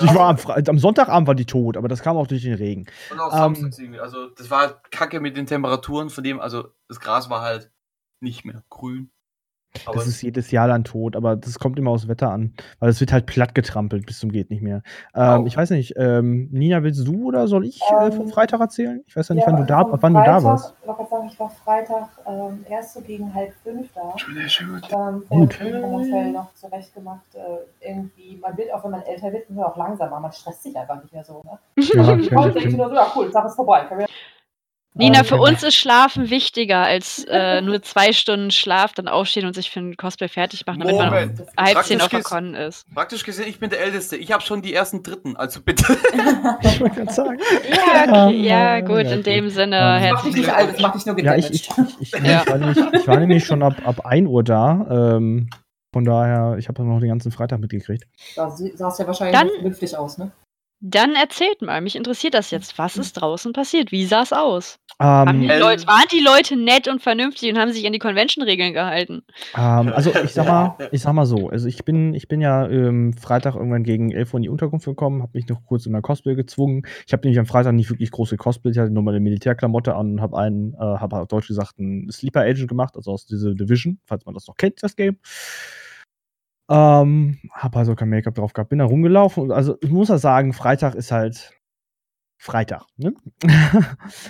Die 0.00 0.06
war 0.14 0.28
am, 0.28 0.38
am 0.68 0.78
Sonntagabend 0.78 1.26
war 1.26 1.34
die 1.34 1.46
tot, 1.46 1.76
aber 1.76 1.88
das 1.88 2.02
kam 2.02 2.16
auch 2.16 2.26
durch 2.26 2.42
den 2.42 2.54
Regen. 2.54 2.86
Und 3.10 3.20
auch 3.20 3.32
Ähm, 3.32 3.54
Samstags 3.54 3.78
irgendwie. 3.78 4.00
Also, 4.00 4.28
das 4.28 4.50
war 4.50 4.60
halt 4.60 4.90
kacke 4.90 5.20
mit 5.20 5.36
den 5.36 5.46
Temperaturen, 5.46 6.10
von 6.10 6.22
dem, 6.22 6.40
also, 6.40 6.68
das 6.88 7.00
Gras 7.00 7.30
war 7.30 7.40
halt 7.40 7.70
nicht 8.20 8.44
mehr 8.44 8.62
grün. 8.68 9.10
Aber 9.84 9.96
Das 9.96 10.06
ist 10.06 10.22
jedes 10.22 10.50
Jahr 10.50 10.66
dann 10.66 10.82
tot, 10.84 11.14
aber 11.14 11.36
das 11.36 11.58
kommt 11.58 11.78
immer 11.78 11.90
aufs 11.90 12.08
Wetter 12.08 12.30
an, 12.30 12.54
weil 12.80 12.88
es 12.88 13.00
wird 13.00 13.12
halt 13.12 13.26
platt 13.26 13.54
getrampelt 13.54 14.06
bis 14.06 14.18
zum 14.18 14.32
geht 14.32 14.50
nicht 14.50 14.62
mehr. 14.62 14.82
Ähm, 15.14 15.46
ich 15.46 15.56
weiß 15.56 15.70
nicht, 15.70 15.94
ähm, 15.96 16.48
Nina, 16.50 16.82
willst 16.82 17.06
du 17.06 17.26
oder 17.26 17.46
soll 17.48 17.66
ich 17.66 17.80
äh, 17.82 18.06
Ähm, 18.06 18.12
vom 18.12 18.28
Freitag 18.28 18.60
erzählen? 18.60 19.02
Ich 19.06 19.14
weiß 19.14 19.28
ja 19.28 19.34
nicht, 19.34 19.46
Ja, 19.46 19.52
wann 19.52 19.60
du 19.60 19.66
da, 19.66 19.82
also 19.82 19.98
wann 20.00 20.14
du 20.14 20.20
da 20.20 20.24
Freitag- 20.24 20.44
warst. 20.44 20.74
Ich 20.80 20.86
wollte 20.88 20.98
gerade 20.98 21.10
sagen, 21.10 21.28
ich 21.30 21.38
war 21.40 21.50
Freitag 21.50 22.08
ähm, 22.26 22.64
erst 22.68 22.94
so 22.94 23.00
gegen 23.02 23.32
halb 23.34 23.52
fünf 23.62 23.88
da. 23.94 24.14
Sehr 24.34 24.48
schön. 24.48 24.80
Ähm, 24.90 25.22
Gut. 25.28 25.60
und 25.60 25.80
vom 25.82 25.92
Hotel 25.92 26.32
noch 26.32 26.52
zurecht 26.54 26.94
gemacht. 26.94 27.26
Äh, 27.34 27.86
irgendwie, 27.90 28.38
man 28.40 28.56
wird 28.56 28.72
auch, 28.72 28.82
wenn 28.84 28.90
man 28.92 29.02
älter 29.02 29.24
wird, 29.32 29.48
wird 29.48 29.50
man 29.50 29.64
auch 29.66 29.76
langsamer. 29.76 30.18
Man 30.18 30.32
stresst 30.32 30.62
sich 30.62 30.76
einfach 30.76 31.00
nicht 31.02 31.12
mehr 31.12 31.24
so. 31.24 31.42
Ne? 31.44 31.58
Ja, 31.84 32.02
denke 32.16 32.28
kenn 32.28 32.76
nur 32.76 32.88
so, 32.88 32.94
ja 32.94 33.06
cool, 33.14 33.30
Sache 33.30 33.48
ist 33.48 33.54
vorbei. 33.56 33.84
Nina, 34.98 35.20
Ähm, 35.20 35.24
für 35.24 35.36
uns 35.36 35.62
ist 35.62 35.76
Schlafen 35.76 36.28
wichtiger 36.28 36.78
als 36.84 37.24
äh, 37.28 37.60
nur 37.62 37.80
zwei 37.82 38.12
Stunden 38.12 38.50
Schlaf, 38.50 38.92
dann 38.92 39.08
aufstehen 39.08 39.46
und 39.46 39.54
sich 39.54 39.70
für 39.70 39.80
ein 39.80 39.96
Cosplay 39.96 40.28
fertig 40.28 40.66
machen, 40.66 40.80
damit 40.80 40.96
man 40.96 41.06
Moment. 41.06 41.40
um 41.40 41.46
halb 41.56 41.84
zehn 41.84 41.98
Praktisch 41.98 42.02
auf 42.02 42.08
der 42.08 42.22
Con 42.22 42.54
ist. 42.54 42.92
Praktisch 42.94 43.24
gesehen, 43.24 43.46
ich 43.48 43.58
bin 43.60 43.70
der 43.70 43.80
Älteste. 43.80 44.16
Ich 44.16 44.32
habe 44.32 44.42
schon 44.42 44.60
die 44.60 44.74
ersten 44.74 45.02
Dritten, 45.02 45.36
also 45.36 45.60
bitte. 45.62 45.84
Ich 46.62 46.80
wollte 46.80 46.94
gerade 46.96 47.12
sagen. 47.12 47.38
Ja, 47.70 48.02
okay, 48.26 48.36
ja, 48.42 48.76
Ja, 48.78 48.80
gut, 48.80 49.04
ja, 49.04 49.12
in 49.12 49.22
dem. 49.22 49.48
Sinne, 49.50 49.76
Das 49.76 49.92
macht 49.92 50.02
herzlichen 50.02 50.34
dich 50.36 50.46
nicht 50.46 50.54
alt, 50.54 50.74
das 50.74 50.80
macht 50.82 50.94
dich 50.96 51.06
nur 51.06 51.18
Ja, 51.20 51.34
gedamaged. 51.36 51.54
ich, 51.54 51.68
ich, 51.70 52.00
ich, 52.00 52.12
ich, 52.14 52.20
Ja. 52.24 52.42
ich, 52.42 52.48
war 52.50 52.58
nämlich, 52.58 52.78
ich 53.00 53.06
war 53.08 53.16
nämlich 53.20 53.44
schon 53.46 53.62
ab, 53.62 53.74
ab 53.84 54.04
1 54.04 54.28
Uhr 54.28 54.42
da. 54.42 55.14
Ähm, 55.16 55.48
von 55.92 56.04
daher, 56.04 56.56
ich 56.58 56.68
habe 56.68 56.82
noch 56.84 57.00
den 57.00 57.08
ganzen 57.08 57.32
Freitag 57.32 57.60
mitgekriegt. 57.60 58.04
Da 58.36 58.50
sah 58.50 58.88
es 58.88 58.98
ja 58.98 59.06
wahrscheinlich 59.06 59.38
Dann- 59.38 59.48
vernünftig 59.48 59.96
aus, 59.96 60.18
ne? 60.18 60.32
Dann 60.80 61.14
erzählt 61.16 61.60
mal, 61.60 61.80
mich 61.80 61.96
interessiert 61.96 62.34
das 62.34 62.50
jetzt. 62.52 62.78
Was 62.78 62.96
ist 62.96 63.14
draußen 63.14 63.52
passiert? 63.52 63.90
Wie 63.90 64.06
sah 64.06 64.22
es 64.22 64.32
aus? 64.32 64.78
Haben 65.00 65.40
die 65.40 65.46
Ähm, 65.46 65.50
Ähm, 65.50 65.60
Leute, 65.60 65.86
waren 65.86 66.04
die 66.12 66.20
Leute 66.20 66.56
nett 66.56 66.86
und 66.88 67.02
vernünftig 67.02 67.50
und 67.50 67.58
haben 67.58 67.72
sich 67.72 67.84
an 67.86 67.92
die 67.92 67.98
Convention-Regeln 67.98 68.72
gehalten? 68.74 69.22
ähm, 69.56 69.92
also 69.92 70.12
ich 70.24 70.32
sag 70.32 70.46
mal, 70.46 70.76
ich 70.92 71.02
sag 71.02 71.12
mal 71.14 71.26
so, 71.26 71.48
also 71.48 71.66
ich 71.66 71.84
bin, 71.84 72.14
ich 72.14 72.28
bin 72.28 72.40
ja 72.40 72.68
ähm, 72.68 73.12
Freitag 73.12 73.54
irgendwann 73.56 73.82
gegen 73.84 74.12
11 74.12 74.34
Uhr 74.34 74.38
in 74.38 74.42
die 74.44 74.48
Unterkunft 74.48 74.86
gekommen, 74.86 75.22
habe 75.22 75.32
mich 75.34 75.48
noch 75.48 75.64
kurz 75.64 75.86
in 75.86 75.92
der 75.92 76.02
Cosplay 76.02 76.34
gezwungen. 76.36 76.82
Ich 77.06 77.12
habe 77.12 77.22
nämlich 77.26 77.38
am 77.38 77.46
Freitag 77.46 77.74
nicht 77.74 77.90
wirklich 77.90 78.10
große 78.10 78.36
Cosplay, 78.36 78.70
ich 78.70 78.78
hatte 78.78 78.90
nur 78.92 79.02
meine 79.02 79.20
Militärklamotte 79.20 79.94
an 79.94 80.12
und 80.12 80.20
habe 80.20 80.38
einen, 80.38 80.74
äh, 80.74 80.78
habe 80.78 81.16
auf 81.20 81.28
Deutsch 81.28 81.48
gesagt, 81.48 81.78
einen 81.78 82.10
Sleeper 82.10 82.40
Agent 82.42 82.68
gemacht, 82.68 82.94
also 82.96 83.12
aus 83.12 83.26
dieser 83.26 83.54
Division, 83.54 83.98
falls 84.04 84.24
man 84.26 84.34
das 84.34 84.46
noch 84.46 84.56
kennt, 84.56 84.82
das 84.82 84.94
Game. 84.96 85.18
Ähm, 86.70 87.38
habe 87.52 87.78
also 87.78 87.94
kein 87.94 88.10
Make-up 88.10 88.34
drauf 88.34 88.52
gehabt, 88.52 88.70
bin 88.70 88.78
da 88.78 88.84
rumgelaufen. 88.84 89.44
Und 89.44 89.52
also 89.52 89.76
ich 89.80 89.90
muss 89.90 90.08
ja 90.08 90.18
sagen, 90.18 90.52
Freitag 90.52 90.94
ist 90.94 91.10
halt 91.12 91.54
Freitag, 92.40 92.84
ne? 92.96 93.14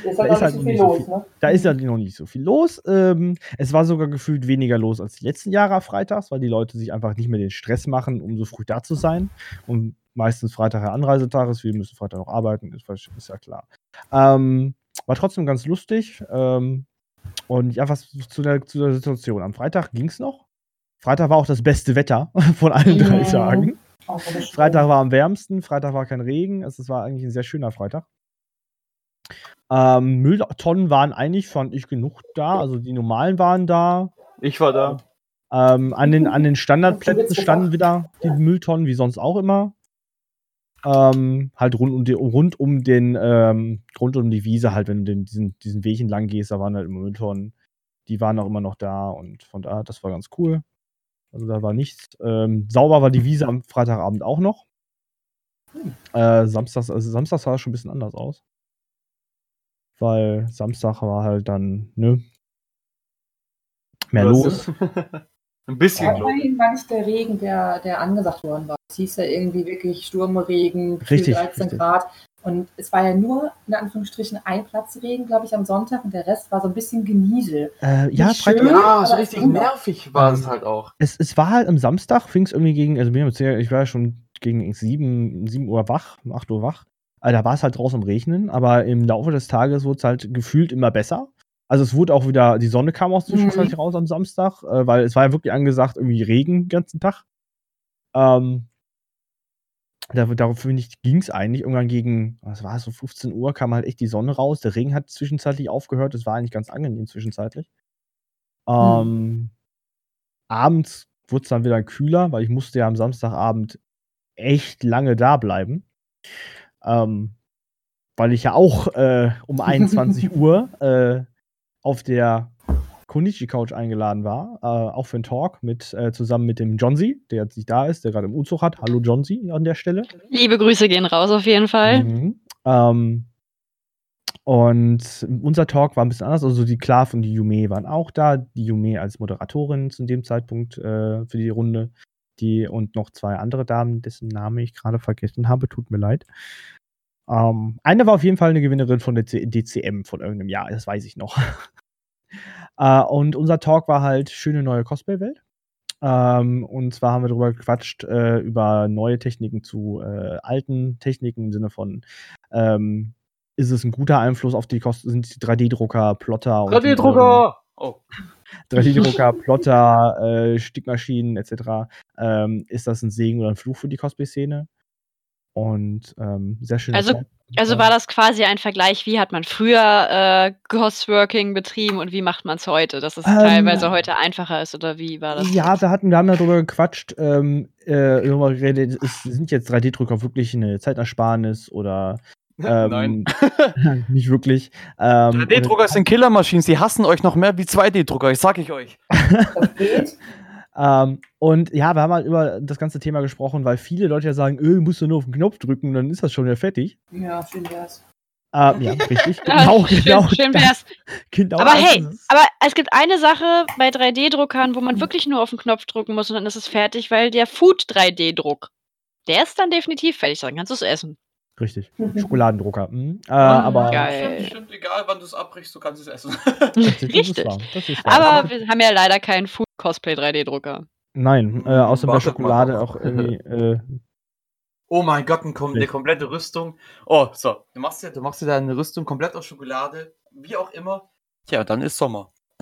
Ist 0.05 0.18
Da 0.18 0.22
halt 0.22 0.32
ist 0.32 0.41
noch 0.41 0.41
halt 0.41 0.55
nicht 0.55 0.55
so 0.57 0.62
viel 0.64 0.78
los, 0.78 0.97
viel. 1.05 1.09
ne? 1.09 1.24
Da 1.41 1.49
ist 1.51 1.64
ja 1.66 1.74
noch 1.74 1.97
nicht 1.99 2.16
so 2.16 2.24
viel 2.26 2.43
los. 2.43 2.82
Ähm, 2.86 3.36
es 3.59 3.72
war 3.74 3.84
sogar 3.84 4.09
gefühlt 4.09 4.47
weniger 4.47 4.78
los 4.78 5.01
als 5.01 5.16
die 5.16 5.26
letzten 5.26 5.53
Jahre 5.53 5.78
freitags, 5.82 6.30
weil 6.30 6.41
die 6.41 6.49
Leute 6.49 6.78
sich 6.78 6.93
einfach 6.93 7.16
nicht 7.16 7.28
mehr 7.28 7.39
den 7.39 7.51
Stress 7.51 7.86
machen, 7.86 8.22
um 8.22 8.39
so 8.39 8.47
früh 8.47 8.64
da 8.64 8.82
zu 8.82 8.95
sein. 8.95 9.28
Und 9.66 9.95
meistens 10.14 10.55
Freitag 10.55 10.82
der 10.82 10.93
Anreisetag 10.93 11.51
ist, 11.51 11.64
wir 11.64 11.74
müssen 11.74 11.97
Freitag 11.97 12.18
noch 12.18 12.28
arbeiten, 12.28 12.72
ist, 12.72 12.89
ist 12.89 13.28
ja 13.28 13.36
klar. 13.36 13.68
Ähm, 14.11 14.74
war 15.07 15.16
trotzdem 15.16 15.45
ganz 15.45 15.66
lustig. 15.66 16.24
Ähm, 16.30 16.86
und 17.47 17.72
ja, 17.72 17.89
was 17.91 18.09
zu 18.11 18.41
der, 18.41 18.64
zu 18.64 18.78
der 18.78 18.95
Situation. 18.95 19.43
Am 19.43 19.53
Freitag 19.53 19.93
ging 19.93 20.09
es 20.09 20.18
noch. 20.18 20.47
Freitag 21.01 21.30
war 21.30 21.36
auch 21.36 21.46
das 21.46 21.62
beste 21.62 21.94
Wetter 21.94 22.32
von 22.57 22.72
allen 22.72 22.99
drei. 22.99 23.22
Tagen. 23.22 23.78
Freitag 24.53 24.88
war 24.88 25.01
am 25.01 25.11
wärmsten, 25.11 25.62
Freitag 25.62 25.92
war 25.92 26.07
kein 26.07 26.20
Regen, 26.20 26.64
also 26.64 26.82
es 26.82 26.88
war 26.88 27.05
eigentlich 27.05 27.24
ein 27.24 27.30
sehr 27.30 27.42
schöner 27.42 27.70
Freitag. 27.72 28.07
Ähm, 29.70 30.20
Mülltonnen 30.20 30.88
waren 30.88 31.12
eigentlich, 31.12 31.49
fand 31.49 31.74
ich, 31.74 31.88
genug 31.88 32.22
da. 32.34 32.59
Also 32.59 32.78
die 32.78 32.92
normalen 32.92 33.38
waren 33.38 33.66
da. 33.66 34.11
Ich 34.40 34.61
war 34.61 34.72
da. 34.72 34.96
Ähm, 35.53 35.94
an, 35.94 36.11
den, 36.11 36.26
an 36.26 36.42
den 36.42 36.57
Standardplätzen 36.57 37.36
standen 37.36 37.72
wieder 37.72 38.11
die 38.22 38.30
Mülltonnen, 38.30 38.86
wie 38.86 38.94
sonst 38.94 39.18
auch 39.18 39.36
immer. 39.36 39.74
Ähm, 40.84 41.51
halt 41.57 41.78
rund 41.78 41.92
um, 41.92 42.05
die, 42.05 42.12
rund 42.12 42.59
um 42.59 42.82
den, 42.82 43.18
ähm, 43.20 43.82
rund 44.01 44.16
um 44.16 44.30
die 44.30 44.44
Wiese, 44.44 44.72
halt, 44.72 44.88
wenn 44.88 45.05
du 45.05 45.12
den, 45.12 45.24
diesen, 45.24 45.59
diesen 45.59 45.84
Weg 45.84 46.01
entlang 46.01 46.28
gehst, 46.28 46.51
da 46.51 46.61
waren 46.61 46.76
halt 46.76 46.86
immer 46.86 47.01
Mülltonnen. 47.01 47.53
Die 48.09 48.20
waren 48.20 48.38
auch 48.38 48.46
immer 48.46 48.61
noch 48.61 48.74
da 48.74 49.11
und 49.11 49.42
von 49.42 49.62
da, 49.62 49.82
das 49.82 50.03
war 50.03 50.11
ganz 50.11 50.28
cool. 50.38 50.62
Also 51.33 51.47
da 51.47 51.62
war 51.62 51.72
nichts. 51.72 52.11
Ähm, 52.20 52.68
sauber 52.70 53.03
war 53.03 53.11
die 53.11 53.24
Wiese 53.24 53.47
am 53.47 53.62
Freitagabend 53.62 54.22
auch 54.22 54.39
noch. 54.39 54.66
Äh, 56.12 56.47
Samstags, 56.47 56.91
also 56.91 57.11
Samstags 57.11 57.43
sah 57.43 57.55
es 57.55 57.61
schon 57.61 57.70
ein 57.70 57.72
bisschen 57.72 57.91
anders 57.91 58.14
aus. 58.14 58.43
Weil 59.99 60.47
Samstag 60.49 61.03
war 61.03 61.24
halt 61.24 61.49
dann, 61.49 61.93
ne? 61.97 62.22
Mehr 64.11 64.26
Was? 64.26 64.66
los. 64.66 64.72
Ein 65.68 65.76
bisschen, 65.76 66.11
ich. 66.14 66.18
immerhin 66.20 66.59
war 66.59 66.72
nicht 66.72 66.89
der 66.89 67.07
Regen, 67.07 67.39
der, 67.39 67.79
der 67.81 68.01
angesagt 68.01 68.43
worden 68.43 68.68
war. 68.68 68.76
Es 68.89 68.97
hieß 68.97 69.16
ja 69.16 69.24
irgendwie 69.24 69.66
wirklich 69.66 70.07
Sturmregen, 70.07 70.97
Richtig, 70.97 71.35
13 71.35 71.62
richtig. 71.62 71.79
Grad. 71.79 72.07
Und 72.49 72.68
es 72.76 72.92
war 72.92 73.07
ja 73.07 73.14
nur, 73.14 73.53
in 73.66 73.74
Anführungsstrichen, 73.74 74.38
ein 74.44 74.64
Platzregen, 74.64 75.26
glaube 75.26 75.46
ich, 75.46 75.55
am 75.55 75.64
Sonntag 75.64 76.05
und 76.05 76.14
der 76.14 76.26
Rest 76.26 76.51
war 76.51 76.61
so 76.61 76.68
ein 76.68 76.74
bisschen 76.74 77.05
Geniesel. 77.05 77.72
Äh, 77.82 78.14
ja, 78.14 78.32
schön. 78.32 78.66
Ja, 78.66 79.05
so 79.05 79.14
richtig 79.14 79.42
immer. 79.42 79.61
nervig 79.61 80.12
war 80.14 80.32
es 80.32 80.46
halt 80.46 80.64
auch. 80.64 80.92
Es, 80.99 81.16
es 81.18 81.36
war 81.36 81.51
halt 81.51 81.68
am 81.68 81.78
Samstag, 81.78 82.28
fing 82.28 82.44
es 82.44 82.53
irgendwie 82.53 82.74
gegen, 82.74 82.99
also 82.99 83.11
mir 83.11 83.28
ich 83.28 83.70
war 83.70 83.80
ja 83.80 83.86
schon 83.86 84.24
gegen 84.40 84.72
7, 84.72 85.46
7 85.46 85.68
Uhr 85.68 85.88
wach, 85.88 86.18
um 86.24 86.32
8 86.32 86.51
Uhr 86.51 86.62
wach. 86.62 86.84
Äh, 87.20 87.32
da 87.32 87.44
war 87.44 87.55
es 87.55 87.62
halt 87.62 87.76
draußen 87.76 88.01
am 88.01 88.05
Regnen, 88.05 88.51
aber 88.51 88.84
im 88.84 89.05
Laufe 89.05 89.30
des 89.30 89.49
Tages 89.49 89.84
wurde 89.84 89.99
es 89.99 90.05
halt 90.05 90.32
gefühlt 90.32 90.72
immer 90.72 90.90
besser. 90.90 91.28
Also 91.68 91.84
es 91.84 91.94
wurde 91.94 92.14
auch 92.14 92.26
wieder, 92.26 92.59
die 92.59 92.68
Sonne 92.68 92.92
kam 92.92 93.12
auch 93.12 93.22
zwischenzeitlich 93.22 93.76
raus 93.76 93.94
am 93.94 94.07
Samstag, 94.07 94.62
äh, 94.62 94.86
weil 94.86 95.05
es 95.05 95.14
war 95.14 95.24
ja 95.24 95.32
wirklich 95.32 95.53
angesagt, 95.53 95.96
irgendwie 95.96 96.22
Regen 96.22 96.62
den 96.64 96.68
ganzen 96.68 96.99
Tag. 96.99 97.24
Ähm, 98.14 98.68
darauf 100.09 100.61
finde 100.61 100.80
ich, 100.80 101.02
ging 101.02 101.18
es 101.18 101.30
eigentlich. 101.30 101.62
Irgendwann 101.62 101.88
gegen, 101.88 102.38
was 102.40 102.62
war 102.62 102.76
es, 102.76 102.84
so 102.84 102.90
15 102.90 103.32
Uhr 103.32 103.52
kam 103.52 103.74
halt 103.74 103.84
echt 103.84 104.00
die 104.00 104.06
Sonne 104.06 104.32
raus. 104.32 104.61
Der 104.61 104.74
Regen 104.74 104.94
hat 104.94 105.11
zwischenzeitlich 105.11 105.68
aufgehört. 105.68 106.14
Es 106.14 106.24
war 106.24 106.36
eigentlich 106.36 106.50
ganz 106.50 106.70
angenehm 106.70 107.06
zwischenzeitlich. 107.06 107.70
Ähm, 108.68 109.50
Abends 110.48 111.09
wurde 111.28 111.42
es 111.42 111.48
dann 111.50 111.64
wieder 111.64 111.82
kühler, 111.82 112.32
weil 112.32 112.42
ich 112.42 112.48
musste 112.48 112.78
ja 112.78 112.86
am 112.86 112.96
Samstagabend 112.96 113.78
echt 114.34 114.82
lange 114.82 115.14
da 115.14 115.36
bleiben. 115.36 115.84
Ähm, 116.82 117.34
weil 118.16 118.32
ich 118.32 118.44
ja 118.44 118.54
auch 118.54 118.88
äh, 118.94 119.32
um 119.46 119.61
21 119.61 120.34
Uhr 120.34 120.70
äh, 120.80 121.24
auf 121.82 122.02
der 122.02 122.50
Konichi 123.09 123.46
Couch 123.46 123.72
eingeladen 123.72 124.22
war, 124.22 124.59
äh, 124.62 124.66
auch 124.66 125.06
für 125.06 125.16
einen 125.16 125.24
Talk 125.24 125.62
mit 125.62 125.92
äh, 125.94 126.12
zusammen 126.12 126.44
mit 126.44 126.59
dem 126.61 126.76
Johnsy, 126.76 127.20
der 127.30 127.44
jetzt 127.44 127.56
nicht 127.56 127.68
da 127.68 127.86
ist, 127.86 128.04
der 128.04 128.12
gerade 128.12 128.26
im 128.26 128.34
Umzug 128.34 128.62
hat. 128.62 128.78
Hallo 128.80 129.00
Johnsy 129.00 129.50
an 129.50 129.64
der 129.64 129.74
Stelle. 129.74 130.02
Liebe 130.28 130.59
Grüße 130.59 130.88
gehen 130.88 131.06
raus 131.06 131.30
auf 131.30 131.46
jeden 131.46 131.68
Fall. 131.68 132.04
Mhm. 132.04 132.40
Ähm, 132.66 133.24
und 134.44 135.26
unser 135.42 135.66
Talk 135.66 135.96
war 135.96 136.04
ein 136.04 136.11
bisschen 136.11 136.26
anders. 136.26 136.44
Also 136.44 136.64
die 136.64 136.76
Klav 136.76 137.14
und 137.14 137.22
die 137.22 137.32
Yume 137.32 137.70
waren 137.70 137.86
auch 137.86 138.11
da. 138.11 138.36
Die 138.36 138.66
Yume 138.66 139.00
als 139.00 139.18
Moderatorin 139.18 139.90
zu 139.90 140.04
dem 140.04 140.22
Zeitpunkt 140.22 140.76
äh, 140.76 141.26
für 141.26 141.38
die 141.38 141.48
Runde. 141.48 141.90
Die 142.40 142.68
und 142.68 142.94
noch 142.94 143.11
zwei 143.11 143.36
andere 143.36 143.64
Damen, 143.64 144.00
dessen 144.02 144.28
Name 144.28 144.62
ich 144.62 144.74
gerade 144.74 144.98
vergessen 144.98 145.48
habe. 145.48 145.68
Tut 145.68 145.90
mir 145.90 145.98
leid. 145.98 146.24
Ähm, 147.28 147.78
eine 147.82 148.06
war 148.06 148.14
auf 148.14 148.24
jeden 148.24 148.36
Fall 148.36 148.50
eine 148.50 148.61
Gewinnerin 148.61 149.00
von 149.00 149.14
der 149.14 149.24
DCM 149.24 150.04
von 150.04 150.20
irgendeinem 150.20 150.48
Jahr. 150.50 150.68
Das 150.70 150.86
weiß 150.86 151.04
ich 151.06 151.16
noch. 151.16 151.38
Äh, 152.76 153.01
und 153.03 153.37
unser 153.37 153.59
Talk 153.59 153.89
war 153.89 154.03
halt 154.03 154.31
schöne 154.31 154.62
neue 154.62 154.85
Cosplay-Welt. 154.85 155.43
Ähm, 156.01 156.64
und 156.64 156.95
zwar 156.95 157.12
haben 157.12 157.24
wir 157.24 157.29
darüber 157.29 157.53
gequatscht, 157.53 158.05
äh, 158.05 158.39
über 158.39 158.87
neue 158.89 159.18
Techniken 159.18 159.64
zu 159.64 160.01
äh, 160.01 160.39
alten 160.43 160.99
Techniken 161.01 161.47
im 161.47 161.53
Sinne 161.53 161.70
von, 161.70 162.03
ähm, 162.53 163.14
ist 163.57 163.72
es 163.72 163.83
ein 163.83 163.91
guter 163.91 164.20
Einfluss 164.20 164.55
auf 164.55 164.68
die 164.68 164.79
Kosten, 164.79 165.11
sind 165.11 165.35
die 165.35 165.45
3D-Drucker, 165.45 166.14
Plotter 166.14 166.64
und 166.64 166.72
die, 166.72 166.89
ähm, 166.89 166.95
3D-Drucker! 166.95 167.57
Oh. 167.76 167.97
3D-Drucker, 168.70 169.33
Plotter, 169.45 170.55
äh, 170.55 170.59
Stickmaschinen 170.59 171.37
etc. 171.37 171.89
Ähm, 172.16 172.64
ist 172.68 172.87
das 172.87 173.03
ein 173.03 173.11
Segen 173.11 173.41
oder 173.41 173.51
ein 173.51 173.57
Fluch 173.57 173.76
für 173.76 173.89
die 173.89 173.97
Cosplay-Szene? 173.97 174.68
Und 175.59 176.14
ähm, 176.20 176.56
sehr 176.61 176.78
schön. 176.78 176.94
Also- 176.94 177.20
Also 177.56 177.78
war 177.78 177.88
das 177.88 178.06
quasi 178.06 178.44
ein 178.44 178.59
Vergleich, 178.59 179.06
wie 179.06 179.18
hat 179.18 179.32
man 179.32 179.42
früher 179.42 179.80
äh, 180.11 180.52
Ghostworking 180.68 181.54
betrieben 181.54 181.96
und 181.98 182.12
wie 182.12 182.20
macht 182.20 182.44
man 182.44 182.59
es 182.59 182.66
heute? 182.66 183.00
Dass 183.00 183.16
es 183.16 183.26
Ähm, 183.26 183.38
teilweise 183.38 183.90
heute 183.90 184.18
einfacher 184.18 184.61
ist 184.61 184.74
oder 184.74 184.98
wie 184.98 185.22
war 185.22 185.36
das? 185.36 185.50
Ja, 185.54 185.80
wir 185.80 185.88
hatten, 185.88 186.11
wir 186.11 186.18
haben 186.18 186.26
darüber 186.28 186.56
gequatscht, 186.56 187.14
ähm, 187.16 187.70
äh, 187.86 187.92
darüber 188.22 188.52
geredet, 188.52 189.02
ist, 189.02 189.22
sind 189.22 189.50
jetzt 189.50 189.72
3D-Drucker 189.72 190.20
wirklich 190.20 190.52
eine 190.54 190.78
Zeitersparnis 190.78 191.72
oder 191.72 192.18
ähm, 192.62 192.90
Nein. 192.90 193.24
nicht 194.09 194.28
wirklich. 194.28 194.70
Ähm, 194.98 195.40
3D-Drucker 195.48 195.88
sind 195.88 196.04
Killermaschinen. 196.04 196.61
Sie 196.62 196.76
hassen 196.78 197.06
euch 197.06 197.22
noch 197.22 197.34
mehr 197.34 197.56
wie 197.56 197.62
2D-Drucker, 197.62 198.30
ich 198.30 198.40
sag 198.40 198.59
ich 198.59 198.70
euch. 198.72 198.98
Ähm, 200.79 201.20
und 201.39 201.72
ja, 201.74 201.93
wir 201.95 202.03
haben 202.03 202.12
halt 202.12 202.26
über 202.26 202.61
das 202.61 202.79
ganze 202.79 203.01
Thema 203.01 203.20
gesprochen, 203.20 203.64
weil 203.64 203.76
viele 203.79 204.07
Leute 204.07 204.29
ja 204.29 204.33
sagen, 204.33 204.59
öh, 204.61 204.81
musst 204.81 205.01
du 205.01 205.07
nur 205.09 205.18
auf 205.18 205.24
den 205.24 205.33
Knopf 205.35 205.59
drücken 205.59 205.93
dann 205.93 206.09
ist 206.11 206.22
das 206.22 206.33
schon 206.33 206.45
wieder 206.45 206.57
fertig. 206.57 206.99
Ja, 207.11 207.45
schön 207.47 207.68
wär's. 207.68 208.05
Ähm, 208.55 208.81
ja, 208.81 208.93
richtig. 208.93 209.41
Genau, 209.45 209.87
schön, 209.87 210.05
genau. 210.05 210.29
schön 210.29 210.53
das- 210.53 210.62
wär's. 210.62 210.85
genau 211.31 211.59
Aber 211.59 211.72
hey, 211.72 212.07
aber 212.29 212.43
es 212.64 212.74
gibt 212.74 212.93
eine 212.93 213.18
Sache 213.18 213.66
bei 213.76 213.89
3D-Druckern, 213.89 214.74
wo 214.74 214.81
man 214.81 215.01
wirklich 215.01 215.26
nur 215.26 215.43
auf 215.43 215.51
den 215.51 215.59
Knopf 215.59 215.85
drücken 215.85 216.14
muss 216.14 216.31
und 216.31 216.35
dann 216.37 216.47
ist 216.47 216.57
es 216.57 216.66
fertig, 216.68 217.11
weil 217.11 217.31
der 217.31 217.47
Food 217.47 217.83
3D-Druck, 217.91 218.68
der 219.26 219.43
ist 219.43 219.59
dann 219.59 219.70
definitiv 219.70 220.16
fertig, 220.16 220.41
dann 220.41 220.55
kannst 220.57 220.70
du 220.70 220.74
es 220.74 220.83
essen. 220.83 221.16
Richtig. 221.61 221.91
Schokoladendrucker. 222.16 222.89
Mhm. 222.89 223.20
Äh, 223.26 223.33
Ah, 223.33 223.62
aber 223.64 223.91
geil. 223.91 224.37
Stimmt, 224.47 224.47
stimmt, 224.68 224.72
egal 224.72 225.03
wann 225.09 225.18
du 225.18 225.24
es 225.24 225.35
abbrichst, 225.35 225.74
du 225.74 225.81
kannst 225.81 226.01
es 226.01 226.07
essen. 226.07 226.31
richtig, 226.76 226.76
das 226.76 226.87
ist 227.03 227.14
Richtig. 227.14 227.45
wahr. 227.47 227.59
Das 227.74 227.89
ist 227.89 228.05
wahr. 228.05 228.20
Aber 228.20 228.49
wir 228.51 228.68
haben 228.68 228.81
ja 228.81 228.91
leider 228.93 229.18
keinen 229.18 229.49
Food-Cosplay 229.49 229.64
3D-Drucker. 229.79 230.87
Nein, 231.14 231.64
äh, 231.66 231.70
außer 231.79 232.07
bei 232.07 232.20
Schokolade 232.20 232.81
auch 232.81 232.97
irgendwie. 232.97 233.37
Äh, 233.45 233.79
Oh 234.91 235.03
mein 235.03 235.26
Gott, 235.26 235.45
ein, 235.45 235.53
kom- 235.53 235.74
eine 235.76 235.87
komplette 235.87 236.31
Rüstung. 236.31 236.79
Oh, 237.05 237.29
so. 237.35 237.64
Du 237.74 237.81
machst 237.81 238.03
ja, 238.03 238.09
du 238.09 238.22
machst 238.22 238.41
ja 238.41 238.47
deine 238.47 238.74
Rüstung 238.74 239.05
komplett 239.05 239.35
aus 239.37 239.45
Schokolade, 239.45 240.14
wie 240.31 240.57
auch 240.57 240.70
immer. 240.70 241.11
Tja, 241.47 241.62
dann 241.62 241.83
ist 241.83 241.99
Sommer. 241.99 242.33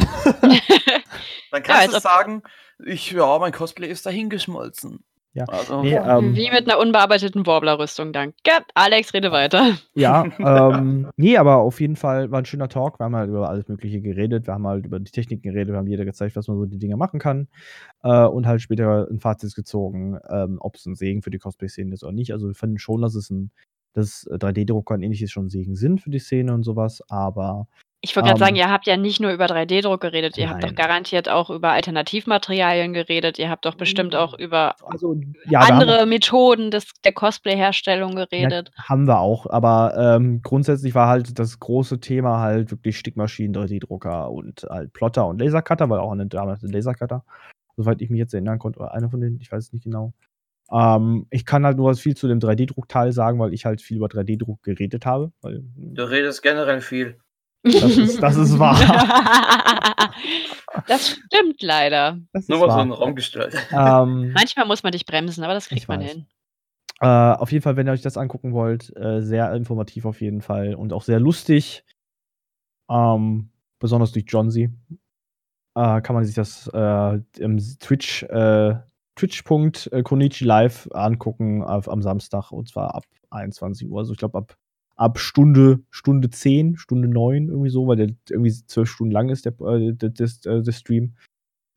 Dann 1.53 1.63
kannst 1.63 1.83
als 1.83 1.93
du 1.93 2.01
sagen, 2.01 2.43
ich, 2.85 3.13
ja, 3.13 3.39
mein 3.39 3.53
Cosplay 3.53 3.89
ist 3.89 4.05
dahingeschmolzen. 4.07 5.05
Ja. 5.37 5.45
Also, 5.49 5.83
nee, 5.83 5.95
ähm, 5.95 6.35
Wie 6.35 6.51
mit 6.51 6.67
einer 6.67 6.79
unbearbeiteten 6.79 7.45
Warbler-Rüstung, 7.45 8.15
danke. 8.15 8.35
Alex, 8.75 9.13
rede 9.13 9.31
weiter. 9.33 9.77
Ja, 9.95 10.25
ähm, 10.39 11.11
nee, 11.19 11.37
aber 11.37 11.57
auf 11.57 11.79
jeden 11.79 11.97
Fall 11.97 12.31
war 12.31 12.39
ein 12.39 12.47
schöner 12.47 12.71
Talk. 12.71 12.99
Wir 12.99 13.05
haben 13.05 13.15
halt 13.15 13.29
über 13.29 13.47
alles 13.51 13.69
Mögliche 13.69 14.01
geredet. 14.01 14.47
Wir 14.47 14.55
haben 14.55 14.67
halt 14.67 14.87
über 14.87 14.99
die 14.99 15.13
Techniken 15.13 15.43
geredet. 15.43 15.75
Wir 15.75 15.77
haben 15.77 15.89
jeder 15.89 16.07
gezeigt, 16.07 16.37
was 16.37 16.49
man 16.49 16.57
so 16.57 16.65
die 16.65 16.79
Dinge 16.79 16.97
machen 16.97 17.21
kann. 17.21 17.49
Äh, 18.03 18.25
und 18.25 18.47
halt 18.47 18.63
später 18.63 19.07
ein 19.11 19.21
Fazit 19.21 19.55
gezogen, 19.55 20.19
ähm, 20.31 20.57
ob 20.61 20.77
es 20.77 20.87
ein 20.87 20.95
Segen 20.95 21.21
für 21.21 21.31
die 21.31 21.39
Cosplay-Szene 21.39 21.93
ist 21.93 22.03
oder 22.03 22.13
nicht. 22.13 22.33
Also 22.33 22.47
wir 22.47 22.55
finden 22.55 22.79
schon, 22.79 23.03
dass 23.03 23.15
es 23.15 23.29
ein, 23.29 23.51
dass 23.93 24.27
3D-Drucker 24.31 24.95
und 24.95 25.03
ähnliches 25.03 25.31
schon 25.31 25.51
Segen 25.51 25.75
sind 25.75 26.01
für 26.01 26.11
die 26.11 26.19
Szene 26.19 26.55
und 26.55 26.63
sowas. 26.63 27.03
Aber 27.11 27.69
Ich 28.03 28.15
wollte 28.15 28.29
gerade 28.29 28.39
Ähm, 28.41 28.45
sagen, 28.47 28.57
ihr 28.57 28.71
habt 28.71 28.87
ja 28.87 28.97
nicht 28.97 29.21
nur 29.21 29.33
über 29.33 29.47
3D-Druck 29.47 30.01
geredet, 30.01 30.37
ihr 30.39 30.49
habt 30.51 30.63
doch 30.63 30.69
Nein. 30.69 30.77
garantiert 30.77 31.29
auch 31.29 31.51
über 31.51 31.71
Alternativmaterialien 31.71 32.93
geredet, 32.93 33.39
ihr 33.39 33.51
habt 33.51 33.65
doch 33.65 33.75
bestimmt 33.75 34.15
auch 34.15 34.39
über 34.39 34.77
also 34.85 35.17
ja, 35.49 35.61
haben 35.61 35.69
wir- 35.69 35.81
andere 35.83 36.07
Methoden 36.07 36.71
des, 36.71 36.87
der 37.05 37.13
Cosplay-Herstellung 37.13 38.15
geredet. 38.15 38.71
Ja, 38.77 38.85
haben 38.91 39.07
wir 39.09 39.19
auch, 39.19 39.47
aber 39.49 39.95
ähm, 39.99 40.41
grundsätzlich 40.43 40.95
war 40.95 41.09
halt 41.09 41.39
das 41.39 41.59
große 41.59 41.99
Thema 41.99 42.41
halt 42.41 42.71
wirklich 42.71 42.99
Stickmaschinen, 42.99 43.55
3D-Drucker 43.55 44.31
und 44.31 44.67
halt 44.69 44.93
Plotter 44.93 45.27
und 45.27 45.41
Lasercutter, 45.41 45.89
weil 45.91 45.99
auch 45.99 46.13
eine 46.13 46.27
damals 46.27 46.63
ein 46.63 46.71
Lasercutter, 46.71 47.25
soweit 47.77 48.01
ich 48.03 48.11
mich 48.11 48.19
jetzt 48.19 48.35
erinnern 48.35 48.59
konnte, 48.59 48.79
oder 48.79 48.93
einer 48.93 49.11
von 49.11 49.21
denen, 49.21 49.41
ich 49.41 49.51
weiß 49.51 49.65
es 49.65 49.73
nicht 49.73 49.85
genau. 49.85 50.13
Ähm, 50.71 51.27
ich 51.31 51.45
kann 51.47 51.65
halt 51.65 51.77
nur 51.77 51.95
viel 51.95 52.17
zu 52.17 52.29
dem 52.29 52.41
3D-Druckteil 52.41 53.13
sagen, 53.13 53.39
weil 53.39 53.55
ich 53.55 53.65
halt 53.65 53.81
viel 53.81 53.99
über 53.99 54.07
3D-Druck 54.09 54.63
geredet 54.63 55.07
habe. 55.07 55.33
Weil, 55.41 55.63
Du 55.77 56.03
redest 56.11 56.43
generell 56.43 56.81
viel. 56.81 57.17
Das, 57.73 57.97
ist, 57.97 58.23
das 58.23 58.37
ist 58.37 58.59
wahr. 58.59 58.77
das 60.87 61.09
stimmt 61.11 61.63
leider. 61.63 62.19
Das 62.33 62.43
ist 62.45 62.49
Nur 62.49 62.61
mal 62.67 62.71
so 62.73 62.81
in 62.81 62.89
den 62.89 62.93
Raum 62.93 63.15
gestellt. 63.15 63.55
Ähm, 63.73 64.33
Manchmal 64.33 64.67
muss 64.67 64.83
man 64.83 64.93
dich 64.93 65.07
bremsen, 65.07 65.45
aber 65.45 65.55
das 65.55 65.69
kriegt 65.69 65.83
Ich 65.83 65.89
man 65.89 66.01
weiß. 66.01 66.11
hin. 66.11 66.27
Äh, 67.01 67.07
auf 67.07 67.53
jeden 67.53 67.63
Fall, 67.63 67.77
wenn 67.77 67.87
ihr 67.87 67.93
euch 67.93 68.03
das 68.03 68.17
angucken 68.17 68.53
wollt, 68.53 68.95
äh, 68.97 69.21
sehr 69.21 69.53
informativ 69.55 70.07
auf 70.07 70.21
jeden 70.21 70.41
Fall 70.41 70.75
und 70.75 70.93
auch 70.93 71.03
sehr 71.03 71.21
lustig. 71.21 71.85
Ähm, 72.91 73.51
besonders 73.79 74.13
durch 74.13 74.25
Johnsy. 74.29 74.71
Äh, 75.75 76.01
kann 76.01 76.15
man 76.15 76.25
sich 76.25 76.35
das 76.35 76.71
äh, 76.73 77.21
im 77.39 77.59
Twitch, 77.81 78.23
äh, 78.25 78.77
Twitch.konichi 79.17 80.45
live 80.45 80.89
angucken 80.93 81.63
auf, 81.63 81.89
am 81.89 82.01
Samstag 82.01 82.53
und 82.53 82.69
zwar 82.69 82.95
ab 82.95 83.05
21 83.31 83.89
Uhr. 83.89 83.99
Also 83.99 84.13
ich 84.13 84.19
glaube 84.19 84.39
ab, 84.39 84.57
ab 84.97 85.19
Stunde, 85.19 85.81
Stunde 85.91 86.31
10, 86.31 86.77
Stunde 86.77 87.09
9 87.09 87.49
irgendwie 87.49 87.71
so, 87.71 87.87
weil 87.87 87.97
der 87.97 88.09
irgendwie 88.31 88.53
zwölf 88.53 88.91
Stunden 88.91 89.13
lang 89.13 89.29
ist, 89.29 89.45
der, 89.45 89.53
äh, 89.61 89.93
der, 89.93 90.11
der, 90.11 90.27
äh, 90.27 90.63
der 90.63 90.73
Stream. 90.73 91.15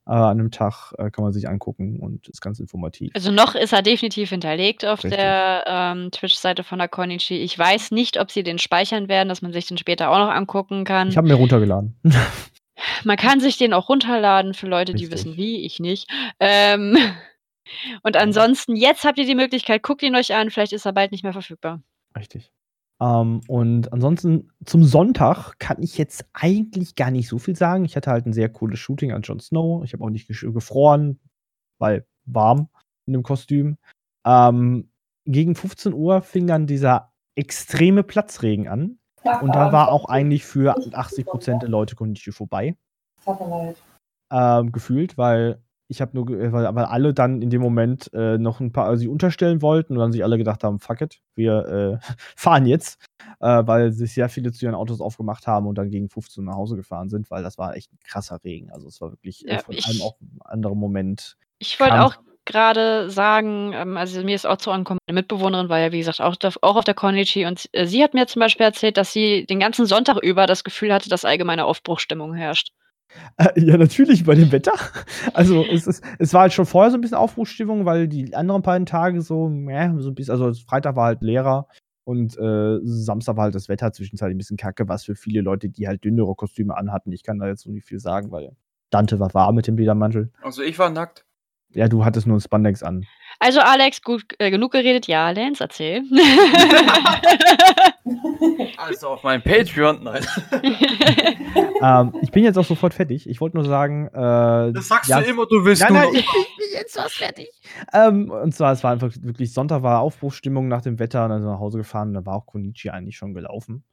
Äh, 0.06 0.12
an 0.12 0.40
einem 0.40 0.50
Tag 0.50 0.92
äh, 0.98 1.10
kann 1.10 1.22
man 1.22 1.32
sich 1.32 1.48
angucken 1.48 2.00
und 2.00 2.26
ist 2.28 2.40
ganz 2.40 2.58
informativ. 2.58 3.12
Also 3.14 3.30
noch 3.30 3.54
ist 3.54 3.72
er 3.72 3.82
definitiv 3.82 4.30
hinterlegt 4.30 4.84
auf 4.84 5.04
Richtig. 5.04 5.20
der 5.20 5.64
ähm, 5.66 6.10
Twitch-Seite 6.10 6.64
von 6.64 6.78
der 6.78 6.88
Konichi. 6.88 7.36
Ich 7.36 7.56
weiß 7.56 7.90
nicht, 7.90 8.18
ob 8.18 8.30
sie 8.30 8.42
den 8.42 8.58
speichern 8.58 9.08
werden, 9.08 9.28
dass 9.28 9.42
man 9.42 9.52
sich 9.52 9.66
den 9.66 9.76
später 9.76 10.10
auch 10.10 10.18
noch 10.18 10.30
angucken 10.34 10.84
kann. 10.84 11.08
Ich 11.08 11.16
habe 11.16 11.28
mir 11.28 11.34
runtergeladen. 11.34 11.96
Man 13.04 13.18
kann 13.18 13.40
sich 13.40 13.58
den 13.58 13.74
auch 13.74 13.90
runterladen 13.90 14.54
für 14.54 14.66
Leute, 14.66 14.94
die 14.94 15.04
Richtig. 15.04 15.26
wissen 15.26 15.36
wie, 15.36 15.66
ich 15.66 15.80
nicht. 15.80 16.08
Ähm, 16.40 16.96
Und 18.02 18.16
ansonsten, 18.16 18.76
jetzt 18.76 19.04
habt 19.04 19.18
ihr 19.18 19.26
die 19.26 19.34
Möglichkeit, 19.34 19.82
guckt 19.82 20.02
ihn 20.02 20.16
euch 20.16 20.34
an, 20.34 20.50
vielleicht 20.50 20.72
ist 20.72 20.86
er 20.86 20.92
bald 20.92 21.12
nicht 21.12 21.22
mehr 21.22 21.32
verfügbar. 21.32 21.82
Richtig. 22.16 22.50
Ähm, 23.00 23.40
und 23.48 23.92
ansonsten 23.92 24.50
zum 24.64 24.84
Sonntag 24.84 25.58
kann 25.58 25.82
ich 25.82 25.96
jetzt 25.96 26.26
eigentlich 26.32 26.94
gar 26.94 27.10
nicht 27.10 27.28
so 27.28 27.38
viel 27.38 27.56
sagen. 27.56 27.84
Ich 27.84 27.96
hatte 27.96 28.10
halt 28.10 28.26
ein 28.26 28.32
sehr 28.32 28.48
cooles 28.48 28.78
Shooting 28.78 29.12
an 29.12 29.22
Jon 29.22 29.40
Snow. 29.40 29.82
Ich 29.84 29.92
habe 29.92 30.04
auch 30.04 30.10
nicht 30.10 30.28
gefroren, 30.28 31.18
weil 31.78 32.06
warm 32.26 32.68
in 33.06 33.14
dem 33.14 33.22
Kostüm. 33.22 33.78
Ähm, 34.26 34.90
gegen 35.24 35.54
15 35.54 35.94
Uhr 35.94 36.22
fing 36.22 36.46
dann 36.46 36.66
dieser 36.66 37.12
extreme 37.34 38.02
Platzregen 38.02 38.68
an. 38.68 38.98
Und 39.42 39.54
da 39.54 39.72
war 39.72 39.90
auch 39.90 40.06
eigentlich 40.06 40.44
für 40.44 40.76
80 40.94 41.26
Prozent 41.26 41.62
der 41.62 41.68
Leute 41.68 41.94
Kondition 41.94 42.32
vorbei. 42.32 42.76
Ähm, 44.32 44.72
gefühlt, 44.72 45.18
weil 45.18 45.62
ich 45.90 46.00
habe 46.00 46.12
nur, 46.14 46.28
weil, 46.28 46.74
weil 46.74 46.84
alle 46.84 47.12
dann 47.12 47.42
in 47.42 47.50
dem 47.50 47.60
Moment 47.60 48.10
äh, 48.14 48.38
noch 48.38 48.60
ein 48.60 48.70
paar 48.72 48.86
also 48.86 49.00
sie 49.00 49.08
unterstellen 49.08 49.60
wollten 49.60 49.94
und 49.94 49.98
dann 49.98 50.12
sich 50.12 50.22
alle 50.22 50.38
gedacht 50.38 50.62
haben, 50.64 50.78
fuck 50.78 51.00
it, 51.00 51.20
wir 51.34 52.00
äh, 52.02 52.06
fahren 52.36 52.64
jetzt, 52.64 53.02
äh, 53.40 53.62
weil 53.66 53.92
sich 53.92 54.14
sehr 54.14 54.28
viele 54.28 54.52
zu 54.52 54.64
ihren 54.64 54.74
Autos 54.76 55.00
aufgemacht 55.00 55.46
haben 55.46 55.66
und 55.66 55.76
dann 55.76 55.90
gegen 55.90 56.08
15 56.08 56.44
nach 56.44 56.54
Hause 56.54 56.76
gefahren 56.76 57.08
sind, 57.08 57.30
weil 57.30 57.42
das 57.42 57.58
war 57.58 57.74
echt 57.76 57.92
ein 57.92 57.98
krasser 58.04 58.38
Regen. 58.44 58.70
Also 58.70 58.86
es 58.88 59.00
war 59.00 59.10
wirklich 59.10 59.46
äh, 59.46 59.54
Ja, 59.54 59.58
von 59.58 59.74
ich- 59.74 59.86
einem 59.86 60.00
auf 60.02 60.14
einen 60.20 60.38
anderen 60.44 60.78
Moment. 60.78 61.36
Ich 61.58 61.78
wollte 61.80 62.00
auch 62.02 62.14
gerade 62.46 63.10
sagen, 63.10 63.72
ähm, 63.74 63.96
also 63.96 64.22
mir 64.24 64.34
ist 64.34 64.46
auch 64.46 64.56
zu 64.56 64.70
angekommen, 64.70 64.98
meine 65.06 65.20
Mitbewohnerin 65.20 65.68
war 65.68 65.78
ja, 65.78 65.92
wie 65.92 65.98
gesagt, 65.98 66.20
auch, 66.20 66.36
auch 66.62 66.76
auf 66.76 66.84
der 66.84 66.94
Konichi 66.94 67.46
und 67.46 67.68
äh, 67.72 67.86
sie 67.86 68.02
hat 68.02 68.14
mir 68.14 68.26
zum 68.26 68.40
Beispiel 68.40 68.64
erzählt, 68.64 68.96
dass 68.96 69.12
sie 69.12 69.44
den 69.46 69.60
ganzen 69.60 69.86
Sonntag 69.86 70.16
über 70.22 70.46
das 70.46 70.64
Gefühl 70.64 70.92
hatte, 70.92 71.08
dass 71.08 71.24
allgemeine 71.24 71.64
Aufbruchstimmung 71.66 72.34
herrscht. 72.34 72.72
Äh, 73.36 73.60
ja, 73.60 73.76
natürlich 73.76 74.24
bei 74.24 74.34
dem 74.34 74.52
Wetter. 74.52 74.74
Also 75.34 75.64
es, 75.64 75.86
ist, 75.86 76.04
es 76.18 76.32
war 76.32 76.42
halt 76.42 76.52
schon 76.52 76.66
vorher 76.66 76.90
so 76.90 76.96
ein 76.96 77.00
bisschen 77.00 77.16
Aufbruchsstimmung, 77.18 77.84
weil 77.84 78.08
die 78.08 78.34
anderen 78.34 78.62
beiden 78.62 78.86
Tage 78.86 79.20
so, 79.22 79.48
meh, 79.48 79.92
so 79.98 80.10
ein 80.10 80.14
bisschen, 80.14 80.32
also 80.32 80.52
Freitag 80.52 80.96
war 80.96 81.06
halt 81.06 81.22
leerer 81.22 81.66
und 82.04 82.36
äh, 82.38 82.78
Samstag 82.82 83.36
war 83.36 83.44
halt 83.44 83.54
das 83.54 83.68
Wetter 83.68 83.92
zwischenzeitlich 83.92 84.34
ein 84.34 84.38
bisschen 84.38 84.56
kacke, 84.56 84.88
was 84.88 85.04
für 85.04 85.14
viele 85.14 85.40
Leute, 85.40 85.68
die 85.68 85.86
halt 85.86 86.04
dünnere 86.04 86.34
Kostüme 86.34 86.76
anhatten. 86.76 87.12
Ich 87.12 87.22
kann 87.22 87.38
da 87.38 87.46
jetzt 87.46 87.62
so 87.62 87.70
nicht 87.70 87.86
viel 87.86 88.00
sagen, 88.00 88.30
weil 88.30 88.56
Dante 88.90 89.20
war 89.20 89.32
warm 89.34 89.54
mit 89.54 89.66
dem 89.66 89.76
Ledermantel. 89.76 90.30
Also 90.42 90.62
ich 90.62 90.78
war 90.78 90.90
nackt. 90.90 91.24
Ja, 91.72 91.88
du 91.88 92.04
hattest 92.04 92.26
nur 92.26 92.36
ein 92.36 92.40
Spandex 92.40 92.82
an. 92.82 93.06
Also 93.38 93.60
Alex, 93.60 94.02
gut, 94.02 94.24
äh, 94.38 94.50
genug 94.50 94.72
geredet. 94.72 95.06
Ja, 95.06 95.30
Lance, 95.30 95.62
erzähl. 95.64 96.02
Also 98.76 99.08
auf 99.08 99.22
meinem 99.22 99.42
Patreon, 99.42 100.02
nein. 100.02 100.24
ähm, 101.82 102.14
ich 102.22 102.30
bin 102.30 102.44
jetzt 102.44 102.56
auch 102.58 102.64
sofort 102.64 102.94
fertig. 102.94 103.28
Ich 103.28 103.40
wollte 103.40 103.56
nur 103.56 103.66
sagen, 103.66 104.06
äh, 104.08 104.72
Das 104.72 104.88
sagst 104.88 105.10
ja, 105.10 105.20
du 105.20 105.26
immer, 105.26 105.46
du 105.46 105.64
willst 105.64 105.82
Nein, 105.82 105.92
nur 105.92 106.02
nein, 106.02 106.12
noch- 106.12 106.18
ich 106.18 106.56
bin 106.56 106.66
jetzt 106.72 106.96
fast 106.96 107.16
fertig. 107.16 107.50
Ähm, 107.92 108.30
und 108.30 108.54
zwar, 108.54 108.72
es 108.72 108.82
war 108.82 108.92
einfach 108.92 109.12
wirklich 109.20 109.52
Sonntag 109.52 109.82
war 109.82 110.00
Aufbruchsstimmung 110.00 110.66
nach 110.68 110.82
dem 110.82 110.98
Wetter, 110.98 111.24
und 111.24 111.30
dann 111.30 111.40
sind 111.40 111.48
wir 111.48 111.52
nach 111.54 111.60
Hause 111.60 111.78
gefahren 111.78 112.14
da 112.14 112.24
war 112.24 112.34
auch 112.36 112.46
Konichi 112.46 112.90
eigentlich 112.90 113.16
schon 113.16 113.34
gelaufen. 113.34 113.84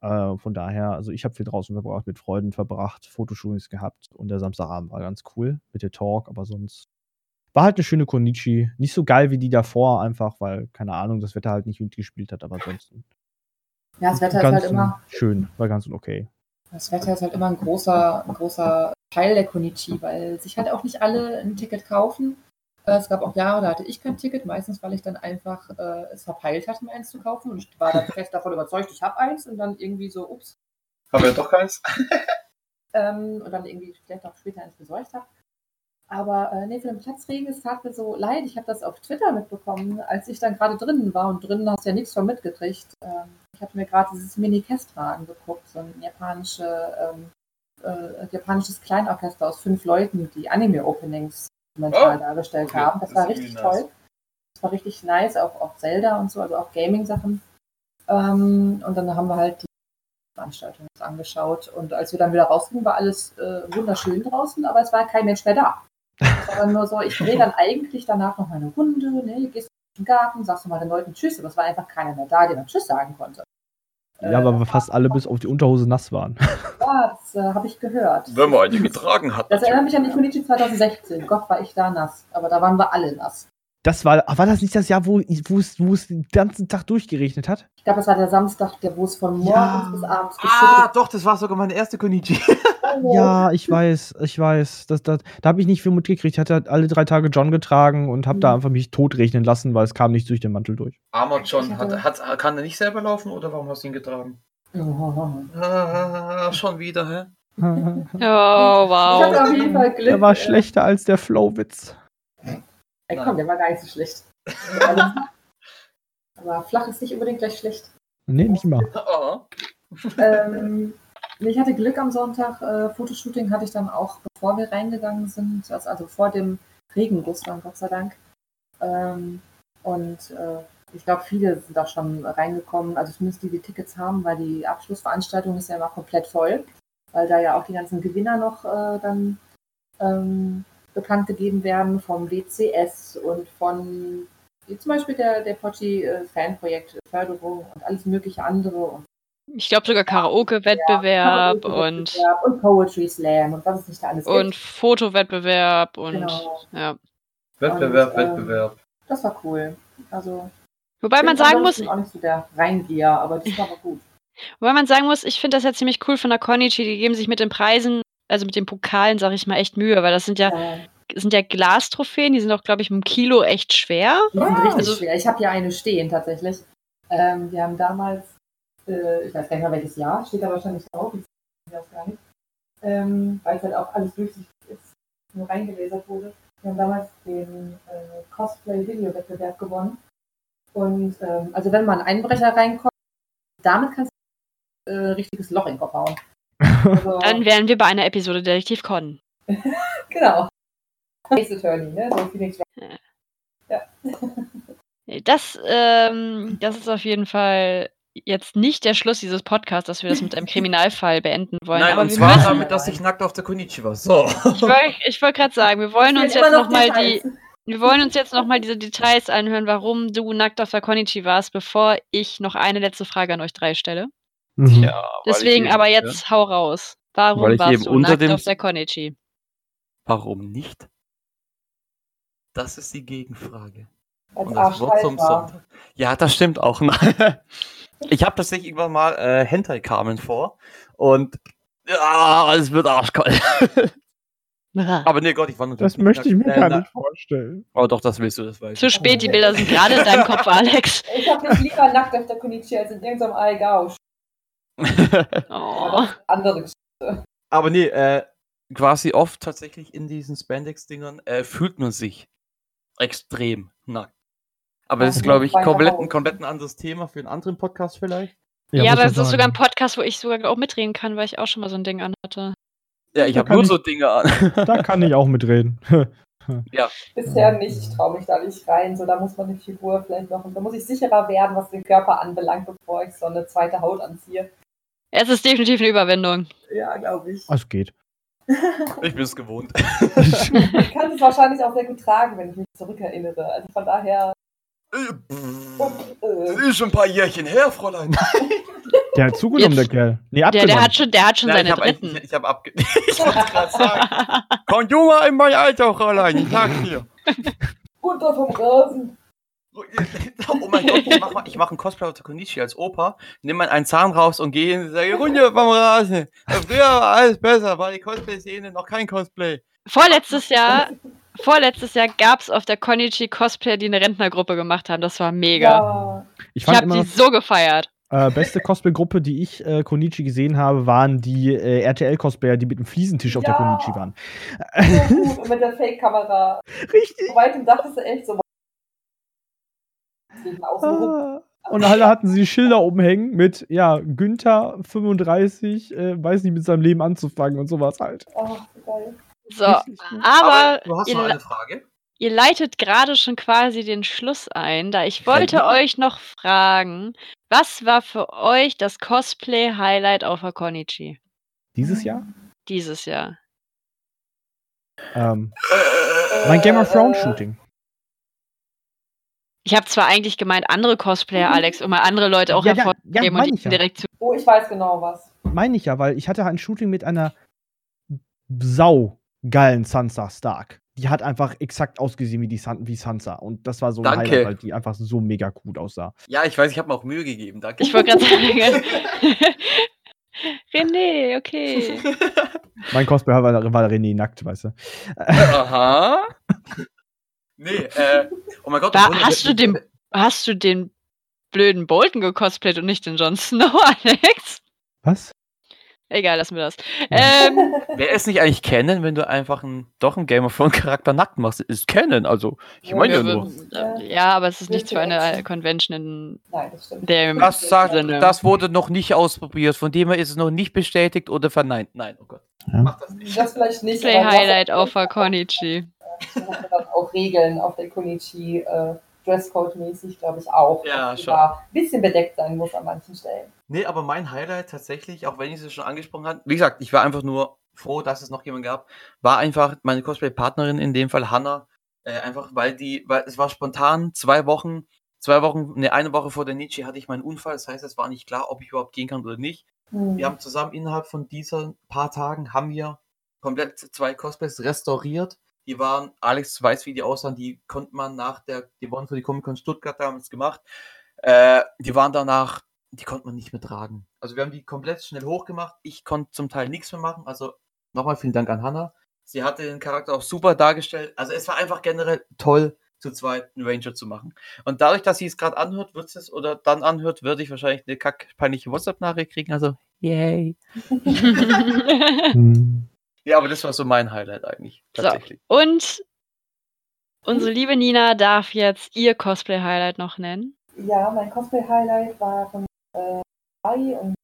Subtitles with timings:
[0.00, 4.28] Äh, von daher, also ich habe viel draußen verbracht, mit Freuden verbracht, Fotoshootings gehabt und
[4.28, 6.88] der Samstagabend war ganz cool mit der Talk, aber sonst
[7.54, 8.70] war halt eine schöne Konichi.
[8.78, 12.32] Nicht so geil wie die davor, einfach weil, keine Ahnung, das Wetter halt nicht mitgespielt
[12.32, 13.04] hat, aber ansonsten
[14.00, 16.28] Ja, das Wetter ist halt immer, schön, war ganz okay.
[16.70, 20.68] das Wetter ist halt immer ein großer, ein großer Teil der Konichi, weil sich halt
[20.70, 22.36] auch nicht alle ein Ticket kaufen.
[22.86, 25.70] Äh, Es gab auch Jahre, da hatte ich kein Ticket, meistens weil ich dann einfach
[25.78, 28.90] äh, es verpeilt hatte, mir eins zu kaufen und ich war dann fest davon überzeugt,
[28.92, 30.58] ich habe eins und dann irgendwie so, ups,
[31.12, 31.80] Haben wir doch keins?
[32.92, 35.26] ähm, und dann irgendwie vielleicht auch später eins besorgt habe.
[36.08, 38.44] Aber äh, nee, für den Platzregen, es tat mir so leid.
[38.44, 41.84] Ich habe das auf Twitter mitbekommen, als ich dann gerade drinnen war und drinnen hast
[41.84, 42.94] du ja nichts von mitgekriegt.
[43.02, 46.64] Ähm, ich hatte mir gerade dieses Mini-Kestrad angeguckt, so ein japanische,
[46.98, 47.30] ähm,
[47.82, 51.48] äh, japanisches Kleinorchester aus fünf Leuten, die Anime-Openings
[51.78, 53.00] mental Oh, dargestellt okay, haben.
[53.00, 53.62] Das, das war richtig nice.
[53.62, 53.88] toll.
[54.54, 57.40] Das war richtig nice, auch, auch Zelda und so, also auch Gaming-Sachen.
[58.08, 59.66] Ähm, und dann haben wir halt die
[60.36, 61.68] Veranstaltung angeschaut.
[61.68, 65.24] Und als wir dann wieder rausgingen, war alles äh, wunderschön draußen, aber es war kein
[65.24, 65.82] Mensch mehr da.
[66.46, 70.04] Dann nur so, ich drehe dann eigentlich danach noch mal eine Runde, ne, gehst in
[70.04, 72.46] den Garten, sagst du mal den Leuten Tschüss, aber es war einfach keiner mehr da,
[72.46, 73.42] der dann Tschüss sagen konnte.
[74.20, 76.36] Ja, Äh, aber fast alle bis auf die Unterhose nass waren.
[76.80, 78.36] Ja, das äh, habe ich gehört.
[78.36, 79.50] Wenn man eine getragen hat.
[79.50, 81.26] Das erinnert mich an die Konichi 2016.
[81.26, 82.26] Gott, war ich da nass.
[82.32, 83.48] Aber da waren wir alle nass.
[83.84, 86.84] Das war, war das nicht das Jahr, wo, wo, es, wo es den ganzen Tag
[86.86, 87.68] durchgeregnet hat?
[87.76, 89.88] Ich glaube, das war der Samstag, der, wo es von morgens Ja.
[89.92, 92.34] bis abends Ah, doch, das war sogar meine erste Konichi.
[92.34, 92.98] hat.
[93.12, 94.86] Ja, ich weiß, ich weiß.
[94.86, 96.34] Das, das, da habe ich nicht viel mitgekriegt.
[96.34, 98.54] Ich hatte halt alle drei Tage John getragen und habe da Mhm.
[98.54, 100.98] einfach mich totregnen lassen, weil es kam nicht durch den Mantel durch.
[101.12, 104.38] Armer John, hat, hat, kann er nicht selber laufen oder warum hast du ihn getragen?
[104.74, 105.28] Oh.
[105.60, 107.24] Ah, schon wieder, hä?
[107.62, 109.40] Oh, Ich hatte wow.
[109.48, 110.06] auf jeden Fall Glück.
[110.06, 111.94] Der war schlechter als der Flowwitz.
[113.08, 114.24] Ey, komm, der war gar nicht so schlecht.
[114.80, 115.02] Also,
[116.38, 117.90] aber flach ist nicht unbedingt gleich schlecht.
[118.26, 118.80] Nee, nicht immer.
[118.94, 119.40] Oh.
[120.18, 120.94] ähm,
[121.38, 122.62] ich hatte Glück am Sonntag.
[122.62, 126.58] Äh, Fotoshooting hatte ich dann auch, bevor wir reingegangen sind, also, also vor dem
[126.96, 128.16] Regenguss dann, Gott sei Dank.
[128.80, 129.42] Ähm,
[129.82, 130.62] und äh,
[130.94, 134.66] ich glaube, viele sind auch schon reingekommen, also zumindest die, die Tickets haben, weil die
[134.66, 136.64] Abschlussveranstaltung ist ja immer komplett voll,
[137.12, 139.38] weil da ja auch die ganzen Gewinner noch äh, dann
[140.00, 140.64] ähm,
[140.94, 144.26] bekannt gegeben werden vom WCS und von
[144.66, 149.04] wie zum Beispiel der, der Pochi äh, Fanprojekt Förderung und alles mögliche andere und
[149.52, 151.64] Ich glaube sogar Karaoke-Wettbewerb und,
[152.14, 154.56] Karaoke-Wettbewerb und Poetry Slam und was es nicht da alles und gibt.
[154.56, 156.60] Fotowettbewerb und Genau.
[156.72, 156.96] ja.
[157.58, 158.76] Wettbewerb, Und, ähm, Wettbewerb.
[159.06, 159.76] Das war cool.
[160.10, 160.50] Also
[161.02, 163.66] Wobei man ich bin sagen muss, ansonsten auch nicht so der Reingeher, aber das war
[163.66, 164.00] aber gut.
[164.60, 167.14] wobei man sagen muss, ich finde das ja ziemlich cool von der Konichi, die geben
[167.14, 170.24] sich mit den Preisen, also mit den Pokalen, sage ich mal, echt Mühe, weil das
[170.26, 174.18] sind ja, Äh, sind ja Glastrophäen, die sind auch, glaube ich, im Kilo echt schwer.
[174.32, 175.14] die sind richtig Also- schwer.
[175.14, 176.58] Ich habe hier eine stehen tatsächlich.
[177.10, 178.24] Ähm, wir haben damals,
[178.88, 182.06] äh, ich weiß gar nicht mehr welches Jahr, steht da wahrscheinlich drauf, ich weiß gar
[182.06, 182.18] nicht,
[182.82, 184.92] ähm, weil es halt auch alles durchsichtig ist,
[185.34, 186.32] nur reingelasert wurde.
[186.62, 189.98] Wir haben damals den äh, Cosplay-Video-Wettbewerb gewonnen.
[190.72, 192.90] Und ähm, also wenn mal ein Einbrecher reinkommt,
[193.62, 194.10] damit kannst
[194.86, 196.16] du äh, richtiges Loch in den Kopf hauen.
[196.84, 199.20] Also, Dann wären wir bei einer Episode Detektiv Con.
[200.10, 200.48] genau.
[201.30, 202.10] Ace Attorney, ne?
[202.10, 202.58] So Phoenix
[205.24, 207.90] Das, ähm, das ist auf jeden Fall
[208.24, 211.80] jetzt nicht der Schluss dieses Podcasts, dass wir das mit einem Kriminalfall beenden wollen.
[211.80, 213.96] Nein, aber und wir zwar müssen, damit, dass ich nackt auf der Konichi war.
[213.96, 214.26] So.
[214.26, 217.34] ich wollte wollt gerade sagen, wir wollen uns jetzt immer noch nochmal die, Details.
[217.66, 221.24] wir wollen uns jetzt noch mal diese Details anhören, warum du nackt auf der Konichi
[221.24, 224.06] warst, bevor ich noch eine letzte Frage an euch drei stelle.
[224.56, 224.84] Mhm.
[224.84, 226.96] Ja, weil Deswegen aber eben- jetzt hau raus.
[227.14, 229.16] Warum Weil ich warst eben du unter nackt dem- auf der Konichi?
[230.04, 230.88] Warum nicht?
[232.54, 233.88] Das ist die Gegenfrage.
[234.34, 235.18] Als Und das Wort zum.
[235.18, 235.64] Sonntag.
[235.94, 236.80] Ja, das stimmt auch.
[238.10, 240.58] Ich habe tatsächlich irgendwann mal äh, Hentai kamen vor
[240.96, 241.38] und
[241.88, 243.40] ja, es wird arschkalt.
[244.76, 247.64] Aber nee, Gott, ich war nur Das möchte ich mir äh, gar nicht vorstellen.
[247.72, 250.24] Oh, doch, das willst du, das weiß Zu spät, die Bilder sind gerade in deinem
[250.24, 251.02] Kopf, Alex.
[251.16, 253.96] Ich hab mich lieber nackt auf der Konichi als in irgendeinem Aigausch.
[255.48, 256.02] Oh.
[256.26, 257.24] Andere Geschichte.
[257.50, 258.22] Aber nee, äh,
[258.74, 262.26] quasi oft tatsächlich in diesen Spandex-Dingern äh, fühlt man sich
[262.98, 264.12] extrem nackt.
[264.88, 267.56] Aber das ist, Ja, glaube ich, komplett, ein komplett ein anderes Thema für einen anderen
[267.56, 268.36] Podcast vielleicht.
[268.72, 269.52] Ja, muss aber es ist sogar ein.
[269.52, 272.02] Podcast, wo ich sogar auch mitreden kann, weil ich auch schon mal so ein Ding
[272.02, 272.54] anhatte.
[273.14, 274.26] Ja, ich habe nur ich- so Dinge an.
[274.66, 275.78] Da kann ich auch mitreden.
[277.14, 278.96] Bisher nicht, ich traue mich da nicht rein.
[278.96, 281.82] So, da muss man die Figur vielleicht noch, da muss ich sicherer werden, was den
[281.82, 284.50] Körper anbelangt, bevor ich so eine zweite Haut anziehe.
[285.16, 286.46] Es ist definitiv eine Überwindung.
[286.74, 287.44] Ja, glaube ich.
[287.48, 287.94] Es geht.
[289.02, 289.70] Ich bin es gewohnt.
[289.76, 293.44] Ich kann es wahrscheinlich auch sehr gut tragen, wenn ich mich zurückerinnere.
[293.46, 294.32] Also von daher.
[294.90, 295.00] Das
[296.20, 298.14] Äh, ist schon ein paar Jährchen her, Fräulein.
[299.16, 300.18] Der hat zugenommen, Jetzt- der Kerl.
[300.30, 300.68] Nee, Der, abgenommen.
[300.74, 302.16] der hat schon, der hat schon Ja, ich seine habe dritten.
[302.16, 302.72] ich, ich hab abge...
[302.76, 304.42] ich wollte gerade sagen.
[304.66, 306.38] Kommt junger in mein Alter, Fräulein.
[306.38, 307.06] Ich sag's dir.
[308.02, 309.16] runter vom Rasen.
[310.48, 313.68] Oh mein Gott, ich mache mach einen Cosplay auf der Konichi als Opa, nimm mal
[313.68, 316.28] einen Zahn raus und gehe hin und sage, runter vom Rasen.
[316.48, 319.60] Früher war alles besser, war die Cosplay-Szene noch kein Cosplay.
[319.86, 320.90] Vorletztes Jahr,
[321.40, 325.00] vorletztes Jahr gab es auf der Konichi Cosplayer, die eine Rentnergruppe gemacht haben.
[325.00, 325.70] Das war mega.
[325.70, 326.26] Ja.
[326.54, 327.90] ich Ich habe die noch, so gefeiert.
[328.10, 332.78] äh, beste Cosplay-Gruppe, die ich äh, Konichi gesehen habe, waren die äh, RTL-Cosplayer, die mit
[332.78, 333.58] dem Fliesentisch auf der Ja.
[333.58, 334.14] Konichi waren.
[335.08, 335.38] So gut.
[335.38, 336.60] Und mit der Fake-Kamera.
[336.92, 337.28] Richtig.
[337.34, 338.40] Bei weitem dachtest du echt so.
[340.82, 341.40] Ah.
[341.70, 346.64] Und alle hatten sie Schilder oben hängen mit, ja, Günther 35, äh, weiß nicht mit
[346.64, 348.26] seinem Leben anzufangen und sowas halt.
[348.34, 349.14] Oh, geil.
[349.48, 351.84] So, aber du hast ihr, noch eine Frage?
[352.18, 355.70] ihr leitet gerade schon quasi den Schluss ein, da ich wollte Ja.
[355.70, 357.14] euch noch fragen,
[357.50, 361.18] was war für euch das Cosplay-Highlight auf der Konichi
[361.76, 362.26] Dieses Jahr?
[362.68, 363.38] dieses Jahr?
[365.14, 365.52] Ähm,
[366.48, 367.56] mein Game of Thrones Shooting.
[369.64, 372.76] Ich habe zwar eigentlich gemeint andere Cosplayer, Alex, um mal andere Leute auch Ja, ja,
[372.76, 373.70] ja, hervorzuheben mein und ja.
[373.70, 374.06] direkt zu.
[374.18, 375.32] Oh, ich weiß genau was.
[375.42, 377.32] Meine ich ja, weil ich hatte ein Shooting mit einer
[378.48, 380.80] sau geilen Sansa Stark.
[380.96, 383.34] Die hat einfach exakt ausgesehen wie, die San wie Sansa.
[383.34, 384.30] Und das war so ein Danke.
[384.30, 386.12] Highlight, weil die einfach so mega gut aussah.
[386.28, 387.82] Ja, ich weiß, ich habe mir auch Mühe gegeben, danke.
[387.82, 388.84] Ich wollte gerade sagen.
[390.74, 391.98] René, okay.
[392.92, 394.74] Mein Cosplay war, war René nackt, weißt du.
[395.16, 396.26] Aha.
[397.56, 398.28] Nee, äh,
[398.64, 398.94] oh mein Gott.
[398.94, 399.78] Da hast du den-
[400.12, 400.90] Hast du den
[401.50, 403.72] blöden Bolton gecosplayt und nicht den Jon Snow,
[404.04, 404.60] Alex?
[405.02, 405.32] Was?
[406.08, 406.76] Egal, lassen wir das.
[407.10, 410.74] Ähm, Wer ist nicht eigentlich kennen, wenn du einfach einen, doch einen Game of Thrones
[410.74, 411.60] Charakter nackt machst?
[411.62, 413.50] Ist kennen, also ich meine ja nur.
[413.72, 417.08] äh, ja, aber es ist nichts für eine äh, Convention in Nein, das stimmt.
[417.08, 420.72] dem Das, sagt, das wurde noch nicht ausprobiert, von dem her ist es noch nicht
[420.74, 421.88] bestätigt oder verneint.
[421.94, 422.42] Nein, oh Gott.
[422.72, 422.82] Ja.
[422.82, 423.36] Mach das nicht.
[423.36, 424.02] Das vielleicht nicht.
[424.02, 425.88] Play Highlight auf Konichi.
[426.34, 428.94] Dann auch Regeln auf der Konichi, äh,
[429.24, 430.84] Dresscode-mäßig, glaube ich auch.
[430.84, 431.34] Ja, schon.
[431.34, 433.50] ein bisschen bedeckt sein muss an manchen Stellen.
[433.68, 436.92] Nee, aber mein Highlight tatsächlich, auch wenn ich es schon angesprochen habe, wie gesagt, ich
[436.92, 438.86] war einfach nur froh, dass es noch jemand gab,
[439.22, 441.66] war einfach meine Cosplay-Partnerin, in dem Fall Hannah,
[442.04, 444.86] äh, einfach weil die, weil es war spontan, zwei Wochen,
[445.18, 447.96] zwei Wochen, ne, eine Woche vor der Nietzsche hatte ich meinen Unfall, das heißt, es
[447.96, 449.66] war nicht klar, ob ich überhaupt gehen kann oder nicht.
[449.90, 450.16] Hm.
[450.16, 452.98] Wir haben zusammen innerhalb von diesen paar Tagen haben wir
[453.40, 455.38] komplett zwei Cosplays restauriert.
[455.66, 459.16] Die waren, Alex weiß, wie die aussahen, die konnte man nach der, die wurden für
[459.16, 460.60] die Comic-Con Stuttgart damals gemacht.
[461.18, 464.06] Äh, die waren danach, die konnte man nicht mehr tragen.
[464.20, 465.76] Also wir haben die komplett schnell hochgemacht.
[465.82, 467.26] Ich konnte zum Teil nichts mehr machen.
[467.26, 467.54] Also
[467.92, 468.92] nochmal vielen Dank an Hannah.
[469.24, 471.14] Sie hatte den Charakter auch super dargestellt.
[471.16, 474.34] Also es war einfach generell toll, zu zweit einen Ranger zu machen.
[474.64, 477.86] Und dadurch, dass sie es gerade anhört, wird es oder dann anhört, würde ich wahrscheinlich
[477.86, 479.52] eine kack peinliche WhatsApp-Nachricht kriegen.
[479.52, 480.56] Also, yay.
[483.24, 484.84] Ja, aber das war so mein Highlight eigentlich.
[484.96, 485.02] So.
[485.02, 485.40] Tatsächlich.
[485.48, 486.04] Und
[487.24, 490.56] unsere liebe Nina darf jetzt ihr Cosplay-Highlight noch nennen.
[490.76, 493.22] Ja, mein Cosplay-Highlight waren äh,
[493.96, 494.14] und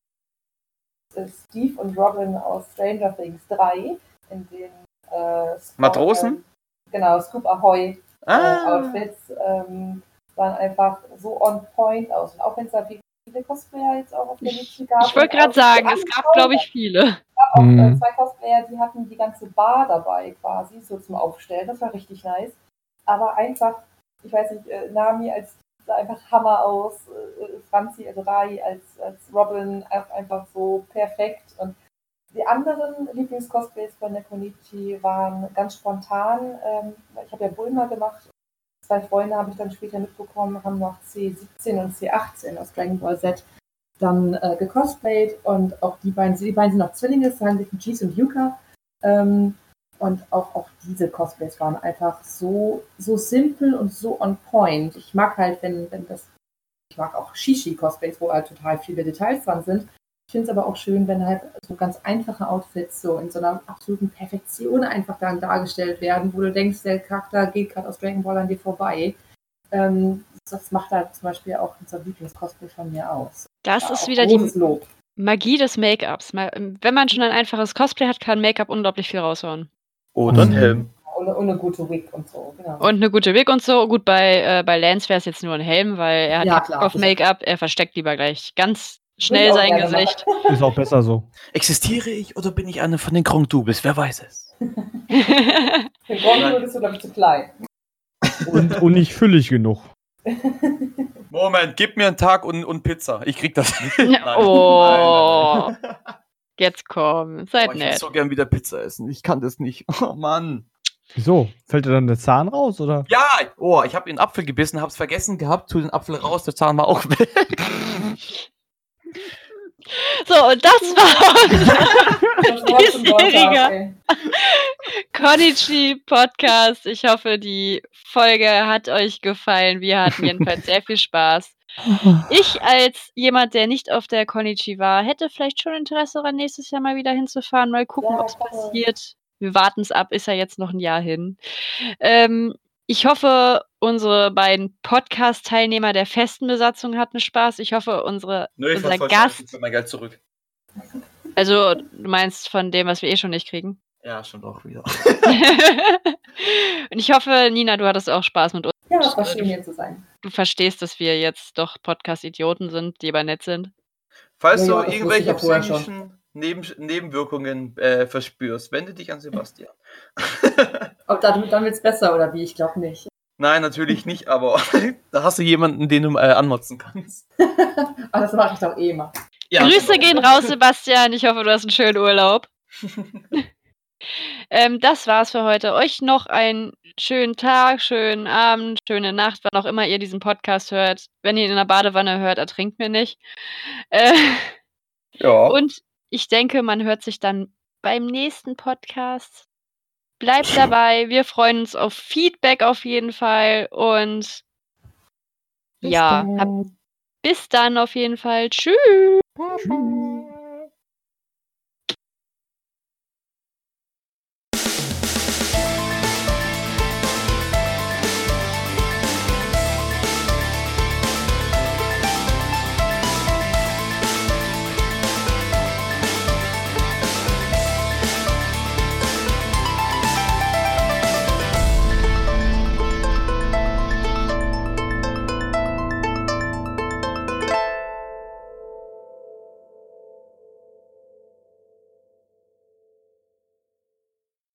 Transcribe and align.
äh, 1.15 1.27
Steve 1.29 1.81
und 1.81 1.97
Robin 1.97 2.37
aus 2.37 2.71
Stranger 2.73 3.17
Things 3.17 3.41
3, 3.49 3.97
in 4.31 4.49
den 4.51 4.71
äh, 5.11 5.59
Scout- 5.59 5.75
Matrosen? 5.79 6.29
ähm, 6.29 6.45
genau, 6.93 7.21
Scoop 7.21 7.47
Ahoy 7.47 7.91
äh, 7.91 8.01
Ah, 8.27 8.77
Outfits 8.77 9.33
ähm, 9.47 10.03
waren 10.35 10.55
einfach 10.57 11.01
so 11.17 11.41
on 11.41 11.67
point 11.75 12.11
aus. 12.13 12.35
Und 12.35 12.41
auch 12.41 12.57
wenn 12.57 12.67
es 12.67 12.73
da 12.73 12.85
viele 12.87 13.43
Cosplayer 13.45 13.99
jetzt 13.99 14.15
auch 14.15 14.29
auf 14.29 14.39
der 14.41 14.53
Liste 14.53 14.85
gab. 14.87 15.07
Ich 15.07 15.17
wollte 15.17 15.37
gerade 15.37 15.53
sagen, 15.55 15.89
es 15.93 16.05
gab, 16.05 16.25
glaube 16.35 16.55
ich, 16.55 16.71
viele. 16.71 17.19
Auch 17.53 17.63
äh, 17.63 17.91
Mhm. 17.91 17.99
zwei 17.99 18.13
Cosplayer, 18.13 18.67
die 18.71 18.79
hatten 18.79 19.09
die 19.09 19.17
ganze 19.17 19.47
Bar 19.47 19.87
dabei 19.89 20.33
quasi, 20.41 20.81
so 20.81 20.99
zum 20.99 21.15
Aufstellen. 21.17 21.67
Das 21.67 21.81
war 21.81 21.93
richtig 21.93 22.25
nice. 22.25 22.53
Aber 23.07 23.35
einfach, 23.37 23.77
ich 24.23 24.33
weiß 24.33 24.51
nicht, 24.53 24.67
äh, 24.69 24.91
Nami 24.91 25.31
als 25.31 25.57
sah 25.87 25.95
einfach 25.97 26.21
Hammer 26.31 26.65
aus, 26.65 27.09
äh, 27.09 27.59
Franzi 27.71 28.09
Rai 28.09 28.63
als, 28.65 29.01
als 29.01 29.19
Robin 29.33 29.85
einfach 29.89 30.47
so 30.53 30.85
perfekt. 30.93 31.55
Und 31.59 31.75
die 32.35 32.47
anderen 32.47 33.09
Lieblingscosplays 33.13 33.95
von 33.97 34.13
der 34.13 34.23
Konichi 34.23 35.03
waren 35.03 35.49
ganz 35.55 35.75
spontan. 35.75 36.59
Ähm, 36.65 36.95
ich 37.27 37.33
habe 37.33 37.45
ja 37.45 37.51
Bulma 37.51 37.87
gemacht. 37.87 38.29
Zwei 38.87 39.01
Freunde 39.01 39.37
habe 39.37 39.51
ich 39.51 39.57
dann 39.57 39.71
später 39.71 39.99
mitbekommen, 39.99 40.63
haben 40.63 40.79
noch 40.79 40.97
C17 41.09 41.83
und 41.83 41.95
C18 41.95 42.57
aus 42.59 42.73
Dragon 42.73 42.99
Ball 42.99 43.19
Z 43.19 43.45
dann 44.01 44.35
äh, 44.35 44.57
gecosplayt 44.59 45.37
und 45.45 45.81
auch 45.83 45.99
die 46.03 46.11
beiden, 46.11 46.37
die 46.37 46.53
beiden 46.53 46.73
sind 46.73 46.83
auch 46.83 46.93
Zwillinge, 46.93 47.29
es 47.29 47.41
handelt 47.41 47.71
sich 47.71 47.81
Cheese 47.81 48.07
und 48.07 48.17
Yuka. 48.17 48.59
Ähm, 49.03 49.55
und 49.99 50.23
auch, 50.31 50.55
auch 50.55 50.69
diese 50.83 51.09
Cosplays 51.09 51.61
waren 51.61 51.77
einfach 51.77 52.25
so, 52.25 52.83
so 52.97 53.19
simpel 53.19 53.75
und 53.75 53.93
so 53.93 54.19
on 54.21 54.39
point. 54.51 54.97
Ich 54.97 55.13
mag 55.13 55.37
halt, 55.37 55.63
wenn, 55.63 55.91
wenn 55.93 56.07
das, 56.09 56.27
ich 56.91 56.97
mag 56.97 57.15
auch 57.15 57.35
Shishi-Cosplays, 57.35 58.19
wo 58.19 58.33
halt 58.33 58.49
total 58.49 58.79
viele 58.79 59.05
Details 59.05 59.45
dran 59.45 59.63
sind. 59.63 59.89
Ich 60.27 60.33
finde 60.33 60.51
es 60.51 60.57
aber 60.57 60.67
auch 60.67 60.77
schön, 60.77 61.07
wenn 61.07 61.27
halt 61.27 61.43
so 61.67 61.75
ganz 61.75 62.01
einfache 62.03 62.49
Outfits 62.49 63.03
so 63.03 63.19
in 63.19 63.31
so 63.31 63.41
einer 63.41 63.61
absoluten 63.67 64.09
Perfektion 64.09 64.85
einfach 64.85 65.19
dann 65.19 65.41
dargestellt 65.41 66.01
werden, 66.01 66.33
wo 66.33 66.41
du 66.41 66.53
denkst, 66.53 66.83
der 66.83 67.01
Charakter 67.01 67.49
geht 67.49 67.71
gerade 67.71 67.89
aus 67.89 67.99
Dragon 67.99 68.23
Ball 68.23 68.39
an 68.39 68.49
dir 68.49 68.59
vorbei. 68.59 69.15
Ähm, 69.71 70.25
das 70.51 70.71
macht 70.73 70.91
halt 70.91 71.15
zum 71.15 71.29
Beispiel 71.29 71.55
auch 71.57 71.75
unser 71.81 71.99
Lieblings-Cosplay 72.01 72.69
von 72.69 72.91
mir 72.93 73.11
aus. 73.11 73.47
Das 73.63 73.85
Ja, 73.85 73.93
ist 73.95 74.09
wieder 74.09 74.27
die 74.27 74.37
Lob. 74.59 74.87
Magie 75.17 75.59
des 75.59 75.77
Make-ups. 75.77 76.33
Ma- 76.33 76.51
Wenn 76.55 76.95
man 76.95 77.09
schon 77.09 77.23
ein 77.23 77.33
einfaches 77.33 77.75
Cosplay 77.75 78.07
hat, 78.07 78.21
kann 78.21 78.41
Make-up 78.41 78.69
unglaublich 78.69 79.09
viel 79.09 79.21
raushauen. 79.21 79.69
oder 80.15 80.43
ein 80.43 80.49
Mhm. 80.51 80.55
Helm. 80.55 80.91
Und, 81.17 81.29
und 81.29 81.51
eine 81.51 81.59
gute 81.59 81.89
Wig 81.91 82.09
und 82.13 82.29
so, 82.29 82.55
genau. 82.57 82.77
Und 82.79 82.95
eine 82.97 83.11
gute 83.11 83.35
Wig 83.35 83.49
und 83.51 83.63
so. 83.63 83.87
Gut, 83.89 84.05
bei, 84.07 84.43
äh, 84.43 84.63
bei 84.65 84.79
Lance 84.79 85.09
wäre 85.11 85.19
es 85.19 85.27
jetzt 85.27 85.43
nur 85.43 85.53
ein 85.55 85.61
Helm, 85.61 85.99
weil 85.99 86.29
er 86.31 86.39
hat 86.41 86.47
Ja, 86.47 86.61
klar, 86.61 86.83
auf. 86.83 86.95
Make-up. 86.95 87.39
Er 87.43 87.59
versteckt 87.59 87.95
lieber 87.97 88.17
gleich 88.17 88.55
ganz 88.57 89.01
schnell 89.19 89.53
sein 89.53 89.77
Gesicht. 89.77 90.25
Ist 90.49 90.63
auch 90.63 90.75
besser 90.75 91.03
so. 91.03 91.25
Existiere 91.53 92.09
ich 92.09 92.37
oder 92.39 92.51
bin 92.51 92.67
ich 92.69 92.81
eine 92.81 92.97
von 92.97 93.13
den 93.13 93.23
Kronk-Doubles? 93.25 93.85
Wer 93.85 93.97
weiß 93.99 94.23
es. 94.27 94.57
Für 94.59 96.17
Gonzo 96.17 96.61
bist 96.61 96.75
du, 96.75 96.79
glaube 96.81 96.95
ich, 96.97 97.03
zu 97.03 97.11
klein. 97.11 97.51
Und, 98.51 98.81
und 98.81 98.93
nicht 98.93 99.13
füllig 99.13 99.49
genug. 99.51 99.83
Moment, 101.31 101.77
gib 101.77 101.97
mir 101.97 102.07
einen 102.09 102.17
Tag 102.17 102.45
und, 102.45 102.65
und 102.65 102.83
Pizza. 102.83 103.23
Ich 103.25 103.37
krieg 103.37 103.55
das. 103.55 103.73
Nein, 103.99 104.19
oh, 104.37 105.69
nein, 105.71 105.79
nein. 105.83 105.97
jetzt 106.59 106.89
komm, 106.89 107.47
seid 107.47 107.71
Oh, 107.71 107.73
ich 107.73 107.79
würde 107.79 107.91
nett. 107.91 107.99
so 107.99 108.11
gern 108.11 108.31
wieder 108.31 108.45
Pizza 108.47 108.83
essen. 108.83 109.09
Ich 109.09 109.23
kann 109.23 109.41
das 109.41 109.59
nicht. 109.59 109.87
Oh 110.03 110.15
Mann. 110.15 110.71
Wieso? 111.15 111.49
Fällt 111.67 111.87
dir 111.87 111.91
dann 111.91 112.07
der 112.07 112.19
Zahn 112.19 112.49
raus, 112.49 112.81
oder? 112.81 113.05
Ja, 113.09 113.27
oh, 113.57 113.83
ich 113.85 113.95
habe 113.97 114.09
den 114.09 114.21
Apfel 114.21 114.45
gebissen, 114.45 114.81
hab's 114.81 114.97
vergessen 114.97 115.39
gehabt, 115.39 115.69
tu 115.71 115.81
den 115.81 115.91
Apfel 115.91 116.15
raus, 116.15 116.45
der 116.45 116.55
Zahn 116.55 116.77
war 116.77 116.87
auch 116.87 117.05
weg. 117.09 118.53
So, 120.27 120.47
und 120.49 120.65
das 120.65 120.81
war 120.97 121.11
Das 122.43 122.95
war 123.05 123.71
ey. 123.73 123.95
Konichi 125.13 125.97
Podcast. 126.07 126.87
Ich 126.87 127.05
hoffe, 127.05 127.39
die 127.39 127.83
Folge 127.93 128.67
hat 128.67 128.89
euch 128.89 129.21
gefallen. 129.21 129.81
Wir 129.81 130.01
hatten 130.03 130.25
jedenfalls 130.27 130.67
sehr 130.67 130.83
viel 130.83 130.97
Spaß. 130.97 131.51
Ich 132.31 132.61
als 132.63 133.11
jemand, 133.15 133.55
der 133.55 133.69
nicht 133.69 133.93
auf 133.93 134.09
der 134.09 134.27
Konichi 134.27 134.79
war, 134.81 135.05
hätte 135.05 135.31
vielleicht 135.31 135.63
schon 135.63 135.73
Interesse 135.75 136.19
daran, 136.19 136.35
nächstes 136.35 136.69
Jahr 136.71 136.81
mal 136.81 136.97
wieder 136.97 137.13
hinzufahren, 137.13 137.71
mal 137.71 137.87
gucken, 137.87 138.17
Ja, 138.17 138.25
was 138.25 138.35
voll. 138.35 138.49
passiert. 138.51 139.15
Wir 139.39 139.55
warten 139.55 139.81
es 139.81 139.93
ab, 139.93 140.09
ist 140.13 140.27
ja 140.27 140.35
jetzt 140.35 140.59
noch 140.59 140.71
ein 140.73 140.81
Jahr 140.81 141.01
hin. 141.01 141.37
Ähm, 142.01 142.55
ich 142.91 143.07
hoffe, 143.07 143.65
unsere 143.79 144.33
beiden 144.33 144.77
Podcast-Teilnehmer 144.83 145.93
der 145.93 146.07
festen 146.07 146.49
Besatzung 146.49 146.99
hatten 146.99 147.21
Spaß. 147.21 147.61
Ich 147.61 147.73
hoffe, 147.73 148.03
unsere, 148.03 148.49
Nö, 148.57 148.75
unser 148.75 148.99
Gast, 148.99 149.55
Ich 149.55 149.61
mein 149.61 149.71
Geld 149.71 149.89
zurück. 149.89 150.19
also 151.37 151.77
du 151.77 151.85
meinst 152.09 152.49
von 152.49 152.73
dem, 152.73 152.89
was 152.89 153.01
wir 153.03 153.09
eh 153.09 153.17
schon 153.17 153.31
nicht 153.31 153.49
kriegen. 153.49 153.81
Ja, 154.03 154.25
schon 154.25 154.43
doch 154.43 154.65
wieder. 154.65 154.83
Und 156.91 156.99
ich 156.99 157.13
hoffe, 157.13 157.51
Nina, 157.53 157.77
du 157.77 157.87
hattest 157.87 158.11
auch 158.11 158.25
Spaß 158.25 158.55
mit 158.55 158.67
uns. 158.67 158.75
Ja, 158.89 158.99
es 158.99 159.17
war 159.17 159.25
schön, 159.25 159.45
hier 159.45 159.63
zu 159.63 159.73
sein. 159.73 160.05
Du 160.23 160.31
verstehst, 160.31 160.83
dass 160.83 160.99
wir 160.99 161.21
jetzt 161.21 161.59
doch 161.59 161.77
Podcast-Idioten 161.83 162.71
sind, 162.71 163.01
die 163.03 163.11
aber 163.11 163.23
nett 163.23 163.45
sind. 163.45 163.71
Falls 164.39 164.67
Ja, 164.67 164.83
du 164.83 164.91
irgendwelche 164.91 165.31
ich 165.37 165.43
ja 165.43 165.63
schon. 165.63 165.77
psychischen 165.77 166.20
Neben 166.33 166.65
Nebenwirkungen 166.79 167.77
äh, 167.79 168.07
verspürst, 168.07 168.71
wende 168.71 168.95
dich 168.95 169.13
an 169.13 169.21
Sebastian. 169.21 169.73
Ob 171.09 171.21
da, 171.21 171.37
dann 171.37 171.65
wird 171.65 171.75
es 171.75 171.83
besser 171.83 172.15
oder 172.15 172.33
wie? 172.33 172.45
Ich 172.45 172.55
glaube 172.55 172.79
nicht. 172.79 173.09
Nein, 173.37 173.63
natürlich 173.63 174.07
nicht, 174.07 174.29
aber 174.29 174.61
da 175.11 175.23
hast 175.23 175.39
du 175.39 175.43
jemanden, 175.43 175.89
den 175.89 176.03
du 176.05 176.17
äh, 176.17 176.33
anmotzen 176.33 176.79
kannst. 176.79 177.27
Aber 178.13 178.23
das 178.27 178.33
mache 178.33 178.55
ich 178.55 178.61
doch 178.61 178.77
eh 178.77 178.91
immer. 178.91 179.13
Ja, 179.49 179.63
Grüße 179.63 179.95
genau. 179.95 180.07
gehen 180.07 180.19
raus, 180.25 180.47
Sebastian. 180.47 181.13
Ich 181.13 181.25
hoffe, 181.25 181.43
du 181.43 181.51
hast 181.51 181.65
einen 181.65 181.71
schönen 181.73 181.97
Urlaub. 181.97 182.47
ähm, 184.51 184.79
das 184.79 185.07
war's 185.09 185.33
für 185.33 185.43
heute. 185.43 185.75
Euch 185.75 186.01
noch 186.01 186.27
einen 186.27 186.73
schönen 186.99 187.35
Tag, 187.35 187.81
schönen 187.81 188.27
Abend, 188.29 188.79
schöne 188.87 189.13
Nacht, 189.13 189.41
wann 189.43 189.61
auch 189.61 189.67
immer 189.67 189.87
ihr 189.87 189.99
diesen 189.99 190.21
Podcast 190.21 190.71
hört. 190.71 191.07
Wenn 191.23 191.37
ihr 191.37 191.45
ihn 191.47 191.51
in 191.51 191.57
der 191.57 191.65
Badewanne 191.65 192.21
hört, 192.21 192.39
ertrinkt 192.39 192.79
mir 192.79 192.89
nicht. 192.89 193.19
Äh, 193.91 194.13
Ja. 195.15 195.47
und 195.49 195.81
ich 196.11 196.29
denke, 196.29 196.63
man 196.63 196.83
hört 196.83 197.03
sich 197.03 197.21
dann 197.21 197.55
beim 197.83 198.07
nächsten 198.07 198.57
Podcast. 198.57 199.47
Bleibt 200.19 200.55
dabei. 200.55 201.09
Wir 201.09 201.25
freuen 201.25 201.61
uns 201.61 201.75
auf 201.75 201.95
Feedback 201.95 202.63
auf 202.63 202.85
jeden 202.85 203.13
Fall. 203.13 203.69
Und 203.71 204.45
ja, 205.81 206.27
hab, 206.39 206.49
bis 207.23 207.49
dann 207.49 207.79
auf 207.79 207.95
jeden 207.95 208.19
Fall. 208.19 208.51
Tschüss. 208.51 208.77
Tschüss. 209.37 210.10